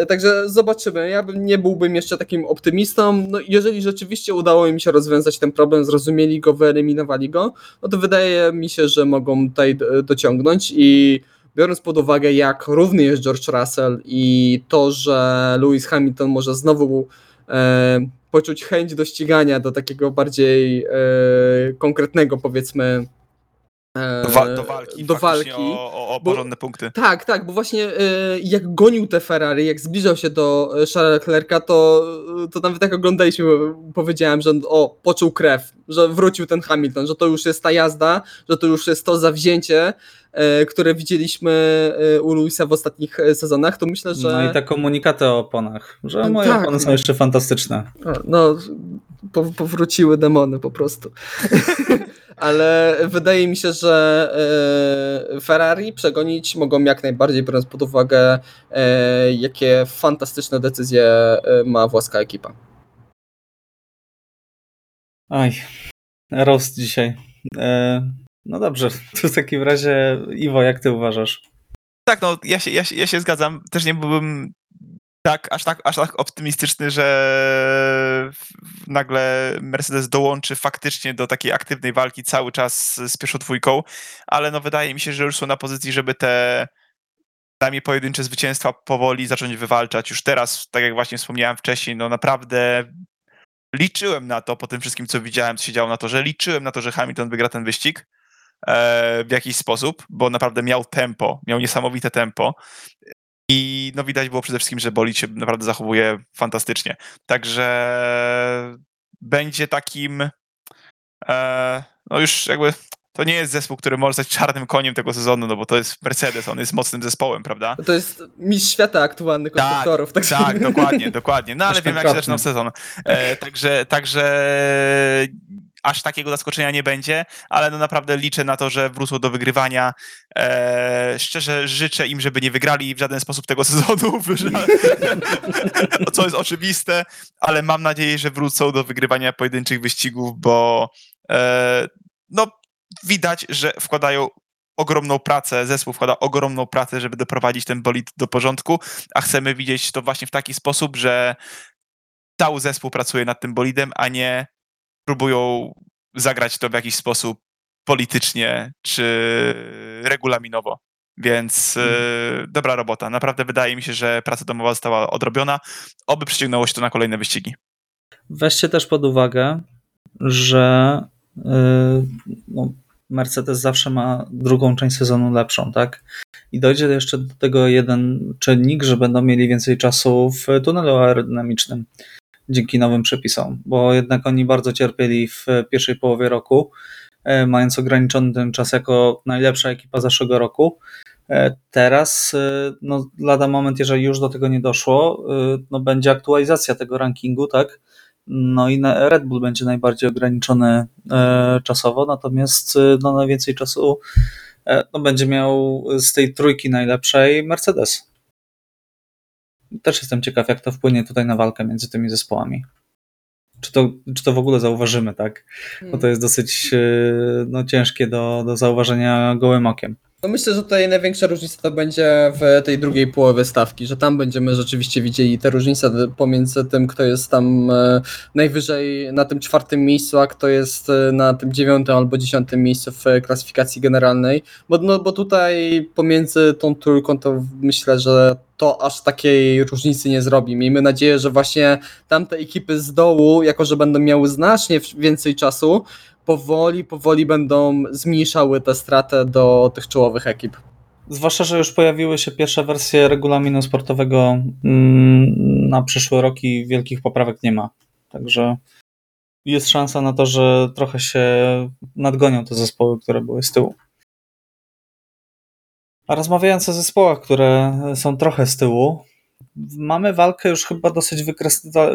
e, 0.01 0.05
także 0.05 0.49
zobaczymy. 0.49 1.09
Ja 1.09 1.23
bym 1.23 1.45
nie 1.45 1.57
byłbym 1.57 1.95
jeszcze 1.95 2.17
takim 2.17 2.45
optymistą. 2.45 3.25
No, 3.29 3.39
jeżeli 3.47 3.81
rzeczywiście 3.81 4.33
udało 4.33 4.67
im 4.67 4.79
się 4.79 4.91
rozwiązać 4.91 5.39
ten 5.39 5.51
problem, 5.51 5.85
zrozumieli 5.85 6.39
go, 6.39 6.53
wyeliminowali 6.53 7.29
go, 7.29 7.53
no 7.81 7.89
to 7.89 7.97
wydaje 7.97 8.51
mi 8.53 8.69
się, 8.69 8.87
że 8.87 9.05
mogą 9.05 9.49
tutaj 9.49 9.75
do- 9.75 10.03
dociągnąć 10.03 10.73
i 10.75 11.21
biorąc 11.55 11.81
pod 11.81 11.97
uwagę, 11.97 12.33
jak 12.33 12.67
równy 12.67 13.03
jest 13.03 13.23
George 13.23 13.47
Russell 13.47 14.01
i 14.05 14.63
to, 14.67 14.91
że 14.91 15.57
Lewis 15.61 15.85
Hamilton 15.85 16.29
może 16.29 16.55
znowu 16.55 17.07
e, 17.49 17.99
poczuć 18.31 18.63
chęć 18.63 18.95
do 18.95 19.05
ścigania, 19.05 19.59
do 19.59 19.71
takiego 19.71 20.11
bardziej 20.11 20.85
e, 20.85 20.89
konkretnego, 21.77 22.37
powiedzmy, 22.37 23.05
Do, 23.95 24.29
wa- 24.29 24.55
do 24.55 24.63
walki. 24.63 25.05
do 25.05 25.15
faktycznie 25.17 25.51
walki. 25.51 25.73
O, 25.73 25.93
o, 25.93 26.15
o 26.15 26.19
bo- 26.19 26.31
porządne 26.31 26.55
punkty. 26.55 26.91
Tak, 26.91 27.25
tak, 27.25 27.45
bo 27.45 27.53
właśnie 27.53 27.87
y, 27.87 28.39
jak 28.43 28.75
gonił 28.75 29.07
te 29.07 29.19
Ferrari, 29.19 29.65
jak 29.65 29.79
zbliżał 29.79 30.17
się 30.17 30.29
do 30.29 30.65
y, 30.83 30.87
Charlesa 30.93 31.01
Leclerca, 31.01 31.59
to, 31.59 32.05
to 32.51 32.59
nawet 32.59 32.81
jak 32.81 32.93
oglądaliśmy, 32.93 33.45
powiedziałem, 33.93 34.41
że 34.41 34.51
o, 34.67 34.97
poczuł 35.03 35.31
krew, 35.31 35.61
że 35.87 36.07
wrócił 36.07 36.45
ten 36.45 36.61
Hamilton, 36.61 37.07
że 37.07 37.15
to 37.15 37.25
już 37.27 37.45
jest 37.45 37.63
ta 37.63 37.71
jazda, 37.71 38.21
że 38.49 38.57
to 38.57 38.67
już 38.67 38.87
jest 38.87 39.05
to 39.05 39.17
zawzięcie, 39.19 39.93
y, 40.61 40.65
które 40.65 40.95
widzieliśmy 40.95 41.51
y, 42.17 42.21
u 42.21 42.33
Luisa 42.33 42.65
w 42.65 42.71
ostatnich 42.73 43.17
sezonach, 43.33 43.77
to 43.77 43.85
myślę, 43.85 44.15
że... 44.15 44.31
No 44.31 44.49
i 44.49 44.53
te 44.53 44.61
komunikaty 44.61 45.25
o 45.25 45.39
oponach, 45.39 45.99
że 46.03 46.19
No 46.21 46.29
moje 46.29 46.49
tak, 46.49 46.61
opony 46.61 46.79
są 46.79 46.91
jeszcze 46.91 47.13
fantastyczne. 47.13 47.91
No, 48.23 48.57
po, 49.33 49.43
powróciły 49.43 50.17
demony 50.17 50.59
po 50.59 50.71
prostu. 50.71 51.11
Ale 52.41 52.97
wydaje 53.07 53.47
mi 53.47 53.57
się, 53.57 53.73
że 53.73 54.27
e, 55.37 55.41
Ferrari 55.41 55.93
przegonić 55.93 56.55
mogą 56.55 56.83
jak 56.83 57.03
najbardziej, 57.03 57.43
biorąc 57.43 57.65
pod 57.65 57.81
uwagę, 57.81 58.39
e, 58.71 59.33
jakie 59.33 59.83
fantastyczne 59.87 60.59
decyzje 60.59 61.03
e, 61.03 61.63
ma 61.65 61.87
włoska 61.87 62.19
ekipa. 62.19 62.53
Aj, 65.29 65.51
roast 66.31 66.75
dzisiaj. 66.75 67.17
No 68.45 68.59
dobrze, 68.59 68.89
to 69.21 69.27
w 69.27 69.35
takim 69.35 69.63
razie 69.63 70.25
Iwo, 70.35 70.61
jak 70.61 70.79
ty 70.79 70.91
uważasz? 70.91 71.41
Tak, 72.03 72.21
no 72.21 72.37
ja 72.43 72.59
się, 72.59 72.71
ja, 72.71 72.83
się, 72.83 72.95
ja 72.95 73.07
się 73.07 73.19
zgadzam. 73.19 73.63
Też 73.71 73.85
nie 73.85 73.93
byłbym 73.93 74.53
tak, 75.21 75.47
aż 75.51 75.63
tak, 75.63 75.81
aż 75.83 75.95
tak 75.95 76.19
optymistyczny, 76.19 76.91
że 76.91 78.31
nagle 78.87 79.53
Mercedes 79.61 80.09
dołączy 80.09 80.55
faktycznie 80.55 81.13
do 81.13 81.27
takiej 81.27 81.51
aktywnej 81.51 81.93
walki 81.93 82.23
cały 82.23 82.51
czas 82.51 82.99
z 83.07 83.17
pierwszą 83.17 83.39
dwójką, 83.39 83.83
ale 84.27 84.51
no 84.51 84.61
wydaje 84.61 84.93
mi 84.93 84.99
się, 84.99 85.13
że 85.13 85.23
już 85.23 85.37
są 85.37 85.47
na 85.47 85.57
pozycji, 85.57 85.91
żeby 85.91 86.15
te 86.15 86.67
najmniej 87.61 87.81
pojedyncze 87.81 88.23
zwycięstwa 88.23 88.73
powoli 88.73 89.27
zacząć 89.27 89.57
wywalczać. 89.57 90.09
Już 90.09 90.23
teraz, 90.23 90.67
tak 90.71 90.83
jak 90.83 90.93
właśnie 90.93 91.17
wspomniałem 91.17 91.57
wcześniej, 91.57 91.95
no 91.95 92.09
naprawdę 92.09 92.83
liczyłem 93.75 94.27
na 94.27 94.41
to, 94.41 94.55
po 94.55 94.67
tym 94.67 94.81
wszystkim, 94.81 95.07
co 95.07 95.21
widziałem, 95.21 95.57
co 95.57 95.65
się 95.65 95.71
działo 95.71 95.89
na 95.89 95.97
to, 95.97 96.07
że 96.07 96.23
liczyłem 96.23 96.63
na 96.63 96.71
to, 96.71 96.81
że 96.81 96.91
Hamilton 96.91 97.29
wygra 97.29 97.49
ten 97.49 97.63
wyścig 97.63 98.07
e, 98.67 99.23
w 99.23 99.31
jakiś 99.31 99.55
sposób, 99.55 100.05
bo 100.09 100.29
naprawdę 100.29 100.63
miał 100.63 100.85
tempo, 100.85 101.41
miał 101.47 101.59
niesamowite 101.59 102.11
tempo. 102.11 102.53
I 103.53 103.91
no 103.95 104.03
widać 104.03 104.29
było 104.29 104.41
przede 104.41 104.59
wszystkim, 104.59 104.79
że 104.79 104.91
bolid 104.91 105.17
się 105.17 105.27
naprawdę 105.27 105.65
zachowuje 105.65 106.19
fantastycznie. 106.35 106.95
Także 107.25 108.77
będzie 109.21 109.67
takim 109.67 110.29
e, 111.27 111.83
no 112.09 112.19
już 112.19 112.47
jakby 112.47 112.73
to 113.13 113.23
nie 113.23 113.33
jest 113.33 113.51
zespół, 113.51 113.77
który 113.77 113.97
może 113.97 114.13
stać 114.13 114.27
czarnym 114.27 114.67
koniem 114.67 114.93
tego 114.93 115.13
sezonu, 115.13 115.47
no 115.47 115.55
bo 115.55 115.65
to 115.65 115.77
jest 115.77 116.03
Mercedes, 116.03 116.47
on 116.47 116.59
jest 116.59 116.73
mocnym 116.73 117.03
zespołem, 117.03 117.43
prawda? 117.43 117.75
To 117.85 117.93
jest 117.93 118.23
mistrz 118.37 118.73
świata 118.73 119.01
aktualnych 119.01 119.51
konstruktorów. 119.51 120.13
Tak, 120.13 120.25
tak, 120.25 120.59
dokładnie, 120.59 121.11
dokładnie. 121.11 121.55
No 121.55 121.65
ale 121.65 121.81
wiem, 121.81 121.95
jak 121.95 122.07
się 122.07 122.13
zaczynał 122.13 122.39
sezon. 122.39 122.71
E, 123.05 123.35
także, 123.35 123.85
także 123.85 125.27
aż 125.83 126.01
takiego 126.01 126.29
zaskoczenia 126.29 126.71
nie 126.71 126.83
będzie, 126.83 127.25
ale 127.49 127.71
no 127.71 127.77
naprawdę 127.77 128.17
liczę 128.17 128.43
na 128.43 128.57
to, 128.57 128.69
że 128.69 128.89
wrócą 128.89 129.19
do 129.19 129.29
wygrywania. 129.29 129.93
E, 130.37 131.15
szczerze 131.19 131.67
życzę 131.67 132.07
im, 132.07 132.21
żeby 132.21 132.41
nie 132.41 132.51
wygrali 132.51 132.95
w 132.95 132.99
żaden 132.99 133.19
sposób 133.19 133.45
tego 133.45 133.63
sezonu, 133.71 134.21
co 136.13 136.23
jest 136.23 136.35
oczywiste, 136.35 137.05
ale 137.39 137.61
mam 137.61 137.81
nadzieję, 137.81 138.17
że 138.17 138.31
wrócą 138.31 138.71
do 138.71 138.83
wygrywania 138.83 139.33
pojedynczych 139.33 139.81
wyścigów, 139.81 140.39
bo 140.39 140.89
e, 141.31 141.87
no 142.29 142.47
widać, 143.03 143.45
że 143.49 143.73
wkładają 143.79 144.27
ogromną 144.77 145.19
pracę, 145.19 145.67
zespół 145.67 145.93
wkłada 145.93 146.19
ogromną 146.19 146.67
pracę, 146.67 147.01
żeby 147.01 147.17
doprowadzić 147.17 147.65
ten 147.65 147.81
bolid 147.81 148.11
do 148.17 148.27
porządku, 148.27 148.79
a 149.15 149.21
chcemy 149.21 149.55
widzieć 149.55 149.91
to 149.91 150.01
właśnie 150.01 150.27
w 150.27 150.31
taki 150.31 150.53
sposób, 150.53 150.95
że 150.97 151.35
cały 152.39 152.59
zespół 152.59 152.91
pracuje 152.91 153.25
nad 153.25 153.41
tym 153.41 153.53
bolidem, 153.53 153.91
a 153.95 154.07
nie 154.07 154.47
próbują 155.05 155.71
zagrać 156.15 156.57
to 156.57 156.69
w 156.69 156.73
jakiś 156.73 156.95
sposób 156.95 157.39
politycznie 157.83 158.73
czy 158.81 159.05
regulaminowo. 160.03 160.79
Więc 161.17 161.73
hmm. 161.73 162.51
dobra 162.51 162.75
robota. 162.75 163.09
Naprawdę 163.09 163.45
wydaje 163.45 163.75
mi 163.75 163.81
się, 163.81 163.93
że 163.93 164.21
praca 164.25 164.45
domowa 164.45 164.71
została 164.71 165.09
odrobiona. 165.09 165.59
Oby 166.07 166.25
przyciągnęło 166.25 166.67
się 166.67 166.73
to 166.73 166.81
na 166.81 166.89
kolejne 166.89 167.17
wyścigi. 167.17 167.55
Weźcie 168.29 168.69
też 168.69 168.85
pod 168.85 169.05
uwagę, 169.05 169.61
że 170.19 171.01
yy, 171.37 171.43
no, 172.47 172.71
Mercedes 173.09 173.59
zawsze 173.59 173.89
ma 173.89 174.25
drugą 174.31 174.75
część 174.75 174.97
sezonu 174.97 175.31
lepszą, 175.31 175.71
tak? 175.71 176.03
I 176.51 176.59
dojdzie 176.59 176.85
jeszcze 176.85 177.17
do 177.17 177.33
tego 177.35 177.67
jeden 177.67 178.33
czynnik, 178.39 178.83
że 178.83 178.97
będą 178.97 179.21
mieli 179.21 179.47
więcej 179.47 179.77
czasu 179.77 180.31
w 180.31 180.61
tunelu 180.63 180.97
aerodynamicznym 180.97 181.85
dzięki 182.51 182.79
nowym 182.79 183.03
przepisom, 183.03 183.61
bo 183.65 183.93
jednak 183.93 184.27
oni 184.27 184.45
bardzo 184.45 184.73
cierpieli 184.73 185.27
w 185.27 185.45
pierwszej 185.71 185.95
połowie 185.95 186.29
roku, 186.29 186.71
e, 187.23 187.47
mając 187.47 187.79
ograniczony 187.79 188.33
ten 188.33 188.51
czas 188.51 188.71
jako 188.71 189.21
najlepsza 189.25 189.69
ekipa 189.69 190.01
zeszłego 190.01 190.39
roku. 190.39 190.79
E, 191.29 191.55
teraz, 191.71 192.33
e, 192.33 192.73
no, 192.81 193.09
lada 193.19 193.47
moment, 193.47 193.79
jeżeli 193.79 194.03
już 194.03 194.19
do 194.19 194.29
tego 194.29 194.47
nie 194.47 194.59
doszło, 194.59 195.25
no, 195.71 195.79
będzie 195.79 196.11
aktualizacja 196.11 196.75
tego 196.75 196.97
rankingu, 196.97 197.47
tak? 197.47 197.79
No 198.27 198.69
i 198.69 198.81
Red 198.83 199.25
Bull 199.25 199.41
będzie 199.41 199.65
najbardziej 199.65 200.09
ograniczony 200.09 200.85
czasowo, 201.63 202.05
natomiast 202.05 202.77
no, 203.03 203.13
najwięcej 203.13 203.55
czasu 203.55 203.99
no, 204.93 204.99
będzie 204.99 205.27
miał 205.27 205.83
z 205.97 206.13
tej 206.13 206.33
trójki 206.33 206.69
najlepszej 206.69 207.43
Mercedes. 207.43 208.10
Też 209.81 210.01
jestem 210.01 210.21
ciekaw, 210.21 210.47
jak 210.49 210.61
to 210.61 210.71
wpłynie 210.71 211.03
tutaj 211.03 211.25
na 211.25 211.35
walkę 211.35 211.65
między 211.65 211.89
tymi 211.89 212.09
zespołami. 212.09 212.63
Czy 213.61 213.71
to, 213.71 213.91
czy 214.15 214.23
to 214.23 214.33
w 214.33 214.37
ogóle 214.37 214.59
zauważymy, 214.59 215.13
tak? 215.13 215.45
Bo 215.91 215.97
to 215.97 216.07
jest 216.07 216.21
dosyć 216.21 216.71
e, 216.73 216.77
no, 217.47 217.63
ciężkie 217.63 218.07
do, 218.07 218.43
do 218.45 218.57
zauważenia 218.57 219.35
gołym 219.35 219.67
okiem. 219.67 219.95
No 220.23 220.29
myślę, 220.29 220.53
że 220.53 220.63
tutaj 220.63 220.89
największa 220.89 221.27
różnica 221.27 221.61
to 221.61 221.71
będzie 221.71 222.31
w 222.35 222.61
tej 222.65 222.79
drugiej 222.79 223.07
połowie 223.07 223.45
stawki, 223.45 223.87
że 223.87 223.97
tam 223.97 224.17
będziemy 224.17 224.55
rzeczywiście 224.55 225.01
widzieli 225.01 225.39
te 225.39 225.49
różnice 225.49 225.91
pomiędzy 226.17 226.65
tym, 226.65 226.87
kto 226.87 227.03
jest 227.03 227.31
tam 227.31 227.71
e, 227.71 228.01
najwyżej 228.35 229.13
na 229.13 229.25
tym 229.25 229.39
czwartym 229.39 229.85
miejscu, 229.85 230.19
a 230.19 230.27
kto 230.27 230.47
jest 230.47 230.89
e, 230.89 231.11
na 231.11 231.33
tym 231.33 231.53
dziewiątym 231.53 231.95
albo 231.95 232.17
dziesiątym 232.17 232.63
miejscu 232.63 232.91
w 232.91 233.03
klasyfikacji 233.23 233.81
generalnej, 233.81 234.43
bo, 234.69 234.77
no, 234.77 234.99
bo 234.99 235.11
tutaj 235.11 235.89
pomiędzy 235.95 236.53
tą 236.53 236.75
trójką 236.75 237.19
to 237.19 237.43
myślę, 237.61 237.99
że 237.99 238.35
to 238.61 238.81
aż 238.81 239.01
takiej 239.01 239.63
różnicy 239.63 240.09
nie 240.09 240.21
zrobi. 240.21 240.55
Miejmy 240.55 240.81
nadzieję, 240.81 241.19
że 241.19 241.29
właśnie 241.29 241.77
tamte 242.07 242.37
ekipy 242.37 242.79
z 242.79 242.93
dołu, 242.93 243.43
jako 243.43 243.65
że 243.65 243.77
będą 243.77 243.99
miały 243.99 244.27
znacznie 244.27 244.79
więcej 244.97 245.35
czasu, 245.35 245.83
powoli, 246.25 246.83
powoli 246.83 247.25
będą 247.25 247.83
zmniejszały 247.91 248.61
tę 248.61 248.75
stratę 248.75 249.25
do 249.25 249.71
tych 249.75 249.87
czołowych 249.87 250.27
ekip. 250.27 250.57
Zwłaszcza, 251.09 251.43
że 251.43 251.57
już 251.57 251.71
pojawiły 251.71 252.17
się 252.17 252.31
pierwsze 252.31 252.63
wersje 252.63 253.07
regulaminu 253.07 253.61
sportowego 253.61 254.37
mm, 254.63 255.69
na 255.69 255.81
przyszły 255.81 256.21
rok 256.21 256.43
i 256.43 256.67
wielkich 256.67 257.01
poprawek 257.01 257.43
nie 257.43 257.51
ma. 257.51 257.69
Także 258.09 258.57
jest 259.45 259.69
szansa 259.69 260.01
na 260.01 260.13
to, 260.13 260.25
że 260.25 260.69
trochę 260.75 260.99
się 260.99 261.21
nadgonią 261.95 262.45
te 262.45 262.55
zespoły, 262.55 262.99
które 262.99 263.21
były 263.21 263.43
z 263.43 263.51
tyłu. 263.51 263.75
A 266.11 266.15
rozmawiając 266.15 266.69
o 266.69 266.73
zespołach, 266.73 267.21
które 267.21 267.79
są 267.95 268.17
trochę 268.17 268.45
z 268.45 268.57
tyłu, 268.57 269.03
mamy 269.77 270.13
walkę 270.13 270.49
już 270.49 270.65
chyba 270.65 270.89
dosyć 270.89 271.23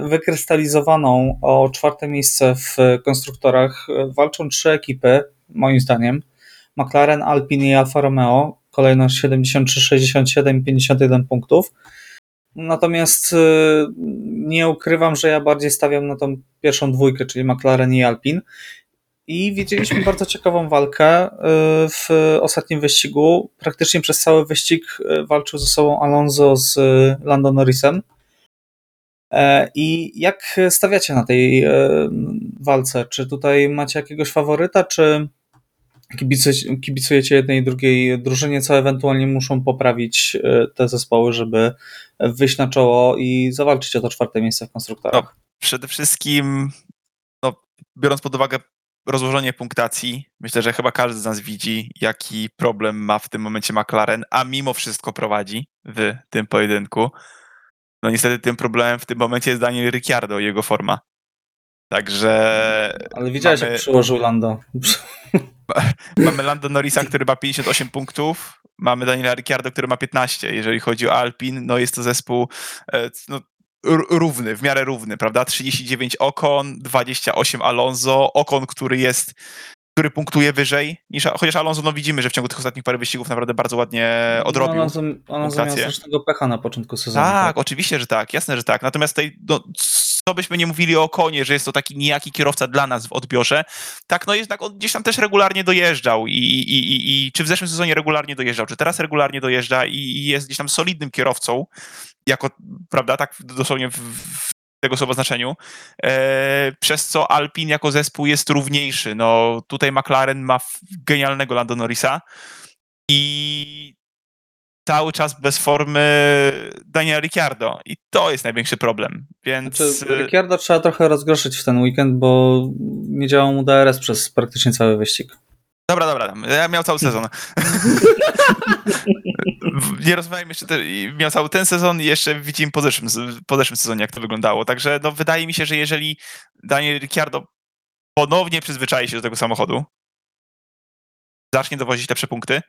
wykrystalizowaną 0.03 1.39
o 1.43 1.71
czwarte 1.71 2.09
miejsce 2.09 2.55
w 2.55 2.77
konstruktorach. 3.05 3.87
Walczą 4.17 4.49
trzy 4.49 4.71
ekipy, 4.71 5.25
moim 5.49 5.81
zdaniem. 5.81 6.23
McLaren, 6.77 7.23
Alpine 7.23 7.67
i 7.67 7.75
Alfa 7.75 8.01
Romeo. 8.01 8.59
Kolejność 8.71 9.17
73, 9.17 9.81
67 9.81 10.64
51 10.64 11.27
punktów. 11.27 11.73
Natomiast 12.55 13.33
y, 13.33 13.37
nie 14.27 14.69
ukrywam, 14.69 15.17
że 15.17 15.29
ja 15.29 15.41
bardziej 15.41 15.71
stawiam 15.71 16.07
na 16.07 16.17
tą 16.17 16.37
pierwszą 16.61 16.93
dwójkę, 16.93 17.27
czyli 17.27 17.45
McLaren 17.45 17.95
i 17.95 18.05
Alpine. 18.05 18.41
I 19.29 19.55
widzieliśmy 19.55 20.05
bardzo 20.05 20.27
ciekawą 20.27 20.68
walkę 20.68 21.27
y, 21.27 21.31
w 21.89 22.09
ostatnim 22.41 22.81
wyścigu. 22.81 23.51
Praktycznie 23.59 24.01
przez 24.01 24.20
cały 24.20 24.47
wyścig 24.47 24.99
y, 25.01 25.27
walczył 25.27 25.59
ze 25.59 25.66
sobą 25.66 26.01
Alonso 26.01 26.57
z 26.57 26.79
Lando 27.24 27.53
Norrisem. 27.53 28.03
E, 29.33 29.70
I 29.74 30.12
jak 30.20 30.61
stawiacie 30.70 31.14
na 31.14 31.24
tej 31.24 31.64
y, 31.64 31.70
walce? 32.61 33.05
Czy 33.05 33.27
tutaj 33.27 33.68
macie 33.68 33.99
jakiegoś 33.99 34.31
faworyta, 34.31 34.85
czy 34.85 35.29
kibicujecie 36.83 37.35
jednej 37.35 37.61
i 37.61 37.64
drugiej 37.64 38.22
drużynie, 38.22 38.61
co 38.61 38.79
ewentualnie 38.79 39.27
muszą 39.27 39.64
poprawić 39.64 40.37
te 40.74 40.89
zespoły, 40.89 41.33
żeby 41.33 41.74
wyjść 42.20 42.59
na 42.59 42.68
czoło 42.68 43.16
i 43.16 43.53
zawalczyć 43.53 43.97
o 43.97 44.01
to 44.01 44.09
czwarte 44.09 44.43
miejsce 44.43 44.66
w 44.66 44.72
konstruktorach? 44.72 45.24
No, 45.24 45.31
przede 45.59 45.89
wszystkim, 45.89 46.70
no, 47.43 47.62
biorąc 47.97 48.20
pod 48.20 48.35
uwagę 48.35 48.59
rozłożenie 49.07 49.53
punktacji. 49.53 50.25
Myślę, 50.41 50.63
że 50.63 50.73
chyba 50.73 50.93
każdy 50.93 51.21
z 51.21 51.25
nas 51.25 51.41
widzi, 51.41 51.91
jaki 52.01 52.49
problem 52.57 53.05
ma 53.05 53.19
w 53.19 53.29
tym 53.29 53.43
momencie 53.43 53.73
McLaren, 53.73 54.25
a 54.31 54.45
mimo 54.45 54.75
wszystko 54.75 55.13
prowadzi 55.13 55.69
w 55.85 56.15
tym 56.31 56.47
pojedynku. 56.47 57.11
No 58.03 58.11
niestety 58.11 58.39
tym 58.39 58.57
problemem 58.57 58.99
w 58.99 59.07
tym 59.07 59.19
momencie 59.19 59.51
jest 59.51 59.61
Daniel 59.61 59.91
Ricciardo 59.91 60.39
i 60.39 60.45
jego 60.45 60.63
forma. 60.63 61.01
Także. 61.89 62.99
Ale 63.15 63.31
widziałeś, 63.31 63.61
mamy... 63.61 63.73
jak 63.73 63.81
przyłożył 63.81 64.19
Lando. 64.19 64.61
mamy 66.27 66.43
Lando 66.43 66.69
Norrisa, 66.69 67.05
który 67.05 67.25
ma 67.25 67.37
58 67.37 67.89
punktów. 67.89 68.63
Mamy 68.79 69.07
Daniela 69.07 69.35
Ricciardo, 69.35 69.73
który 69.73 69.89
ma 69.89 69.97
15. 69.97 70.55
Jeżeli 70.55 70.81
chodzi 70.81 71.09
o 71.09 71.13
Alpin, 71.13 71.67
no 71.67 71.79
jest 71.79 71.95
to 71.95 72.03
zespół 72.03 72.49
e, 72.93 73.11
no, 73.29 73.41
równy, 74.11 74.57
w 74.57 74.62
miarę 74.62 74.84
równy, 74.84 75.16
prawda? 75.16 75.45
39 75.45 76.16
Okon, 76.16 76.78
28 76.78 77.62
Alonso, 77.62 78.32
Okon, 78.32 78.66
który 78.66 78.99
jest 78.99 79.34
który 79.97 80.11
punktuje 80.11 80.53
wyżej 80.53 80.97
niż, 81.11 81.24
chociaż 81.24 81.57
Alonso, 81.57 81.82
no 81.82 81.93
widzimy, 81.93 82.22
że 82.22 82.30
w 82.30 82.32
ciągu 82.32 82.49
tych 82.49 82.59
ostatnich 82.59 82.84
parę 82.84 82.99
wyścigów 82.99 83.28
naprawdę 83.28 83.55
bardzo 83.55 83.76
ładnie 83.76 84.37
no, 84.39 84.45
odrobił. 84.45 84.74
No, 84.74 84.80
Alonso, 84.80 85.01
Alonso 85.28 85.64
miał 85.64 85.76
strasznego 85.76 86.20
pecha 86.20 86.47
na 86.47 86.59
początku 86.59 86.97
sezonu. 86.97 87.26
Tak, 87.26 87.47
tak, 87.47 87.59
oczywiście, 87.59 88.01
że 88.01 88.07
tak, 88.07 88.34
jasne, 88.34 88.57
że 88.57 88.64
tak. 88.64 88.82
Natomiast 88.82 89.16
tej, 89.16 89.39
no, 89.49 89.61
co 90.28 90.34
byśmy 90.34 90.57
nie 90.57 90.66
mówili 90.66 90.97
o 90.97 91.09
Konie, 91.09 91.45
że 91.45 91.53
jest 91.53 91.64
to 91.64 91.72
taki 91.72 91.97
niejaki 91.97 92.32
kierowca 92.32 92.66
dla 92.66 92.87
nas 92.87 93.07
w 93.07 93.12
odbiorze, 93.12 93.64
tak, 94.07 94.26
no 94.26 94.34
jednak 94.34 94.62
on 94.62 94.78
gdzieś 94.78 94.93
tam 94.93 95.03
też 95.03 95.18
regularnie 95.18 95.64
dojeżdżał 95.64 96.26
i, 96.26 96.32
i, 96.32 96.78
i, 96.78 97.26
i 97.26 97.32
czy 97.32 97.45
w 97.45 97.49
zeszłym 97.49 97.68
sezonie 97.68 97.95
regularnie 97.95 98.37
dojeżdżał, 98.37 98.66
czy 98.66 98.76
teraz 98.76 99.01
regularnie 99.01 99.41
dojeżdża 99.41 99.87
i 99.87 100.24
jest 100.24 100.47
gdzieś 100.47 100.59
tam 100.59 100.68
solidnym 100.68 101.11
kierowcą, 101.11 101.66
jako, 102.29 102.51
prawda, 102.91 103.16
tak 103.16 103.35
dosłownie 103.41 103.91
w, 103.91 103.97
w 103.97 104.51
tego 104.83 104.97
słowa 104.97 105.14
znaczeniu, 105.14 105.57
e, 106.03 106.72
przez 106.81 107.07
co 107.07 107.31
Alpin 107.31 107.68
jako 107.68 107.93
zespół 107.93 108.27
jest 108.27 108.51
równiejszy. 108.51 109.14
No 109.14 109.62
tutaj 109.68 109.93
McLaren 109.93 110.43
ma 110.43 110.59
genialnego 111.07 111.55
Lando 111.55 111.77
Norrisa 111.77 112.20
i 113.11 113.95
cały 114.89 115.12
czas 115.12 115.41
bez 115.41 115.59
formy 115.59 116.53
Daniela 116.87 117.20
Ricciardo 117.20 117.81
i 117.87 117.97
to 118.11 118.31
jest 118.31 118.45
największy 118.45 118.77
problem, 118.77 119.27
więc... 119.45 119.77
Znaczy, 119.77 120.14
Ricciardo 120.22 120.59
trzeba 120.59 120.81
trochę 120.81 121.09
rozgroszyć 121.09 121.57
w 121.57 121.64
ten 121.64 121.83
weekend, 121.83 122.18
bo 122.18 122.62
nie 123.09 123.29
działał 123.29 123.53
mu 123.53 123.62
DRS 123.62 123.99
przez 123.99 124.31
praktycznie 124.31 124.72
cały 124.72 124.97
wyścig. 124.97 125.37
Dobra, 125.91 126.07
dobra, 126.07 126.35
ja 126.49 126.68
miał 126.68 126.83
cały 126.83 126.99
sezon. 126.99 127.27
nie 130.07 130.16
rozmawiajmy 130.16 130.51
jeszcze, 130.51 130.66
te, 130.66 130.79
miał 131.18 131.31
cały 131.31 131.49
ten 131.49 131.66
sezon 131.66 132.01
i 132.01 132.05
jeszcze 132.05 132.41
widzimy 132.41 132.72
po 132.72 132.81
zeszłym, 132.81 133.09
po 133.47 133.57
zeszłym 133.57 133.77
sezonie, 133.77 134.03
jak 134.03 134.12
to 134.12 134.20
wyglądało. 134.20 134.64
Także 134.64 135.01
no, 135.03 135.12
wydaje 135.12 135.47
mi 135.47 135.55
się, 135.55 135.66
że 135.66 135.77
jeżeli 135.77 136.18
Daniel 136.64 136.99
Ricciardo 136.99 137.45
ponownie 138.14 138.61
przyzwyczai 138.61 139.09
się 139.09 139.16
do 139.16 139.22
tego 139.22 139.37
samochodu, 139.37 139.85
zacznie 141.55 141.77
dowozić 141.77 142.09
lepsze 142.09 142.27
punkty, 142.27 142.61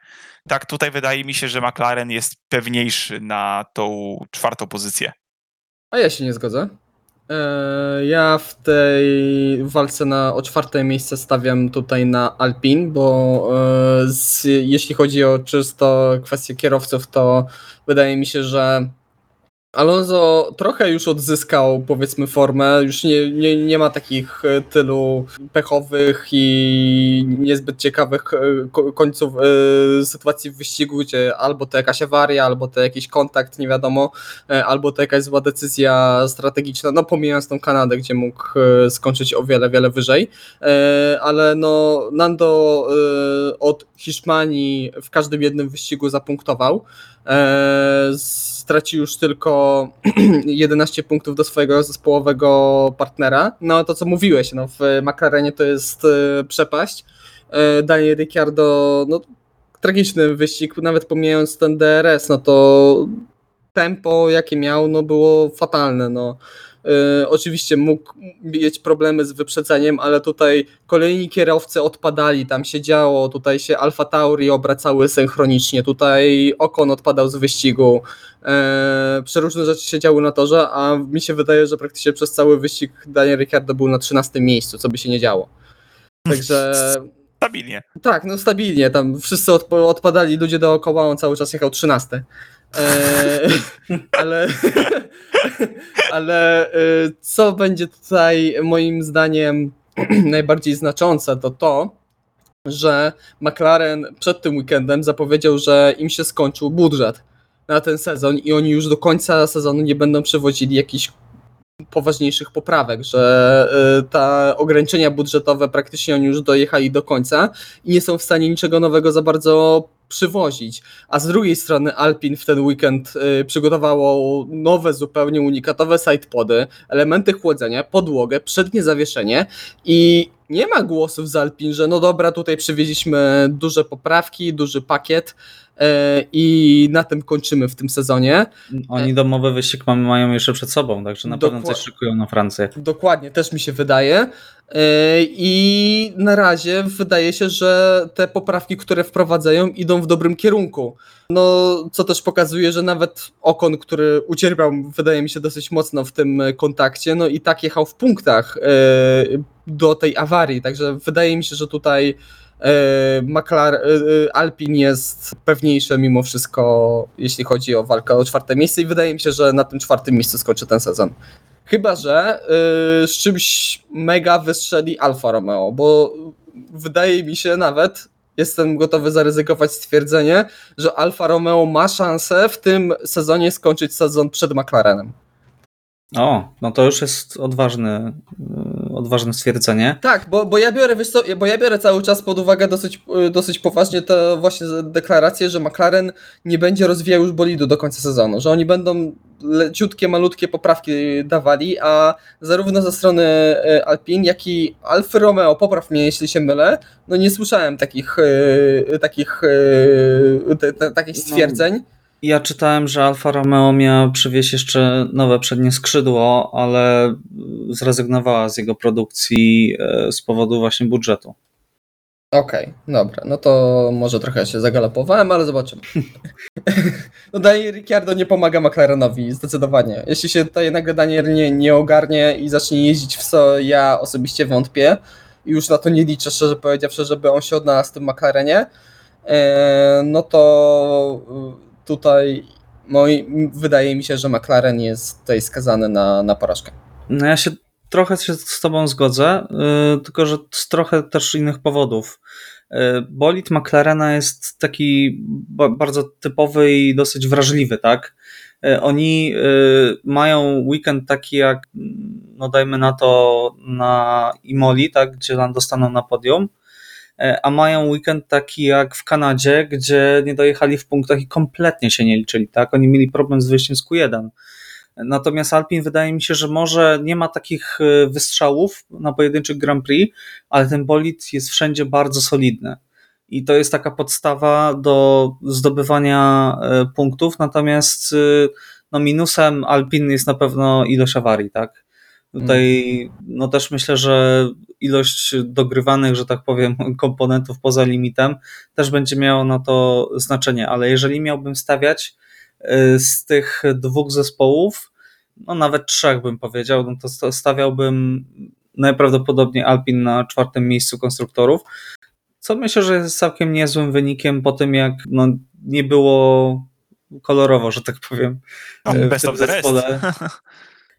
tak 0.49 0.65
tutaj 0.65 0.91
wydaje 0.91 1.23
mi 1.23 1.33
się, 1.33 1.47
że 1.47 1.61
McLaren 1.61 2.11
jest 2.11 2.35
pewniejszy 2.49 3.21
na 3.21 3.65
tą 3.73 4.17
czwartą 4.31 4.67
pozycję. 4.67 5.11
A 5.91 5.97
ja 5.97 6.09
się 6.09 6.23
nie 6.23 6.33
zgodzę. 6.33 6.69
E, 7.29 8.05
ja 8.05 8.37
w 8.37 8.55
tej 8.55 9.05
walce 9.63 10.05
na, 10.05 10.33
o 10.33 10.41
czwarte 10.41 10.83
miejsce 10.83 11.17
stawiam 11.17 11.69
tutaj 11.69 12.05
na 12.05 12.37
Alpin, 12.37 12.91
bo 12.91 13.49
e, 13.51 14.07
z, 14.07 14.43
jeśli 14.43 14.95
chodzi 14.95 15.23
o 15.23 15.39
czysto 15.39 16.13
kwestię 16.23 16.55
kierowców, 16.55 17.07
to 17.07 17.45
wydaje 17.87 18.17
mi 18.17 18.25
się, 18.25 18.43
że 18.43 18.89
Alonso 19.77 20.53
trochę 20.57 20.91
już 20.91 21.07
odzyskał, 21.07 21.83
powiedzmy, 21.87 22.27
formę. 22.27 22.79
Już 22.83 23.03
nie, 23.03 23.31
nie, 23.31 23.65
nie 23.65 23.77
ma 23.77 23.89
takich 23.89 24.45
e, 24.45 24.61
tylu 24.61 25.25
pechowych 25.53 26.27
i 26.31 27.25
niezbyt 27.39 27.77
ciekawych 27.77 28.23
e, 28.33 28.91
końców 28.93 29.33
e, 30.01 30.05
sytuacji 30.05 30.51
w 30.51 30.57
wyścigu, 30.57 30.97
gdzie 30.97 31.37
albo 31.37 31.65
to 31.65 31.77
jakaś 31.77 32.01
awaria, 32.01 32.45
albo 32.45 32.67
to 32.67 32.81
jakiś 32.81 33.07
kontakt, 33.07 33.59
nie 33.59 33.67
wiadomo, 33.67 34.11
albo 34.65 34.91
to 34.91 35.01
jakaś 35.01 35.23
zła 35.23 35.41
decyzja 35.41 36.23
strategiczna. 36.27 36.91
No, 36.91 37.03
pomijając 37.03 37.47
tą 37.47 37.59
Kanadę, 37.59 37.97
gdzie 37.97 38.13
mógł 38.13 38.43
skończyć 38.89 39.33
o 39.33 39.43
wiele, 39.43 39.69
wiele 39.69 39.89
wyżej. 39.89 40.29
Ale 41.21 41.55
no, 41.55 42.01
Nando 42.11 42.87
od 43.59 43.85
Hiszpanii 43.97 44.91
w 45.03 45.09
każdym 45.09 45.41
jednym 45.41 45.69
wyścigu 45.69 46.09
zapunktował. 46.09 46.85
Stracił 48.17 48.99
już 48.99 49.17
tylko 49.17 49.89
11 50.45 51.03
punktów 51.03 51.35
do 51.35 51.43
swojego 51.43 51.83
zespołowego 51.83 52.95
partnera. 52.97 53.51
No 53.61 53.83
to 53.83 53.93
co 53.93 54.05
mówiłeś, 54.05 54.53
no 54.53 54.67
w 54.67 54.79
McLarenie 55.01 55.51
to 55.51 55.63
jest 55.63 56.05
e, 56.05 56.43
przepaść. 56.43 57.05
E, 57.49 57.83
Daniel 57.83 58.15
Ricciardo, 58.15 59.05
no 59.09 59.21
tragiczny 59.81 60.35
wyścig, 60.35 60.77
nawet 60.77 61.05
pomijając 61.05 61.57
ten 61.57 61.77
DRS, 61.77 62.29
no 62.29 62.37
to 62.37 63.07
tempo 63.73 64.29
jakie 64.29 64.57
miał, 64.57 64.87
no 64.87 65.03
było 65.03 65.49
fatalne, 65.49 66.09
no. 66.09 66.37
E, 66.87 67.29
oczywiście 67.29 67.77
mógł 67.77 68.13
mieć 68.43 68.79
problemy 68.79 69.25
z 69.25 69.31
wyprzedzeniem, 69.31 69.99
ale 69.99 70.21
tutaj 70.21 70.65
kolejni 70.87 71.29
kierowcy 71.29 71.81
odpadali, 71.81 72.45
tam 72.45 72.65
się 72.65 72.81
działo, 72.81 73.29
tutaj 73.29 73.59
się 73.59 73.77
Alfa 73.77 74.05
Tauri 74.05 74.49
obracały 74.49 75.09
synchronicznie, 75.09 75.83
tutaj 75.83 76.53
Okon 76.59 76.91
odpadał 76.91 77.29
z 77.29 77.35
wyścigu, 77.35 78.01
e, 78.45 79.21
przeróżne 79.25 79.65
rzeczy 79.65 79.87
się 79.87 79.99
działy 79.99 80.21
na 80.21 80.31
torze, 80.31 80.69
a 80.69 80.97
mi 80.97 81.21
się 81.21 81.33
wydaje, 81.33 81.67
że 81.67 81.77
praktycznie 81.77 82.13
przez 82.13 82.31
cały 82.31 82.59
wyścig 82.59 82.91
Daniel 83.07 83.39
Ricciardo 83.39 83.73
był 83.73 83.87
na 83.87 83.99
13 83.99 84.41
miejscu, 84.41 84.77
co 84.77 84.89
by 84.89 84.97
się 84.97 85.09
nie 85.09 85.19
działo. 85.19 85.49
Także 86.23 86.73
Stabilnie. 87.37 87.83
Tak, 88.01 88.23
no 88.23 88.37
stabilnie. 88.37 88.89
Tam 88.89 89.19
wszyscy 89.19 89.53
odpadali 89.71 90.37
ludzie 90.37 90.59
dookoła, 90.59 91.07
on 91.07 91.17
cały 91.17 91.37
czas 91.37 91.53
jechał 91.53 91.69
13. 91.69 92.23
Eee, 92.77 93.49
ale 94.19 94.47
ale 96.11 96.71
e, 96.73 96.77
co 97.21 97.51
będzie 97.51 97.87
tutaj 97.87 98.55
moim 98.63 99.03
zdaniem 99.03 99.71
najbardziej 100.25 100.75
znaczące, 100.75 101.37
to 101.37 101.49
to, 101.49 101.95
że 102.65 103.11
McLaren 103.41 104.05
przed 104.19 104.41
tym 104.41 104.57
weekendem 104.57 105.03
zapowiedział, 105.03 105.57
że 105.57 105.95
im 105.97 106.09
się 106.09 106.23
skończył 106.23 106.69
budżet 106.69 107.23
na 107.67 107.81
ten 107.81 107.97
sezon 107.97 108.37
i 108.37 108.53
oni 108.53 108.69
już 108.69 108.87
do 108.87 108.97
końca 108.97 109.47
sezonu 109.47 109.81
nie 109.81 109.95
będą 109.95 110.23
przewozili 110.23 110.75
jakichś 110.75 111.11
poważniejszych 111.89 112.51
poprawek, 112.51 113.03
że 113.03 113.69
y, 113.99 114.03
te 114.03 114.57
ograniczenia 114.57 115.11
budżetowe 115.11 115.69
praktycznie 115.69 116.15
oni 116.15 116.25
już 116.25 116.41
dojechali 116.41 116.91
do 116.91 117.03
końca 117.03 117.49
i 117.85 117.91
nie 117.93 118.01
są 118.01 118.17
w 118.17 118.23
stanie 118.23 118.49
niczego 118.49 118.79
nowego 118.79 119.11
za 119.11 119.21
bardzo 119.21 119.83
przywozić. 120.09 120.83
A 121.07 121.19
z 121.19 121.27
drugiej 121.27 121.55
strony 121.55 121.95
Alpin 121.95 122.37
w 122.37 122.45
ten 122.45 122.59
weekend 122.59 123.13
y, 123.41 123.45
przygotowało 123.45 124.45
nowe, 124.49 124.93
zupełnie 124.93 125.41
unikatowe 125.41 125.97
sidepody, 125.97 126.67
elementy 126.89 127.33
chłodzenia, 127.33 127.83
podłogę, 127.83 128.39
przednie 128.39 128.83
zawieszenie 128.83 129.45
i 129.85 130.29
nie 130.49 130.67
ma 130.67 130.83
głosów 130.83 131.29
z 131.29 131.35
Alpin, 131.35 131.73
że 131.73 131.87
no 131.87 131.99
dobra, 131.99 132.31
tutaj 132.31 132.57
przywieźliśmy 132.57 133.47
duże 133.51 133.83
poprawki, 133.83 134.53
duży 134.53 134.81
pakiet, 134.81 135.35
i 136.33 136.89
na 136.91 137.03
tym 137.03 137.21
kończymy 137.21 137.67
w 137.67 137.75
tym 137.75 137.89
sezonie. 137.89 138.45
Oni 138.89 139.13
domowy 139.13 139.51
wyścig 139.51 139.87
mają 139.87 140.31
jeszcze 140.31 140.53
przed 140.53 140.71
sobą, 140.71 141.03
także 141.03 141.29
na 141.29 141.37
pewno 141.37 141.61
coś 141.61 141.77
szykują 141.77 142.15
na 142.15 142.25
Francję. 142.25 142.69
Dokładnie, 142.77 143.31
też 143.31 143.53
mi 143.53 143.59
się 143.59 143.71
wydaje. 143.71 144.29
E, 144.69 144.79
I 145.23 146.13
na 146.17 146.35
razie 146.35 146.83
wydaje 146.83 147.33
się, 147.33 147.49
że 147.49 148.01
te 148.13 148.27
poprawki, 148.27 148.77
które 148.77 149.03
wprowadzają, 149.03 149.67
idą 149.67 150.01
w 150.01 150.07
dobrym 150.07 150.35
kierunku. 150.35 150.95
No, 151.29 151.89
co 151.91 152.03
też 152.03 152.21
pokazuje, 152.21 152.71
że 152.71 152.81
nawet 152.81 153.31
Okon, 153.41 153.77
który 153.77 154.21
ucierpiał, 154.27 154.71
wydaje 154.95 155.21
mi 155.21 155.29
się, 155.29 155.39
dosyć 155.39 155.71
mocno 155.71 156.05
w 156.05 156.11
tym 156.11 156.41
kontakcie, 156.57 157.15
no 157.15 157.27
i 157.27 157.39
tak 157.39 157.63
jechał 157.63 157.85
w 157.85 157.95
punktach 157.95 158.57
e, 158.57 158.67
do 159.67 159.95
tej 159.95 160.17
awarii. 160.17 160.61
Także 160.61 160.97
wydaje 161.05 161.37
mi 161.37 161.43
się, 161.43 161.55
że 161.55 161.67
tutaj 161.67 162.15
E, 162.15 162.15
McLaren, 163.23 163.81
e, 163.81 164.35
Alpin 164.35 164.75
jest 164.75 165.35
pewniejsze 165.45 165.97
mimo 165.97 166.23
wszystko, 166.23 167.07
jeśli 167.17 167.43
chodzi 167.43 167.75
o 167.75 167.83
walkę 167.83 168.15
o 168.15 168.25
czwarte 168.25 168.55
miejsce 168.55 168.81
i 168.81 168.85
wydaje 168.85 169.13
mi 169.13 169.19
się, 169.19 169.31
że 169.31 169.53
na 169.53 169.63
tym 169.63 169.79
czwartym 169.79 170.15
miejscu 170.15 170.37
skończy 170.37 170.65
ten 170.65 170.79
sezon. 170.79 171.13
Chyba, 171.65 171.95
że 171.95 172.39
e, 172.41 173.07
z 173.07 173.11
czymś 173.11 173.83
mega 173.93 174.39
wystrzeli 174.39 174.99
Alfa 174.99 175.31
Romeo, 175.31 175.71
bo 175.71 176.13
wydaje 176.73 177.23
mi 177.23 177.35
się 177.35 177.57
nawet, 177.57 178.07
jestem 178.37 178.77
gotowy 178.77 179.11
zaryzykować 179.11 179.71
stwierdzenie, 179.71 180.45
że 180.77 180.93
Alfa 180.93 181.27
Romeo 181.27 181.65
ma 181.65 181.87
szansę 181.87 182.49
w 182.49 182.57
tym 182.57 182.93
sezonie 183.05 183.51
skończyć 183.51 183.95
sezon 183.95 184.29
przed 184.29 184.53
McLarenem. 184.53 185.13
O, 186.15 186.53
no 186.61 186.71
to 186.71 186.85
już 186.85 187.01
jest 187.01 187.37
odważny, 187.37 188.13
odważne 188.97 189.33
stwierdzenie. 189.33 189.95
Tak, 190.01 190.29
bo, 190.29 190.45
bo 190.45 190.57
ja 190.57 190.71
biorę, 190.71 190.95
wiesz 190.95 191.09
co, 191.09 191.23
bo 191.37 191.45
ja 191.45 191.57
biorę 191.57 191.79
cały 191.79 192.01
czas 192.01 192.21
pod 192.21 192.39
uwagę 192.39 192.67
dosyć, 192.67 193.01
y, 193.27 193.29
dosyć 193.29 193.59
poważnie 193.59 194.01
tę 194.01 194.37
właśnie 194.39 194.67
deklarację, 194.83 195.49
że 195.49 195.59
McLaren 195.59 196.11
nie 196.45 196.57
będzie 196.57 196.87
rozwijał 196.87 197.21
już 197.21 197.31
bolidu 197.31 197.67
do 197.67 197.77
końca 197.77 198.01
sezonu, 198.01 198.41
że 198.41 198.51
oni 198.51 198.65
będą 198.65 199.15
leciutkie, 199.43 200.07
malutkie 200.07 200.47
poprawki 200.47 201.25
dawali, 201.25 201.79
a 201.79 202.15
zarówno 202.41 202.81
ze 202.81 202.91
strony 202.91 203.23
y, 203.65 203.85
Alpine, 203.85 204.25
jak 204.25 204.47
i 204.47 204.75
Alfa 204.83 205.19
Romeo, 205.19 205.55
popraw 205.55 205.91
mnie 205.91 206.05
jeśli 206.05 206.27
się 206.27 206.39
mylę, 206.39 206.77
no 207.07 207.15
nie 207.15 207.31
słyszałem 207.31 207.77
takich, 207.77 208.17
takich, 209.01 209.41
takich 210.95 211.15
no. 211.15 211.21
stwierdzeń. 211.21 211.73
No 211.73 211.96
ja 212.21 212.39
czytałem, 212.39 212.87
że 212.87 213.03
Alfa 213.03 213.31
Romeo 213.31 213.73
miała 213.73 214.09
przywieźć 214.09 214.53
jeszcze 214.53 215.07
nowe 215.13 215.39
przednie 215.39 215.71
skrzydło, 215.71 216.51
ale 216.53 217.15
zrezygnowała 217.69 218.49
z 218.49 218.57
jego 218.57 218.75
produkcji 218.75 219.77
e, 219.79 220.11
z 220.11 220.21
powodu 220.21 220.59
właśnie 220.59 220.87
budżetu. 220.87 221.35
Okej, 222.31 222.63
okay, 222.63 222.73
dobra, 222.87 223.23
no 223.25 223.37
to 223.37 223.89
może 223.93 224.19
trochę 224.19 224.45
się 224.45 224.59
zagalopowałem, 224.59 225.31
ale 225.31 225.45
zobaczymy. 225.45 225.81
no 227.33 227.39
Daniel 227.39 227.73
Ricciardo 227.73 228.13
nie 228.13 228.25
pomaga 228.25 228.61
McLarenowi, 228.61 229.31
zdecydowanie. 229.31 230.03
Jeśli 230.07 230.29
się 230.29 230.45
tutaj 230.45 230.71
nagle 230.71 230.93
Daniel 230.93 231.33
nie, 231.33 231.51
nie 231.51 231.75
ogarnie 231.75 232.37
i 232.37 232.49
zacznie 232.49 232.87
jeździć 232.87 233.17
w 233.17 233.23
co 233.23 233.59
ja 233.59 233.99
osobiście 233.99 234.45
wątpię, 234.45 234.97
i 235.45 235.51
już 235.51 235.69
na 235.69 235.77
to 235.77 235.89
nie 235.89 236.05
liczę, 236.05 236.31
szczerze 236.31 236.55
powiedziawszy, 236.55 237.05
żeby 237.05 237.31
on 237.31 237.41
się 237.41 237.55
odnalazł 237.55 237.89
w 237.89 237.93
tym 237.93 238.03
McLarenie, 238.03 238.65
e, 239.25 240.01
no 240.05 240.23
to 240.23 241.21
tutaj 241.87 242.43
moi, 242.87 243.25
wydaje 243.53 243.95
mi 243.95 244.03
się, 244.03 244.17
że 244.17 244.29
McLaren 244.29 244.81
jest 244.81 245.19
tutaj 245.19 245.41
skazany 245.41 245.89
na, 245.89 246.23
na 246.23 246.35
porażkę. 246.35 246.71
No 247.09 247.25
ja 247.25 247.37
się 247.37 247.51
trochę 247.89 248.17
się 248.17 248.33
z 248.33 248.59
tobą 248.59 248.87
zgodzę, 248.87 249.47
yy, 249.49 250.01
tylko 250.01 250.25
że 250.25 250.37
z 250.51 250.67
trochę 250.67 251.03
też 251.03 251.35
innych 251.35 251.59
powodów. 251.59 252.19
Yy, 252.71 252.79
bolid 253.09 253.51
McLarena 253.51 254.13
jest 254.13 254.59
taki 254.59 255.21
bardzo 255.77 256.03
typowy 256.03 256.71
i 256.71 256.95
dosyć 256.95 257.27
wrażliwy, 257.27 257.77
tak? 257.77 258.15
Yy, 258.63 258.81
oni 258.81 259.33
y, 259.35 259.97
mają 260.03 260.63
weekend 260.65 261.07
taki 261.07 261.37
jak, 261.37 261.67
no 262.35 262.49
dajmy 262.49 262.77
na 262.77 262.93
to, 262.93 263.55
na 263.67 264.31
Imoli, 264.43 264.91
tak, 264.91 265.17
gdzie 265.17 265.37
dostaną 265.53 265.89
na 265.89 266.01
podium, 266.01 266.49
a 267.43 267.51
mają 267.51 267.89
weekend 267.89 268.27
taki 268.27 268.63
jak 268.63 268.95
w 268.95 269.03
Kanadzie, 269.03 269.67
gdzie 269.71 270.23
nie 270.25 270.35
dojechali 270.35 270.77
w 270.77 270.87
punktach 270.87 271.21
i 271.21 271.27
kompletnie 271.27 271.91
się 271.91 272.05
nie 272.05 272.17
liczyli, 272.17 272.47
tak? 272.47 272.73
Oni 272.73 272.87
mieli 272.87 273.11
problem 273.11 273.41
z 273.41 273.49
wyjściem 273.49 273.75
z 273.75 273.85
Q1. 273.89 274.29
Natomiast 274.97 275.53
Alpin 275.53 275.83
wydaje 275.83 276.13
mi 276.13 276.21
się, 276.21 276.35
że 276.35 276.47
może 276.47 276.99
nie 277.03 277.15
ma 277.15 277.27
takich 277.27 277.77
e, 277.81 278.07
wystrzałów 278.07 278.85
na 278.89 279.13
pojedynczych 279.13 279.57
Grand 279.57 279.85
Prix, 279.85 280.15
ale 280.49 280.69
ten 280.69 280.85
bolid 280.85 281.33
jest 281.33 281.49
wszędzie 281.49 281.85
bardzo 281.85 282.21
solidny. 282.21 282.75
I 283.29 283.43
to 283.43 283.53
jest 283.53 283.71
taka 283.71 283.91
podstawa 283.91 284.73
do 284.73 285.31
zdobywania 285.41 286.53
e, 286.61 286.85
punktów, 286.95 287.39
natomiast 287.39 288.13
e, 288.13 288.17
no 288.91 288.99
minusem 288.99 289.63
Alpin 289.63 290.11
jest 290.11 290.27
na 290.27 290.33
pewno 290.33 290.85
ilość 290.85 291.15
awarii, 291.15 291.51
tak? 291.51 291.85
Tutaj 292.33 293.11
no 293.27 293.47
też 293.47 293.71
myślę, 293.71 293.97
że 293.97 294.47
ilość 294.81 295.35
dogrywanych, 295.43 296.15
że 296.15 296.25
tak 296.25 296.43
powiem, 296.43 296.75
komponentów 296.97 297.59
poza 297.59 297.83
limitem 297.83 298.35
też 298.75 298.91
będzie 298.91 299.15
miało 299.15 299.43
na 299.43 299.59
to 299.59 300.09
znaczenie, 300.15 300.69
ale 300.69 300.89
jeżeli 300.89 301.21
miałbym 301.21 301.55
stawiać 301.55 302.15
z 302.97 303.25
tych 303.25 303.63
dwóch 303.75 304.11
zespołów, 304.11 304.91
no 305.37 305.55
nawet 305.55 305.85
trzech 305.85 306.21
bym 306.21 306.39
powiedział, 306.39 306.83
no 306.83 306.95
to 307.21 307.31
stawiałbym 307.31 308.25
najprawdopodobniej 308.77 309.63
Alpin 309.63 310.03
na 310.03 310.25
czwartym 310.25 310.67
miejscu 310.67 310.99
konstruktorów, 310.99 311.61
co 312.39 312.55
myślę, 312.55 312.83
że 312.83 312.95
jest 312.95 313.19
całkiem 313.19 313.53
niezłym 313.53 313.91
wynikiem 313.91 314.41
po 314.41 314.51
tym, 314.51 314.73
jak 314.73 314.93
no, 315.09 315.27
nie 315.63 315.83
było 315.83 316.67
kolorowo, 317.21 317.71
że 317.71 317.81
tak 317.81 317.95
powiem. 318.09 318.39
No, 318.85 318.93
best 318.93 319.25
of 319.25 319.39
the 319.39 319.45
rest. 319.45 319.67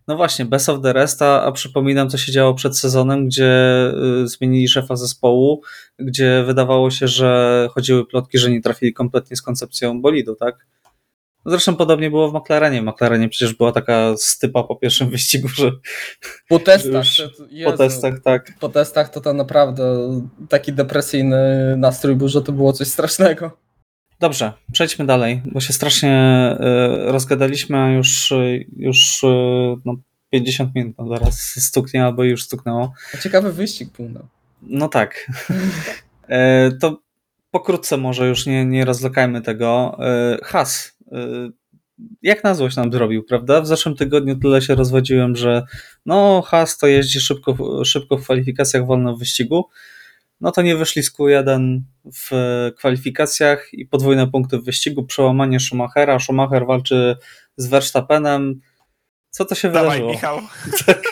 No 0.09 0.17
właśnie, 0.17 0.45
best 0.45 0.69
of 0.69 0.83
the 0.83 0.93
rest, 0.93 1.23
a, 1.23 1.43
a, 1.43 1.53
przypominam, 1.53 2.11
co 2.11 2.19
się 2.19 2.33
działo 2.33 2.55
przed 2.55 2.79
sezonem, 2.79 3.27
gdzie 3.27 3.53
y, 4.25 4.29
zmienili 4.29 4.69
szefa 4.69 4.97
zespołu, 4.97 5.63
gdzie 5.99 6.45
wydawało 6.47 6.91
się, 6.91 7.09
że 7.09 7.69
chodziły 7.75 8.07
plotki, 8.07 8.39
że 8.39 8.51
nie 8.51 8.63
trafili 8.63 8.93
kompletnie 8.93 9.37
z 9.37 9.43
koncepcją 9.43 10.03
bolidu, 10.03 10.35
tak? 10.35 10.67
Zresztą 11.47 11.77
podobnie 11.77 12.11
było 12.11 12.31
w 12.31 12.35
McLarenie. 12.35 12.83
McLarenie 12.83 13.29
przecież 13.29 13.55
była 13.55 13.73
taka 13.73 14.17
stypa 14.17 14.63
po 14.63 14.77
pierwszym 14.77 15.11
wyścigu, 15.15 15.49
że. 15.49 15.71
Po 16.49 16.59
testach. 16.59 17.05
Jezu, 17.51 17.71
po 17.71 17.77
testach, 17.77 18.15
tak. 18.25 18.53
Po 18.61 18.69
testach 18.69 19.09
to 19.09 19.21
tam 19.21 19.37
naprawdę 19.37 20.11
taki 20.49 20.73
depresyjny 20.73 21.75
nastrój 21.77 22.17
był, 22.17 22.29
że 22.29 22.43
to 22.43 22.53
było 22.53 22.73
coś 22.73 22.89
strasznego. 22.89 23.68
Dobrze, 24.21 24.53
przejdźmy 24.73 25.07
dalej, 25.07 25.43
bo 25.53 25.61
się 25.61 25.73
strasznie 25.73 26.13
y, 26.61 27.13
rozgadaliśmy, 27.13 27.79
a 27.79 27.91
już, 27.91 28.33
już 28.77 29.23
y, 29.23 29.27
no, 29.85 29.97
50 30.31 30.75
minut 30.75 30.95
no, 30.99 31.09
zaraz 31.09 31.41
stuknie 31.41 32.05
albo 32.05 32.25
już 32.25 32.43
stuknęło. 32.43 32.93
Ciekawy 33.23 33.53
wyścig 33.53 33.89
był. 33.97 34.09
No, 34.09 34.29
no 34.63 34.89
tak. 34.89 35.15
E, 36.31 36.73
to 36.73 37.03
pokrótce 37.51 37.97
może 37.97 38.29
już 38.29 38.47
nie, 38.47 38.65
nie 38.65 38.85
rozlokajmy 38.85 39.43
tego. 39.43 39.99
E, 40.01 40.39
Has 40.43 40.99
jak 42.23 42.45
na 42.45 42.55
złość 42.55 42.77
nam 42.77 42.93
zrobił, 42.93 43.25
prawda? 43.25 43.61
W 43.61 43.67
zeszłym 43.67 43.97
tygodniu 43.97 44.39
tyle 44.39 44.63
się 44.63 44.75
rozwodziłem, 44.75 45.37
że 45.37 45.67
no 46.07 46.43
Haas 46.43 46.79
to 46.79 46.87
jeździ 46.87 47.21
szybko, 47.21 47.85
szybko 47.85 48.17
w 48.17 48.25
kwalifikacjach, 48.25 48.87
wolno 48.87 49.17
w 49.17 49.19
wyścigu. 49.19 49.69
No 50.41 50.53
to 50.53 50.63
nie 50.63 50.77
wyszli 50.77 51.03
z 51.03 51.13
Q1 51.13 51.81
w 52.15 52.31
kwalifikacjach 52.77 53.75
i 53.75 53.87
podwójne 53.87 54.31
punkty 54.31 54.59
w 54.59 54.65
wyścigu, 54.65 55.05
przełamanie 55.05 55.61
Schumachera. 55.61 56.19
Schumacher 56.19 56.67
walczy 56.67 57.17
z 57.57 57.67
Verstappenem. 57.67 58.61
Co 59.31 59.45
to 59.45 59.55
się 59.55 59.69
Dawaj, 59.69 59.85
wydarzyło? 59.85 60.11
Michał. 60.11 60.41
Tak. 60.87 61.03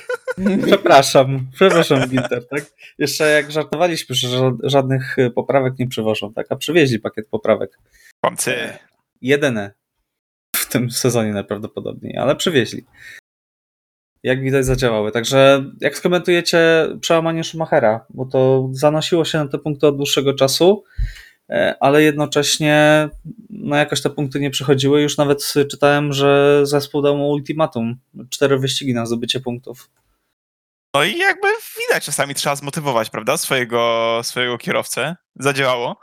Przepraszam, 0.67 1.47
przepraszam 1.55 2.09
Ginter, 2.09 2.49
tak? 2.49 2.65
Jeszcze 2.99 3.31
jak 3.31 3.51
żartowaliśmy, 3.53 4.15
że 4.15 4.53
żadnych 4.63 5.17
poprawek 5.35 5.79
nie 5.79 5.89
przywożą, 5.89 6.33
tak? 6.33 6.47
A 6.51 6.57
przywieźli 6.57 6.99
pakiet 6.99 7.29
poprawek. 7.29 7.79
Pomcy. 8.21 8.55
Jedyne 9.21 9.75
w 10.57 10.67
tym 10.67 10.91
sezonie 10.91 11.33
najprawdopodobniej, 11.33 12.17
ale 12.17 12.37
przywieźli. 12.37 12.85
Jak 14.27 14.43
widać 14.43 14.67
zadziałały. 14.67 15.13
Także 15.13 15.65
jak 15.81 15.97
skomentujecie 15.97 16.89
przełamanie 17.01 17.45
Schumachera, 17.45 18.07
bo 18.11 18.25
to 18.25 18.69
zanosiło 18.73 19.25
się 19.25 19.39
na 19.39 19.49
te 19.49 19.59
punkty 19.59 19.87
od 19.87 19.97
dłuższego 19.97 20.35
czasu, 20.35 20.85
e, 21.51 21.77
ale 21.81 22.03
jednocześnie 22.03 23.09
no 23.51 23.77
jakoś 23.77 24.03
te 24.03 24.11
punkty 24.11 24.41
nie 24.41 24.51
przychodziły. 24.51 25.03
Już 25.03 25.17
nawet 25.17 25.53
czytałem, 25.71 26.13
że 26.13 26.61
zespół 26.67 27.03
dał 27.03 27.17
mu 27.17 27.31
ultimatum. 27.31 27.97
Cztery 28.31 28.59
wyścigi 28.59 28.95
na 28.95 29.07
zdobycie 29.07 29.41
punktów. 29.41 29.91
No 30.95 31.05
i 31.05 31.19
jakby 31.19 31.49
widać, 31.81 32.05
czasami 32.05 32.35
trzeba 32.35 32.57
zmotywować, 32.57 33.11
prawda, 33.11 33.37
swojego, 33.37 34.21
swojego 34.25 34.59
kierowcę. 34.59 35.17
Zadziałało. 35.37 35.97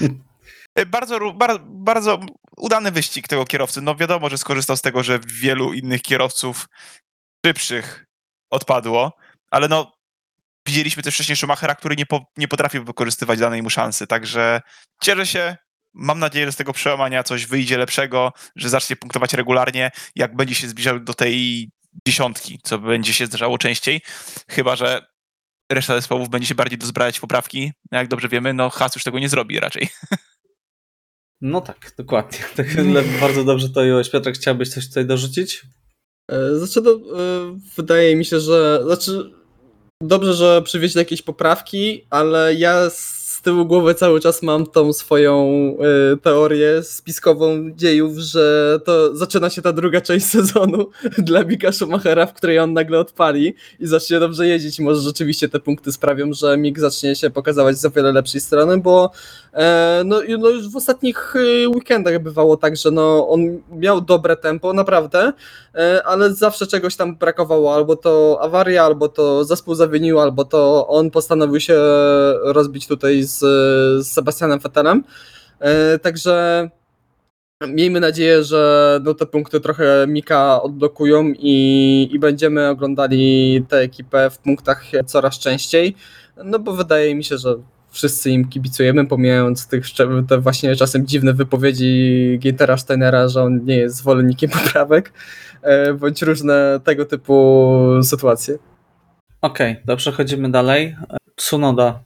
Bardzo, 0.86 1.32
bardzo, 1.34 1.64
bardzo 1.66 2.20
udany 2.56 2.90
wyścig 2.90 3.28
tego 3.28 3.44
kierowcy. 3.44 3.82
No 3.82 3.94
wiadomo, 3.94 4.28
że 4.28 4.38
skorzystał 4.38 4.76
z 4.76 4.82
tego, 4.82 5.02
że 5.02 5.20
wielu 5.26 5.72
innych 5.72 6.02
kierowców 6.02 6.68
szybszych 7.46 8.06
odpadło, 8.50 9.16
ale 9.50 9.68
no 9.68 9.92
widzieliśmy 10.66 11.02
też 11.02 11.14
wcześniej 11.14 11.36
Schumachera, 11.36 11.74
który 11.74 11.96
nie, 11.96 12.06
po, 12.06 12.24
nie 12.36 12.48
potrafił 12.48 12.84
wykorzystywać 12.84 13.38
danej 13.38 13.62
mu 13.62 13.70
szansy, 13.70 14.06
także 14.06 14.60
cieszę 15.02 15.26
się, 15.26 15.56
mam 15.94 16.18
nadzieję, 16.18 16.46
że 16.46 16.52
z 16.52 16.56
tego 16.56 16.72
przełamania 16.72 17.22
coś 17.22 17.46
wyjdzie 17.46 17.78
lepszego, 17.78 18.32
że 18.56 18.68
zacznie 18.68 18.96
punktować 18.96 19.34
regularnie, 19.34 19.90
jak 20.16 20.36
będzie 20.36 20.54
się 20.54 20.68
zbliżał 20.68 21.00
do 21.00 21.14
tej 21.14 21.70
dziesiątki, 22.06 22.58
co 22.62 22.78
będzie 22.78 23.14
się 23.14 23.26
zdarzało 23.26 23.58
częściej, 23.58 24.00
chyba, 24.48 24.76
że 24.76 25.06
reszta 25.72 25.94
zespołów 25.94 26.28
będzie 26.28 26.48
się 26.48 26.54
bardziej 26.54 26.78
dozbrajać 26.78 27.18
w 27.18 27.20
poprawki, 27.20 27.72
jak 27.92 28.08
dobrze 28.08 28.28
wiemy, 28.28 28.54
no 28.54 28.70
Haas 28.70 28.94
już 28.94 29.04
tego 29.04 29.18
nie 29.18 29.28
zrobi 29.28 29.60
raczej. 29.60 29.88
No 31.40 31.60
tak, 31.60 31.92
dokładnie. 31.96 32.38
Tak, 32.56 32.66
bardzo 33.20 33.44
dobrze 33.44 33.68
to 33.68 33.80
ująłeś. 33.80 34.10
Piotrek, 34.10 34.34
chciałbyś 34.34 34.68
coś 34.68 34.88
tutaj 34.88 35.06
dorzucić? 35.06 35.62
E, 36.30 36.58
znaczy, 36.58 36.80
no, 36.80 37.00
wydaje 37.76 38.16
mi 38.16 38.24
się, 38.24 38.40
że 38.40 38.80
znaczy, 38.84 39.30
dobrze, 40.02 40.34
że 40.34 40.62
przywieźli 40.62 40.98
jakieś 40.98 41.22
poprawki, 41.22 42.06
ale 42.10 42.54
ja 42.54 42.90
z 42.90 43.19
tyłu 43.42 43.66
głowy 43.66 43.94
cały 43.94 44.20
czas 44.20 44.42
mam 44.42 44.66
tą 44.66 44.92
swoją 44.92 45.46
y, 46.14 46.16
teorię 46.16 46.82
spiskową 46.82 47.70
dziejów, 47.74 48.16
że 48.16 48.78
to 48.84 49.16
zaczyna 49.16 49.50
się 49.50 49.62
ta 49.62 49.72
druga 49.72 50.00
część 50.00 50.26
sezonu 50.26 50.90
dla 51.18 51.44
Mika 51.44 51.72
Schumachera, 51.72 52.26
w 52.26 52.34
której 52.34 52.58
on 52.58 52.72
nagle 52.72 52.98
odpali 52.98 53.54
i 53.80 53.86
zacznie 53.86 54.20
dobrze 54.20 54.48
jeździć. 54.48 54.80
Może 54.80 55.00
rzeczywiście 55.00 55.48
te 55.48 55.60
punkty 55.60 55.92
sprawią, 55.92 56.32
że 56.32 56.56
Mik 56.56 56.80
zacznie 56.80 57.16
się 57.16 57.30
pokazywać 57.30 57.78
z 57.78 57.84
o 57.84 57.90
wiele 57.90 58.12
lepszej 58.12 58.40
strony, 58.40 58.78
bo 58.78 59.10
e, 59.52 60.02
no, 60.04 60.20
no, 60.38 60.48
już 60.48 60.68
w 60.68 60.76
ostatnich 60.76 61.36
y, 61.36 61.68
weekendach 61.68 62.22
bywało 62.22 62.56
tak, 62.56 62.76
że 62.76 62.90
no, 62.90 63.28
on 63.28 63.40
miał 63.70 64.00
dobre 64.00 64.36
tempo, 64.36 64.72
naprawdę, 64.72 65.32
e, 65.74 66.02
ale 66.04 66.34
zawsze 66.34 66.66
czegoś 66.66 66.96
tam 66.96 67.16
brakowało, 67.16 67.74
albo 67.74 67.96
to 67.96 68.38
awaria, 68.42 68.84
albo 68.84 69.08
to 69.08 69.44
zespół 69.44 69.74
zawinił, 69.74 70.20
albo 70.20 70.44
to 70.44 70.88
on 70.88 71.10
postanowił 71.10 71.60
się 71.60 71.78
rozbić 72.42 72.86
tutaj 72.86 73.29
z, 73.30 73.38
z 74.06 74.12
Sebastianem 74.12 74.58
Vettelem. 74.58 75.04
E, 75.60 75.98
także 75.98 76.68
miejmy 77.68 78.00
nadzieję, 78.00 78.44
że 78.44 79.00
no, 79.04 79.14
te 79.14 79.26
punkty 79.26 79.60
trochę 79.60 80.06
Mika 80.08 80.62
odblokują 80.62 81.32
i, 81.38 82.08
i 82.12 82.18
będziemy 82.18 82.68
oglądali 82.68 83.64
tę 83.68 83.76
ekipę 83.78 84.30
w 84.30 84.38
punktach 84.38 84.84
coraz 85.06 85.38
częściej. 85.38 85.96
No 86.44 86.58
bo 86.58 86.72
wydaje 86.72 87.14
mi 87.14 87.24
się, 87.24 87.38
że 87.38 87.56
wszyscy 87.90 88.30
im 88.30 88.48
kibicujemy, 88.48 89.06
pomijając 89.06 89.66
tych 89.66 89.84
te 90.28 90.38
właśnie 90.38 90.76
czasem 90.76 91.06
dziwne 91.06 91.32
wypowiedzi 91.32 92.38
Gintera 92.38 92.76
Steinera, 92.76 93.28
że 93.28 93.42
on 93.42 93.64
nie 93.64 93.76
jest 93.76 93.96
zwolennikiem 93.96 94.50
poprawek, 94.64 95.12
e, 95.62 95.94
bądź 95.94 96.22
różne 96.22 96.80
tego 96.84 97.04
typu 97.04 97.78
sytuacje. 98.02 98.58
Okej, 99.40 99.72
okay, 99.72 99.82
dobrze, 99.84 100.12
chodzimy 100.12 100.50
dalej. 100.50 100.96
Tsunoda 101.36 102.02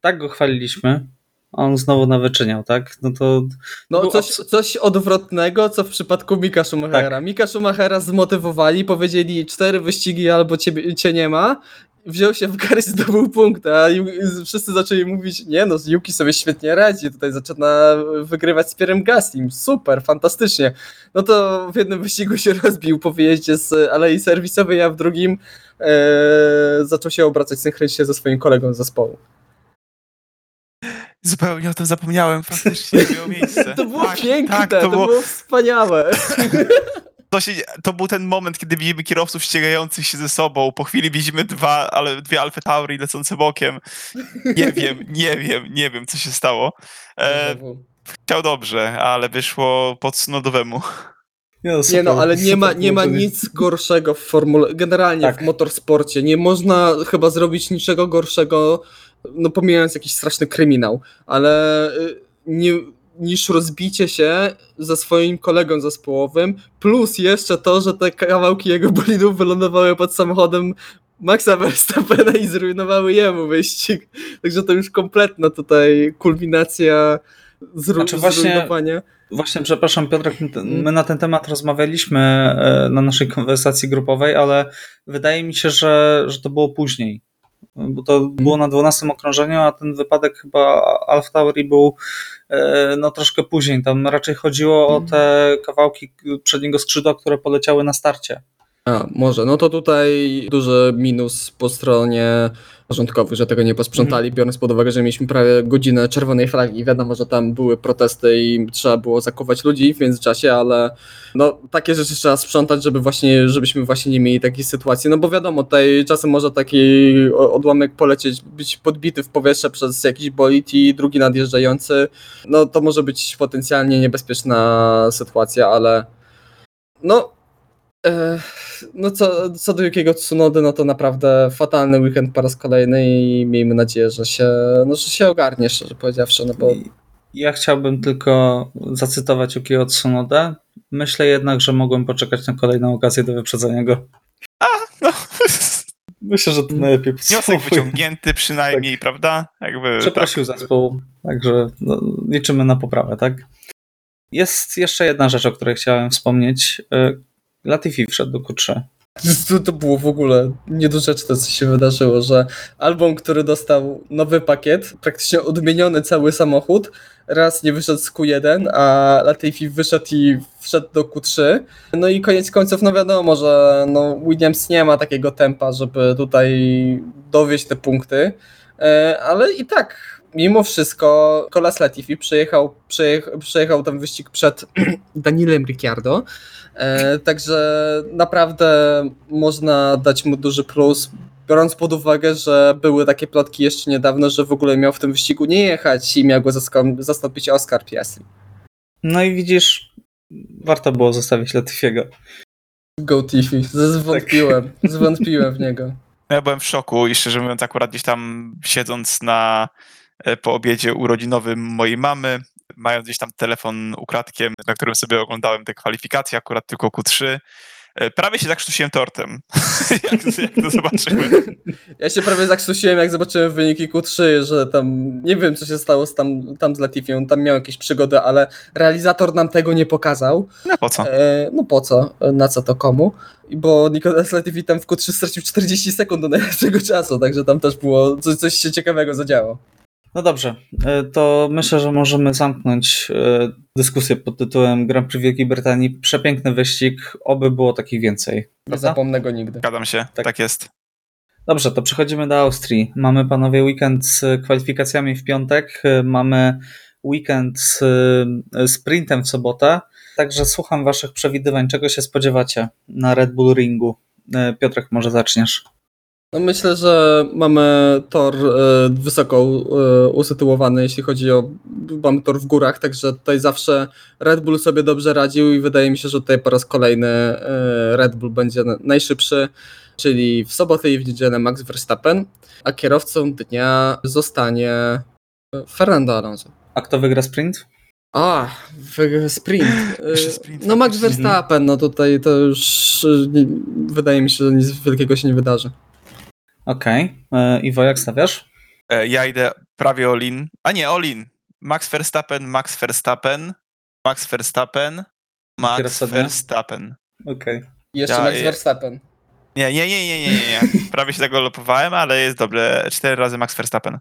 tak 0.00 0.18
go 0.18 0.28
chwaliliśmy, 0.28 1.06
a 1.52 1.64
on 1.64 1.78
znowu 1.78 2.06
nawyczyniał, 2.06 2.64
tak? 2.64 2.96
No 3.02 3.10
to. 3.18 3.42
No 3.90 4.06
coś, 4.06 4.26
coś 4.26 4.76
odwrotnego, 4.76 5.68
co 5.68 5.84
w 5.84 5.88
przypadku 5.88 6.36
Mika 6.36 6.64
Schumachera. 6.64 7.10
Tak. 7.10 7.24
Mika 7.24 7.46
Schumachera 7.46 8.00
zmotywowali, 8.00 8.84
powiedzieli 8.84 9.46
cztery 9.46 9.80
wyścigi 9.80 10.30
albo 10.30 10.56
ciebie, 10.56 10.94
cię 10.94 11.12
nie 11.12 11.28
ma. 11.28 11.60
Wziął 12.06 12.34
się 12.34 12.48
w 12.48 12.56
garść, 12.56 12.88
zdobył 12.88 13.28
punkt, 13.28 13.66
a 13.66 13.86
wszyscy 14.44 14.72
zaczęli 14.72 15.04
mówić, 15.04 15.46
nie 15.46 15.66
no, 15.66 15.76
Yuki 15.86 16.12
sobie 16.12 16.32
świetnie 16.32 16.74
radzi, 16.74 17.10
tutaj 17.10 17.32
zaczyna 17.32 17.96
wygrywać 18.22 18.70
z 18.70 18.74
Pierem 18.74 19.02
Gaslim, 19.02 19.50
super, 19.50 20.02
fantastycznie. 20.02 20.72
No 21.14 21.22
to 21.22 21.66
w 21.72 21.76
jednym 21.76 22.02
wyścigu 22.02 22.36
się 22.36 22.52
rozbił 22.52 22.98
po 22.98 23.12
wyjeździe 23.12 23.56
z 23.56 23.90
alei 23.92 24.20
serwisowej, 24.20 24.82
a 24.82 24.90
w 24.90 24.96
drugim 24.96 25.38
e, 25.80 25.88
zaczął 26.82 27.10
się 27.10 27.26
obracać 27.26 27.60
synchronicznie 27.60 28.04
ze 28.04 28.14
swoim 28.14 28.38
kolegą 28.38 28.74
z 28.74 28.76
zespołu. 28.76 29.18
Zupełnie 31.22 31.70
o 31.70 31.74
tym 31.74 31.86
zapomniałem, 31.86 32.42
faktycznie 32.42 33.00
miało 33.14 33.28
miejsce. 33.28 33.64
To 33.76 33.84
było 33.84 34.04
tak, 34.04 34.20
piękne, 34.20 34.56
tak, 34.56 34.70
to, 34.70 34.80
to 34.80 34.88
było... 34.88 35.06
było 35.06 35.22
wspaniałe. 35.22 36.10
to, 37.30 37.40
się, 37.40 37.52
to 37.82 37.92
był 37.92 38.08
ten 38.08 38.24
moment, 38.24 38.58
kiedy 38.58 38.76
widzimy 38.76 39.02
kierowców 39.02 39.44
ścigających 39.44 40.06
się 40.06 40.18
ze 40.18 40.28
sobą. 40.28 40.72
Po 40.72 40.84
chwili 40.84 41.10
widzimy 41.10 41.44
dwa, 41.44 41.90
ale 41.90 42.22
dwie 42.22 42.40
Alfa 42.40 42.60
Tauri 42.60 42.98
lecące 42.98 43.36
bokiem. 43.36 43.78
Nie 44.56 44.72
wiem, 44.72 45.04
nie 45.08 45.36
wiem, 45.36 45.64
nie 45.70 45.90
wiem, 45.90 46.06
co 46.06 46.16
się 46.16 46.30
stało. 46.30 46.72
E, 47.18 47.56
chciał 48.24 48.42
dobrze, 48.42 48.98
ale 49.00 49.28
wyszło 49.28 49.96
pod 49.96 50.16
snodowemu. 50.16 50.80
Nie 51.64 51.70
no, 51.70 51.76
Nie 51.92 52.02
no, 52.02 52.10
super, 52.10 52.22
ale 52.22 52.36
nie 52.36 52.56
ma, 52.56 52.68
super 52.68 52.82
nie 52.82 52.92
ma 52.92 53.04
nic 53.04 53.48
gorszego 53.48 54.14
w 54.14 54.18
formule, 54.18 54.74
generalnie 54.74 55.22
Tak. 55.22 55.42
w 55.42 55.44
motorsporcie. 55.44 56.22
Nie 56.22 56.36
można 56.36 56.92
chyba 57.06 57.30
zrobić 57.30 57.70
niczego 57.70 58.06
gorszego, 58.06 58.82
no 59.34 59.50
pomijając 59.50 59.94
jakiś 59.94 60.12
straszny 60.14 60.46
kryminał, 60.46 61.00
ale 61.26 61.90
y, 62.00 62.20
nie, 62.46 62.72
niż 63.18 63.48
rozbicie 63.48 64.08
się 64.08 64.56
ze 64.78 64.96
swoim 64.96 65.38
kolegą 65.38 65.80
zespołowym, 65.80 66.54
plus 66.80 67.18
jeszcze 67.18 67.58
to, 67.58 67.80
że 67.80 67.94
te 67.94 68.10
kawałki 68.10 68.68
jego 68.68 68.90
bolidów 68.90 69.38
wylądowały 69.38 69.96
pod 69.96 70.14
samochodem 70.14 70.74
Maxa 71.20 71.56
Verstappena 71.56 72.32
i 72.32 72.46
zrujnowały 72.46 73.12
jemu 73.12 73.46
wyścig. 73.48 74.08
Także 74.42 74.62
to 74.62 74.72
już 74.72 74.90
kompletna 74.90 75.50
tutaj 75.50 76.14
kulminacja 76.18 77.18
zru- 77.76 77.94
Znaczy 77.94 78.16
właśnie-. 78.16 78.50
Właśnie, 79.30 79.62
przepraszam 79.62 80.08
Piotrek, 80.08 80.40
my, 80.40 80.48
Mm. 80.56 80.82
my 80.82 80.92
na 80.92 81.04
ten 81.04 81.18
temat 81.18 81.48
rozmawialiśmy 81.48 82.20
e, 82.20 82.88
na 82.92 83.02
naszej 83.02 83.28
konwersacji 83.28 83.88
grupowej, 83.88 84.34
ale 84.34 84.70
wydaje 85.06 85.44
mi 85.44 85.54
się, 85.54 85.70
że, 85.70 86.24
że 86.26 86.40
to 86.40 86.50
było 86.50 86.68
później. 86.68 87.20
Bo 87.76 88.02
to 88.02 88.20
było 88.20 88.56
na 88.56 88.68
12 88.68 89.08
okrążeniu, 89.08 89.60
a 89.60 89.72
ten 89.72 89.94
wypadek 89.94 90.38
chyba 90.38 90.82
Alfa 91.06 91.30
Tauri 91.32 91.64
był 91.64 91.94
e, 92.48 92.96
no 92.98 93.10
troszkę 93.10 93.42
później. 93.42 93.82
Tam 93.82 94.06
raczej 94.06 94.34
chodziło 94.34 94.88
o 94.88 95.00
te 95.00 95.56
kawałki 95.66 96.12
przedniego 96.44 96.78
skrzydła, 96.78 97.14
które 97.14 97.38
poleciały 97.38 97.84
na 97.84 97.92
starcie. 97.92 98.42
A, 98.88 99.06
może. 99.14 99.44
No 99.44 99.56
to 99.56 99.70
tutaj 99.70 100.08
duży 100.50 100.94
minus 100.96 101.50
po 101.50 101.68
stronie 101.68 102.50
porządkowych, 102.88 103.38
że 103.38 103.46
tego 103.46 103.62
nie 103.62 103.74
posprzątali, 103.74 104.32
biorąc 104.32 104.58
pod 104.58 104.72
uwagę, 104.72 104.92
że 104.92 105.02
mieliśmy 105.02 105.26
prawie 105.26 105.62
godzinę 105.62 106.08
czerwonej 106.08 106.48
flagi. 106.48 106.84
Wiadomo, 106.84 107.14
że 107.14 107.26
tam 107.26 107.54
były 107.54 107.76
protesty 107.76 108.42
i 108.42 108.66
trzeba 108.72 108.96
było 108.96 109.20
zakuwać 109.20 109.64
ludzi 109.64 109.94
w 109.94 110.00
międzyczasie, 110.00 110.52
ale 110.52 110.90
no 111.34 111.58
takie 111.70 111.94
rzeczy 111.94 112.14
trzeba 112.14 112.36
sprzątać, 112.36 112.82
żeby 112.82 113.00
właśnie, 113.00 113.48
żebyśmy 113.48 113.84
właśnie 113.84 114.12
nie 114.12 114.20
mieli 114.20 114.40
takiej 114.40 114.64
sytuacji. 114.64 115.10
No 115.10 115.18
bo 115.18 115.28
wiadomo, 115.28 115.62
tutaj 115.62 116.04
czasem 116.08 116.30
może 116.30 116.50
taki 116.50 117.12
odłamek 117.32 117.94
polecieć, 117.94 118.42
być 118.42 118.76
podbity 118.76 119.22
w 119.22 119.28
powietrze 119.28 119.70
przez 119.70 120.04
jakiś 120.04 120.30
bolid 120.30 120.74
i 120.74 120.94
drugi 120.94 121.18
nadjeżdżający. 121.18 122.08
No 122.46 122.66
to 122.66 122.80
może 122.80 123.02
być 123.02 123.36
potencjalnie 123.36 124.00
niebezpieczna 124.00 125.08
sytuacja, 125.10 125.68
ale 125.68 126.04
no 127.02 127.37
No 128.94 129.10
co, 129.10 129.50
co 129.50 129.74
do 129.74 129.82
Jukiego 129.82 130.14
Tsunody, 130.14 130.62
no 130.62 130.72
to 130.72 130.84
naprawdę 130.84 131.48
fatalny 131.52 132.00
weekend 132.00 132.34
po 132.34 132.42
raz 132.42 132.56
kolejny 132.56 133.20
i 133.20 133.46
miejmy 133.46 133.74
nadzieję, 133.74 134.10
że 134.10 134.24
się, 134.24 134.48
no, 134.86 134.96
że 134.96 135.10
się 135.10 135.28
ogarnie, 135.28 135.68
szczerze 135.68 135.94
powiedziawszy, 135.94 136.44
no 136.46 136.54
bo 136.54 136.72
Ja 137.34 137.52
chciałbym 137.52 138.00
tylko 138.00 138.72
zacytować 138.92 139.56
Yukiego 139.56 139.86
Tsunodę. 139.86 140.54
Myślę 140.90 141.26
jednak, 141.26 141.60
że 141.60 141.72
mogłem 141.72 142.04
poczekać 142.04 142.46
na 142.46 142.54
kolejną 142.54 142.94
okazję 142.94 143.24
do 143.24 143.34
wyprzedzenia 143.34 143.84
go. 143.84 144.06
No, 145.02 145.12
Myślę, 146.22 146.52
że 146.52 146.62
to 146.62 146.74
najlepiej 146.74 147.12
wniosek 147.28 147.60
wyciągnięty 147.60 148.34
przynajmniej, 148.34 148.98
prawda? 148.98 149.48
Jakby, 149.60 149.98
Przeprosił 149.98 150.44
zespół, 150.44 151.00
także 151.22 151.66
no, 151.80 152.00
liczymy 152.28 152.64
na 152.64 152.76
poprawę, 152.76 153.16
tak? 153.16 153.34
Jest 154.32 154.76
jeszcze 154.76 155.06
jedna 155.06 155.28
rzecz, 155.28 155.46
o 155.46 155.52
której 155.52 155.74
chciałem 155.74 156.10
wspomnieć. 156.10 156.82
Latifi 157.64 158.06
wszedł 158.06 158.32
do 158.32 158.38
Q3. 158.38 158.80
to, 159.48 159.58
to 159.58 159.72
było 159.72 159.98
w 159.98 160.06
ogóle 160.06 160.52
niedorzeczne, 160.66 161.36
co 161.36 161.50
się 161.50 161.66
wydarzyło, 161.66 162.22
że 162.22 162.46
album, 162.78 163.14
który 163.14 163.44
dostał 163.44 164.04
nowy 164.10 164.40
pakiet, 164.40 164.94
praktycznie 165.00 165.42
odmieniony 165.42 166.02
cały 166.02 166.32
samochód, 166.32 166.90
raz 167.26 167.62
nie 167.62 167.72
wyszedł 167.72 167.98
z 167.98 168.12
Q1, 168.12 168.68
a 168.72 169.20
Latifi 169.24 169.68
wyszedł 169.68 170.06
i 170.12 170.38
wszedł 170.60 170.88
do 170.92 171.02
Q3. 171.02 171.60
No 171.92 172.08
i 172.08 172.20
koniec 172.20 172.50
końców, 172.50 172.82
no 172.82 172.92
wiadomo, 172.92 173.36
że 173.36 173.84
no 173.88 174.20
Williams 174.26 174.68
nie 174.68 174.84
ma 174.84 174.96
takiego 174.96 175.30
tempa, 175.30 175.72
żeby 175.72 176.14
tutaj 176.16 176.58
dowieść 177.30 177.66
te 177.66 177.76
punkty, 177.76 178.32
e, 178.78 179.18
ale 179.22 179.52
i 179.52 179.66
tak, 179.66 180.17
mimo 180.34 180.62
wszystko, 180.62 181.48
Colas 181.52 181.80
Latifi 181.80 182.16
przejechał, 182.16 182.74
przejechał, 182.88 183.38
przejechał 183.38 183.82
ten 183.82 183.98
wyścig 183.98 184.30
przed 184.30 184.64
Danielem 185.16 185.66
Ricciardo, 185.66 186.24
E, 186.78 187.18
Także 187.18 187.58
naprawdę 188.12 189.10
można 189.30 189.96
dać 189.96 190.24
mu 190.24 190.36
duży 190.36 190.64
plus, 190.64 191.10
biorąc 191.48 191.74
pod 191.74 191.92
uwagę, 191.92 192.34
że 192.34 192.78
były 192.82 193.06
takie 193.06 193.26
plotki 193.26 193.62
jeszcze 193.62 193.90
niedawno, 193.90 194.30
że 194.30 194.44
w 194.44 194.52
ogóle 194.52 194.76
miał 194.76 194.92
w 194.92 194.98
tym 194.98 195.12
wyścigu 195.12 195.44
nie 195.44 195.62
jechać 195.62 196.16
i 196.16 196.24
miał 196.24 196.42
go 196.42 196.50
zastąpić 196.98 197.48
Oscar 197.48 197.84
Piastri. 197.84 198.24
No 199.02 199.22
i 199.22 199.34
widzisz, 199.34 199.94
warto 200.64 200.92
było 200.92 201.12
zostawić 201.12 201.54
Latifiego. 201.54 202.04
Go 203.00 203.22
Tiffy, 203.22 203.62
zwątpiłem, 203.62 204.70
zwątpiłem 204.82 205.54
w 205.54 205.60
niego. 205.60 205.92
No 206.30 206.36
Ja 206.36 206.42
byłem 206.42 206.60
w 206.60 206.64
szoku 206.64 207.06
i 207.06 207.14
szczerze 207.14 207.40
mówiąc, 207.40 207.62
akurat 207.62 207.90
gdzieś 207.90 208.02
tam 208.02 208.52
siedząc 208.64 209.22
na, 209.22 209.68
po 210.42 210.54
obiedzie 210.54 210.94
urodzinowym 210.94 211.60
mojej 211.60 211.96
mamy, 211.96 212.40
mając 212.76 213.04
gdzieś 213.04 213.18
tam 213.18 213.30
telefon 213.36 213.94
ukradkiem, 213.98 214.54
na 214.66 214.74
którym 214.74 214.94
sobie 214.94 215.20
oglądałem 215.20 215.64
te 215.64 215.74
kwalifikacje, 215.74 216.38
akurat 216.38 216.66
tylko 216.66 216.88
Q3, 216.88 217.38
e, 217.94 218.10
prawie 218.10 218.38
się 218.38 218.48
zakrztusiłem 218.48 218.90
tortem, 218.90 219.40
jak, 219.90 220.38
jak 220.38 220.64
to 220.64 220.70
zobaczyłem. 220.70 221.30
Ja 221.98 222.10
się 222.10 222.22
prawie 222.22 222.46
zakrztusiłem, 222.46 222.98
jak 222.98 223.10
zobaczyłem 223.10 223.52
wyniki 223.52 223.88
Q3, 223.88 224.42
że 224.42 224.66
tam 224.66 225.12
nie 225.22 225.36
wiem, 225.36 225.56
co 225.56 225.66
się 225.66 225.78
stało 225.78 226.06
z 226.06 226.14
tam, 226.14 226.56
tam 226.56 226.76
z 226.76 226.78
Latifią, 226.78 227.26
tam 227.26 227.42
miał 227.42 227.54
jakieś 227.54 227.78
przygody, 227.78 228.20
ale 228.20 228.46
realizator 228.74 229.34
nam 229.34 229.48
tego 229.48 229.72
nie 229.72 229.86
pokazał. 229.86 230.48
No 230.66 230.78
po 230.78 230.90
co? 230.90 231.12
E, 231.12 231.50
no 231.52 231.64
po 231.64 231.80
co? 231.80 232.14
Na 232.32 232.48
co 232.48 232.62
to 232.62 232.74
komu? 232.74 233.12
Bo 233.50 233.88
Nicolas 233.88 234.32
Latifi 234.32 234.64
tam 234.64 234.80
w 234.80 234.86
Q3 234.86 235.12
stracił 235.12 235.42
40 235.42 235.92
sekund 235.92 236.22
do 236.22 236.28
najlepszego 236.28 236.80
czasu, 236.80 237.18
także 237.18 237.44
tam 237.44 237.60
też 237.60 237.76
było 237.76 238.16
coś, 238.16 238.36
coś 238.36 238.54
się 238.54 238.72
ciekawego 238.72 239.14
zadziało. 239.14 239.58
No 240.14 240.22
dobrze, 240.22 240.54
y, 240.72 241.10
to 241.10 241.48
myślę, 241.50 241.80
że 241.80 241.92
możemy 241.92 242.34
zamknąć 242.34 243.06
y, 243.10 243.52
dyskusję 243.76 244.16
pod 244.16 244.38
tytułem 244.38 244.86
Grand 244.86 245.08
Prix 245.10 245.22
Wielkiej 245.22 245.46
Brytanii. 245.46 245.90
Przepiękny 245.90 246.54
wyścig, 246.54 247.16
oby 247.24 247.50
było 247.50 247.72
takich 247.72 248.00
więcej. 248.00 248.36
Nie 248.36 248.44
Prawda? 248.64 248.88
zapomnę 248.88 249.20
go 249.20 249.30
nigdy. 249.30 249.58
Zgadzam 249.58 249.84
się, 249.84 250.06
Tak. 250.14 250.24
tak, 250.24 250.38
jest. 250.38 250.68
Dobrze, 251.46 251.72
to 251.72 251.82
przechodzimy 251.82 252.26
do 252.28 252.40
Austrii. 252.40 252.92
Mamy 252.96 253.28
panowie 253.28 253.64
weekend 253.64 254.06
z 254.06 254.44
kwalifikacjami 254.44 255.16
w 255.16 255.24
piątek, 255.24 255.82
y, 255.84 256.02
mamy 256.02 256.58
weekend 257.04 257.60
z 257.60 257.80
sprintem 258.66 259.22
w 259.24 259.28
sobotę, 259.28 259.80
także 260.16 260.44
słucham 260.44 260.84
waszych 260.84 261.12
przewidywań, 261.12 261.68
czego 261.68 261.88
się 261.88 262.02
spodziewacie 262.02 262.68
na 262.88 263.14
Red 263.14 263.32
Bull 263.34 263.54
Ringu. 263.54 263.96
Piotrek, 264.60 264.86
może 264.90 265.10
zaczniesz. 265.10 265.64
No 266.32 266.40
myślę, 266.40 266.76
że 266.76 267.24
mamy 267.34 268.02
tor 268.10 268.34
e, 268.36 268.88
wysoko 268.92 269.36
e, 269.36 270.08
usytuowany, 270.08 270.82
jeśli 270.82 271.02
chodzi 271.02 271.30
o. 271.30 271.50
Mamy 272.02 272.22
tor 272.22 272.40
w 272.40 272.46
górach, 272.46 272.78
także 272.78 273.12
tutaj 273.12 273.40
zawsze 273.40 273.88
Red 274.20 274.40
Bull 274.40 274.58
sobie 274.58 274.82
dobrze 274.82 275.14
radził 275.14 275.52
i 275.52 275.60
wydaje 275.60 275.90
mi 275.90 275.98
się, 275.98 276.08
że 276.08 276.20
tutaj 276.20 276.38
po 276.38 276.50
raz 276.50 276.64
kolejny 276.66 277.06
e, 277.06 277.96
Red 277.96 278.16
Bull 278.16 278.30
będzie 278.30 278.64
na- 278.64 278.78
najszybszy, 278.80 279.48
czyli 279.96 280.44
w 280.44 280.52
sobotę 280.52 280.90
i 280.90 280.98
w 280.98 281.06
niedzielę 281.08 281.38
Max 281.38 281.62
Verstappen, 281.62 282.24
a 282.64 282.72
kierowcą 282.72 283.32
dnia 283.34 283.98
zostanie 284.04 285.00
Fernando 285.76 286.18
Alonso. 286.18 286.48
A 286.74 286.80
kto 286.80 286.98
wygra 286.98 287.22
sprint? 287.22 287.66
A, 288.14 288.48
sprint. 289.28 289.66
Sprint, 290.30 290.66
No 290.66 290.76
Max. 290.76 290.96
Verstappen, 290.96 291.64
no 291.64 291.76
tutaj 291.76 292.20
to 292.20 292.30
już 292.30 293.06
wydaje 293.86 294.22
mi 294.22 294.30
się, 294.30 294.44
że 294.44 294.52
nic 294.52 294.70
wielkiego 294.80 295.16
się 295.16 295.28
nie 295.28 295.34
wydarzy. 295.34 295.70
Okej. 296.68 297.26
Okay. 297.30 297.60
Iwo, 297.60 297.82
jak 297.82 297.98
stawiasz? 297.98 298.44
E, 298.88 299.06
Ja 299.06 299.26
idę 299.26 299.50
prawie 299.76 300.08
all-in. 300.08 300.48
A 300.62 300.72
nie, 300.72 300.88
all-in. 300.88 301.26
Max 301.60 301.88
Verstappen, 301.88 302.46
Max 302.46 302.76
Verstappen, 302.76 303.54
Max 304.04 304.26
Verstappen, 304.26 305.04
Max 305.58 305.98
dnia? 305.98 306.08
Verstappen. 306.08 306.96
Okej. 307.26 307.62
Jeszcze 307.94 308.14
Ja- 308.14 308.22
Max 308.22 308.42
Verstappen. 308.42 309.00
Nie, 309.56 309.72
nie, 309.72 309.88
nie, 309.88 310.06
nie, 310.06 310.20
nie, 310.20 310.32
nie. 310.32 310.48
nie. 310.48 310.60
Prawie 310.92 311.12
się 311.12 311.18
tego 311.18 311.40
lopowałem, 311.40 311.94
ale 311.94 312.20
jest 312.20 312.36
dobre. 312.36 312.88
Cztery 312.90 313.16
razy 313.16 313.38
Max 313.38 313.54
Verstappen. 313.54 313.98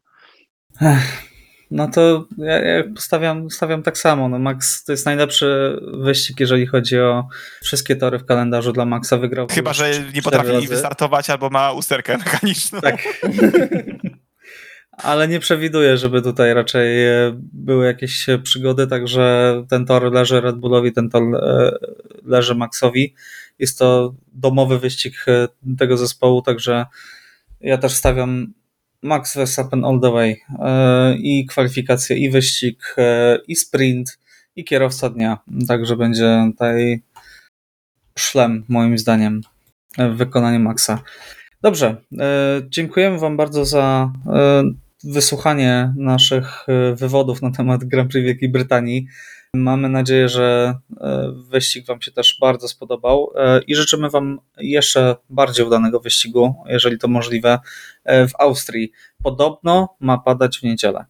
No 1.72 1.88
to 1.88 2.26
ja, 2.38 2.59
ja 2.59 2.84
postawiam, 2.95 3.49
stawiam 3.49 3.84
tak 3.84 3.97
samo. 3.97 4.30
No 4.30 4.39
Max 4.39 4.84
to 4.84 4.91
jest 4.91 5.05
najlepszy 5.05 5.80
wyścig, 5.93 6.39
jeżeli 6.39 6.68
chodzi 6.68 6.99
o 6.99 7.28
wszystkie 7.61 7.95
tory 7.95 8.20
w 8.20 8.26
kalendarzu 8.26 8.74
dla 8.74 8.86
Maxa. 8.86 9.18
Wygrał. 9.18 9.47
Chyba, 9.51 9.74
że 9.74 9.91
nie 10.13 10.22
potrafi 10.22 10.51
razy. 10.51 10.68
wystartować 10.68 11.30
albo 11.30 11.49
ma 11.49 11.72
usterkę 11.72 12.18
mechaniczną. 12.18 12.82
Tak. 12.82 13.03
ale 14.97 15.28
nie 15.28 15.39
przewiduję, 15.39 15.97
żeby 15.97 16.22
tutaj 16.22 16.53
raczej 16.53 17.07
e, 17.07 17.32
były 17.53 17.86
jakieś 17.86 18.26
przygody, 18.43 18.88
także 18.88 19.63
ten 19.70 19.86
tor 19.86 20.13
leży 20.13 20.41
Red 20.41 20.55
Bullowi, 20.55 20.93
ten 20.93 21.09
tor 21.09 21.24
e, 21.36 21.72
leży 22.26 22.55
Maxowi. 22.55 23.15
Jest 23.59 23.80
to 23.80 24.15
domowy 24.34 24.80
wyścig 24.80 25.26
e, 25.28 25.47
tego 25.78 25.97
zespołu, 25.97 26.41
także 26.41 26.86
ja 27.61 27.78
też 27.78 27.93
stawiam 27.93 28.53
Max 29.08 29.36
Verstappen 29.36 29.86
all 29.86 29.99
the 29.99 30.12
way. 30.12 30.41
E, 30.60 31.16
I 31.18 31.45
kwalifikacje, 31.45 32.18
i 32.18 32.30
wyścig, 32.30 32.95
e, 32.97 33.38
i 33.47 33.55
sprint, 33.55 34.20
i 34.55 34.64
kierowca 34.64 35.10
dnia. 35.10 35.38
Także 35.68 35.95
będzie 35.95 36.49
tutaj 36.51 37.01
szlem, 38.18 38.66
moim 38.68 38.97
zdaniem, 38.97 39.41
w 39.97 40.16
wykonaniu 40.16 40.60
Maxa. 40.60 40.99
Dobrze, 41.62 41.97
e, 42.20 42.62
dziękujemy 42.70 43.20
Wam 43.20 43.38
bardzo 43.38 43.66
za 43.66 44.12
wysłuchanie 45.03 45.93
naszych 45.97 46.66
wywodów 46.95 47.41
na 47.41 47.51
temat 47.51 47.84
Grand 47.84 48.12
Prix 48.12 48.26
Wielkiej 48.26 48.49
Brytanii. 48.49 49.08
Mamy 49.54 49.89
nadzieję, 49.89 50.30
że 50.30 50.76
e, 51.02 51.32
wyścig 51.50 51.86
Wam 51.86 52.02
się 52.02 52.12
też 52.12 52.38
bardzo 52.41 52.68
spodobał 52.68 53.32
e, 53.36 53.62
i 53.68 53.76
życzymy 53.76 54.10
Wam 54.10 54.39
jeszcze 54.58 55.16
bardziej 55.30 55.66
udanego 55.66 56.00
wyścigu, 56.00 56.56
jeżeli 56.66 56.98
to 56.98 57.08
możliwe, 57.08 57.60
e, 58.04 58.28
w 58.28 58.32
Austrii. 58.39 58.91
Podobno 59.24 59.95
ma 60.00 60.18
padać 60.18 60.60
w 60.60 60.64
niedzielę. 60.64 61.06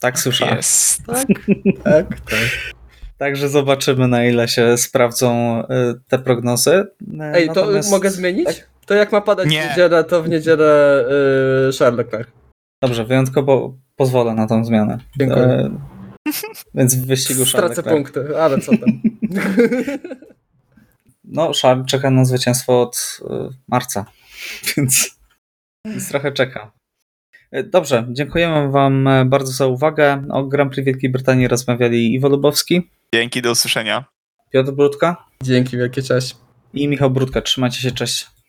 Tak 0.00 0.18
słyszałem. 0.18 0.56
Jest. 0.56 1.06
Tak, 1.06 1.26
tak, 1.84 2.20
tak. 2.20 2.74
Także 3.18 3.48
zobaczymy, 3.48 4.08
na 4.08 4.24
ile 4.24 4.48
się 4.48 4.76
sprawdzą 4.76 5.62
te 6.08 6.18
prognozy. 6.18 6.84
Ej, 7.20 7.48
to 7.48 7.54
natomiast- 7.54 7.90
mogę 7.90 8.10
zmienić? 8.10 8.46
tak? 8.46 8.68
To 8.86 8.94
jak 8.94 9.12
ma 9.12 9.20
padać 9.20 9.48
Nie. 9.50 9.62
w 9.62 9.68
niedzielę, 9.68 10.04
to 10.04 10.22
w 10.22 10.28
niedzielę 10.28 11.04
yy, 11.66 11.72
Charles 11.78 11.98
Leclerc. 11.98 12.28
Dobrze, 12.82 13.04
wyjątkowo 13.04 13.74
pozwolę 13.96 14.34
na 14.34 14.46
tą 14.46 14.64
zmianę. 14.64 14.98
Dziękuję. 15.18 15.70
Więc 16.74 16.94
w 16.94 17.06
wyścigu 17.06 17.38
Charles 17.44 17.50
Stracę 17.50 17.76
Leclerc. 17.90 17.96
punkty, 17.96 18.38
ale 18.40 18.60
co 18.60 18.72
tam. 18.76 19.00
No, 21.24 21.52
Charles 21.62 21.86
czeka 21.86 22.10
na 22.10 22.24
zwycięstwo 22.24 22.82
od 22.82 23.18
e, 23.30 23.48
marca, 23.68 24.04
więc, 24.76 25.18
więc 25.86 26.08
trochę 26.08 26.32
czeka. 26.32 26.72
E, 27.50 27.62
Dobrze, 27.64 28.06
dziękujemy 28.10 28.70
Wam 28.70 29.08
e, 29.08 29.24
bardzo 29.24 29.52
za 29.52 29.66
uwagę. 29.66 30.24
O 30.30 30.44
Grand 30.44 30.72
Prix 30.72 30.86
Wielkiej 30.86 31.10
Brytanii 31.10 31.48
rozmawiali 31.48 32.14
Iwo 32.14 32.28
Lubowski, 32.28 32.90
Dzięki, 33.14 33.42
do 33.42 33.50
usłyszenia. 33.50 34.04
Piotr 34.50 34.72
Brudka 34.72 35.24
Dzięki 35.42 35.76
wielkie, 35.76 36.02
cześć. 36.02 36.36
i 36.74 36.88
Michał 36.88 37.10
Brudka. 37.10 37.40
Trzymajcie 37.42 37.80
się, 37.80 37.92
cześć. 37.92 38.26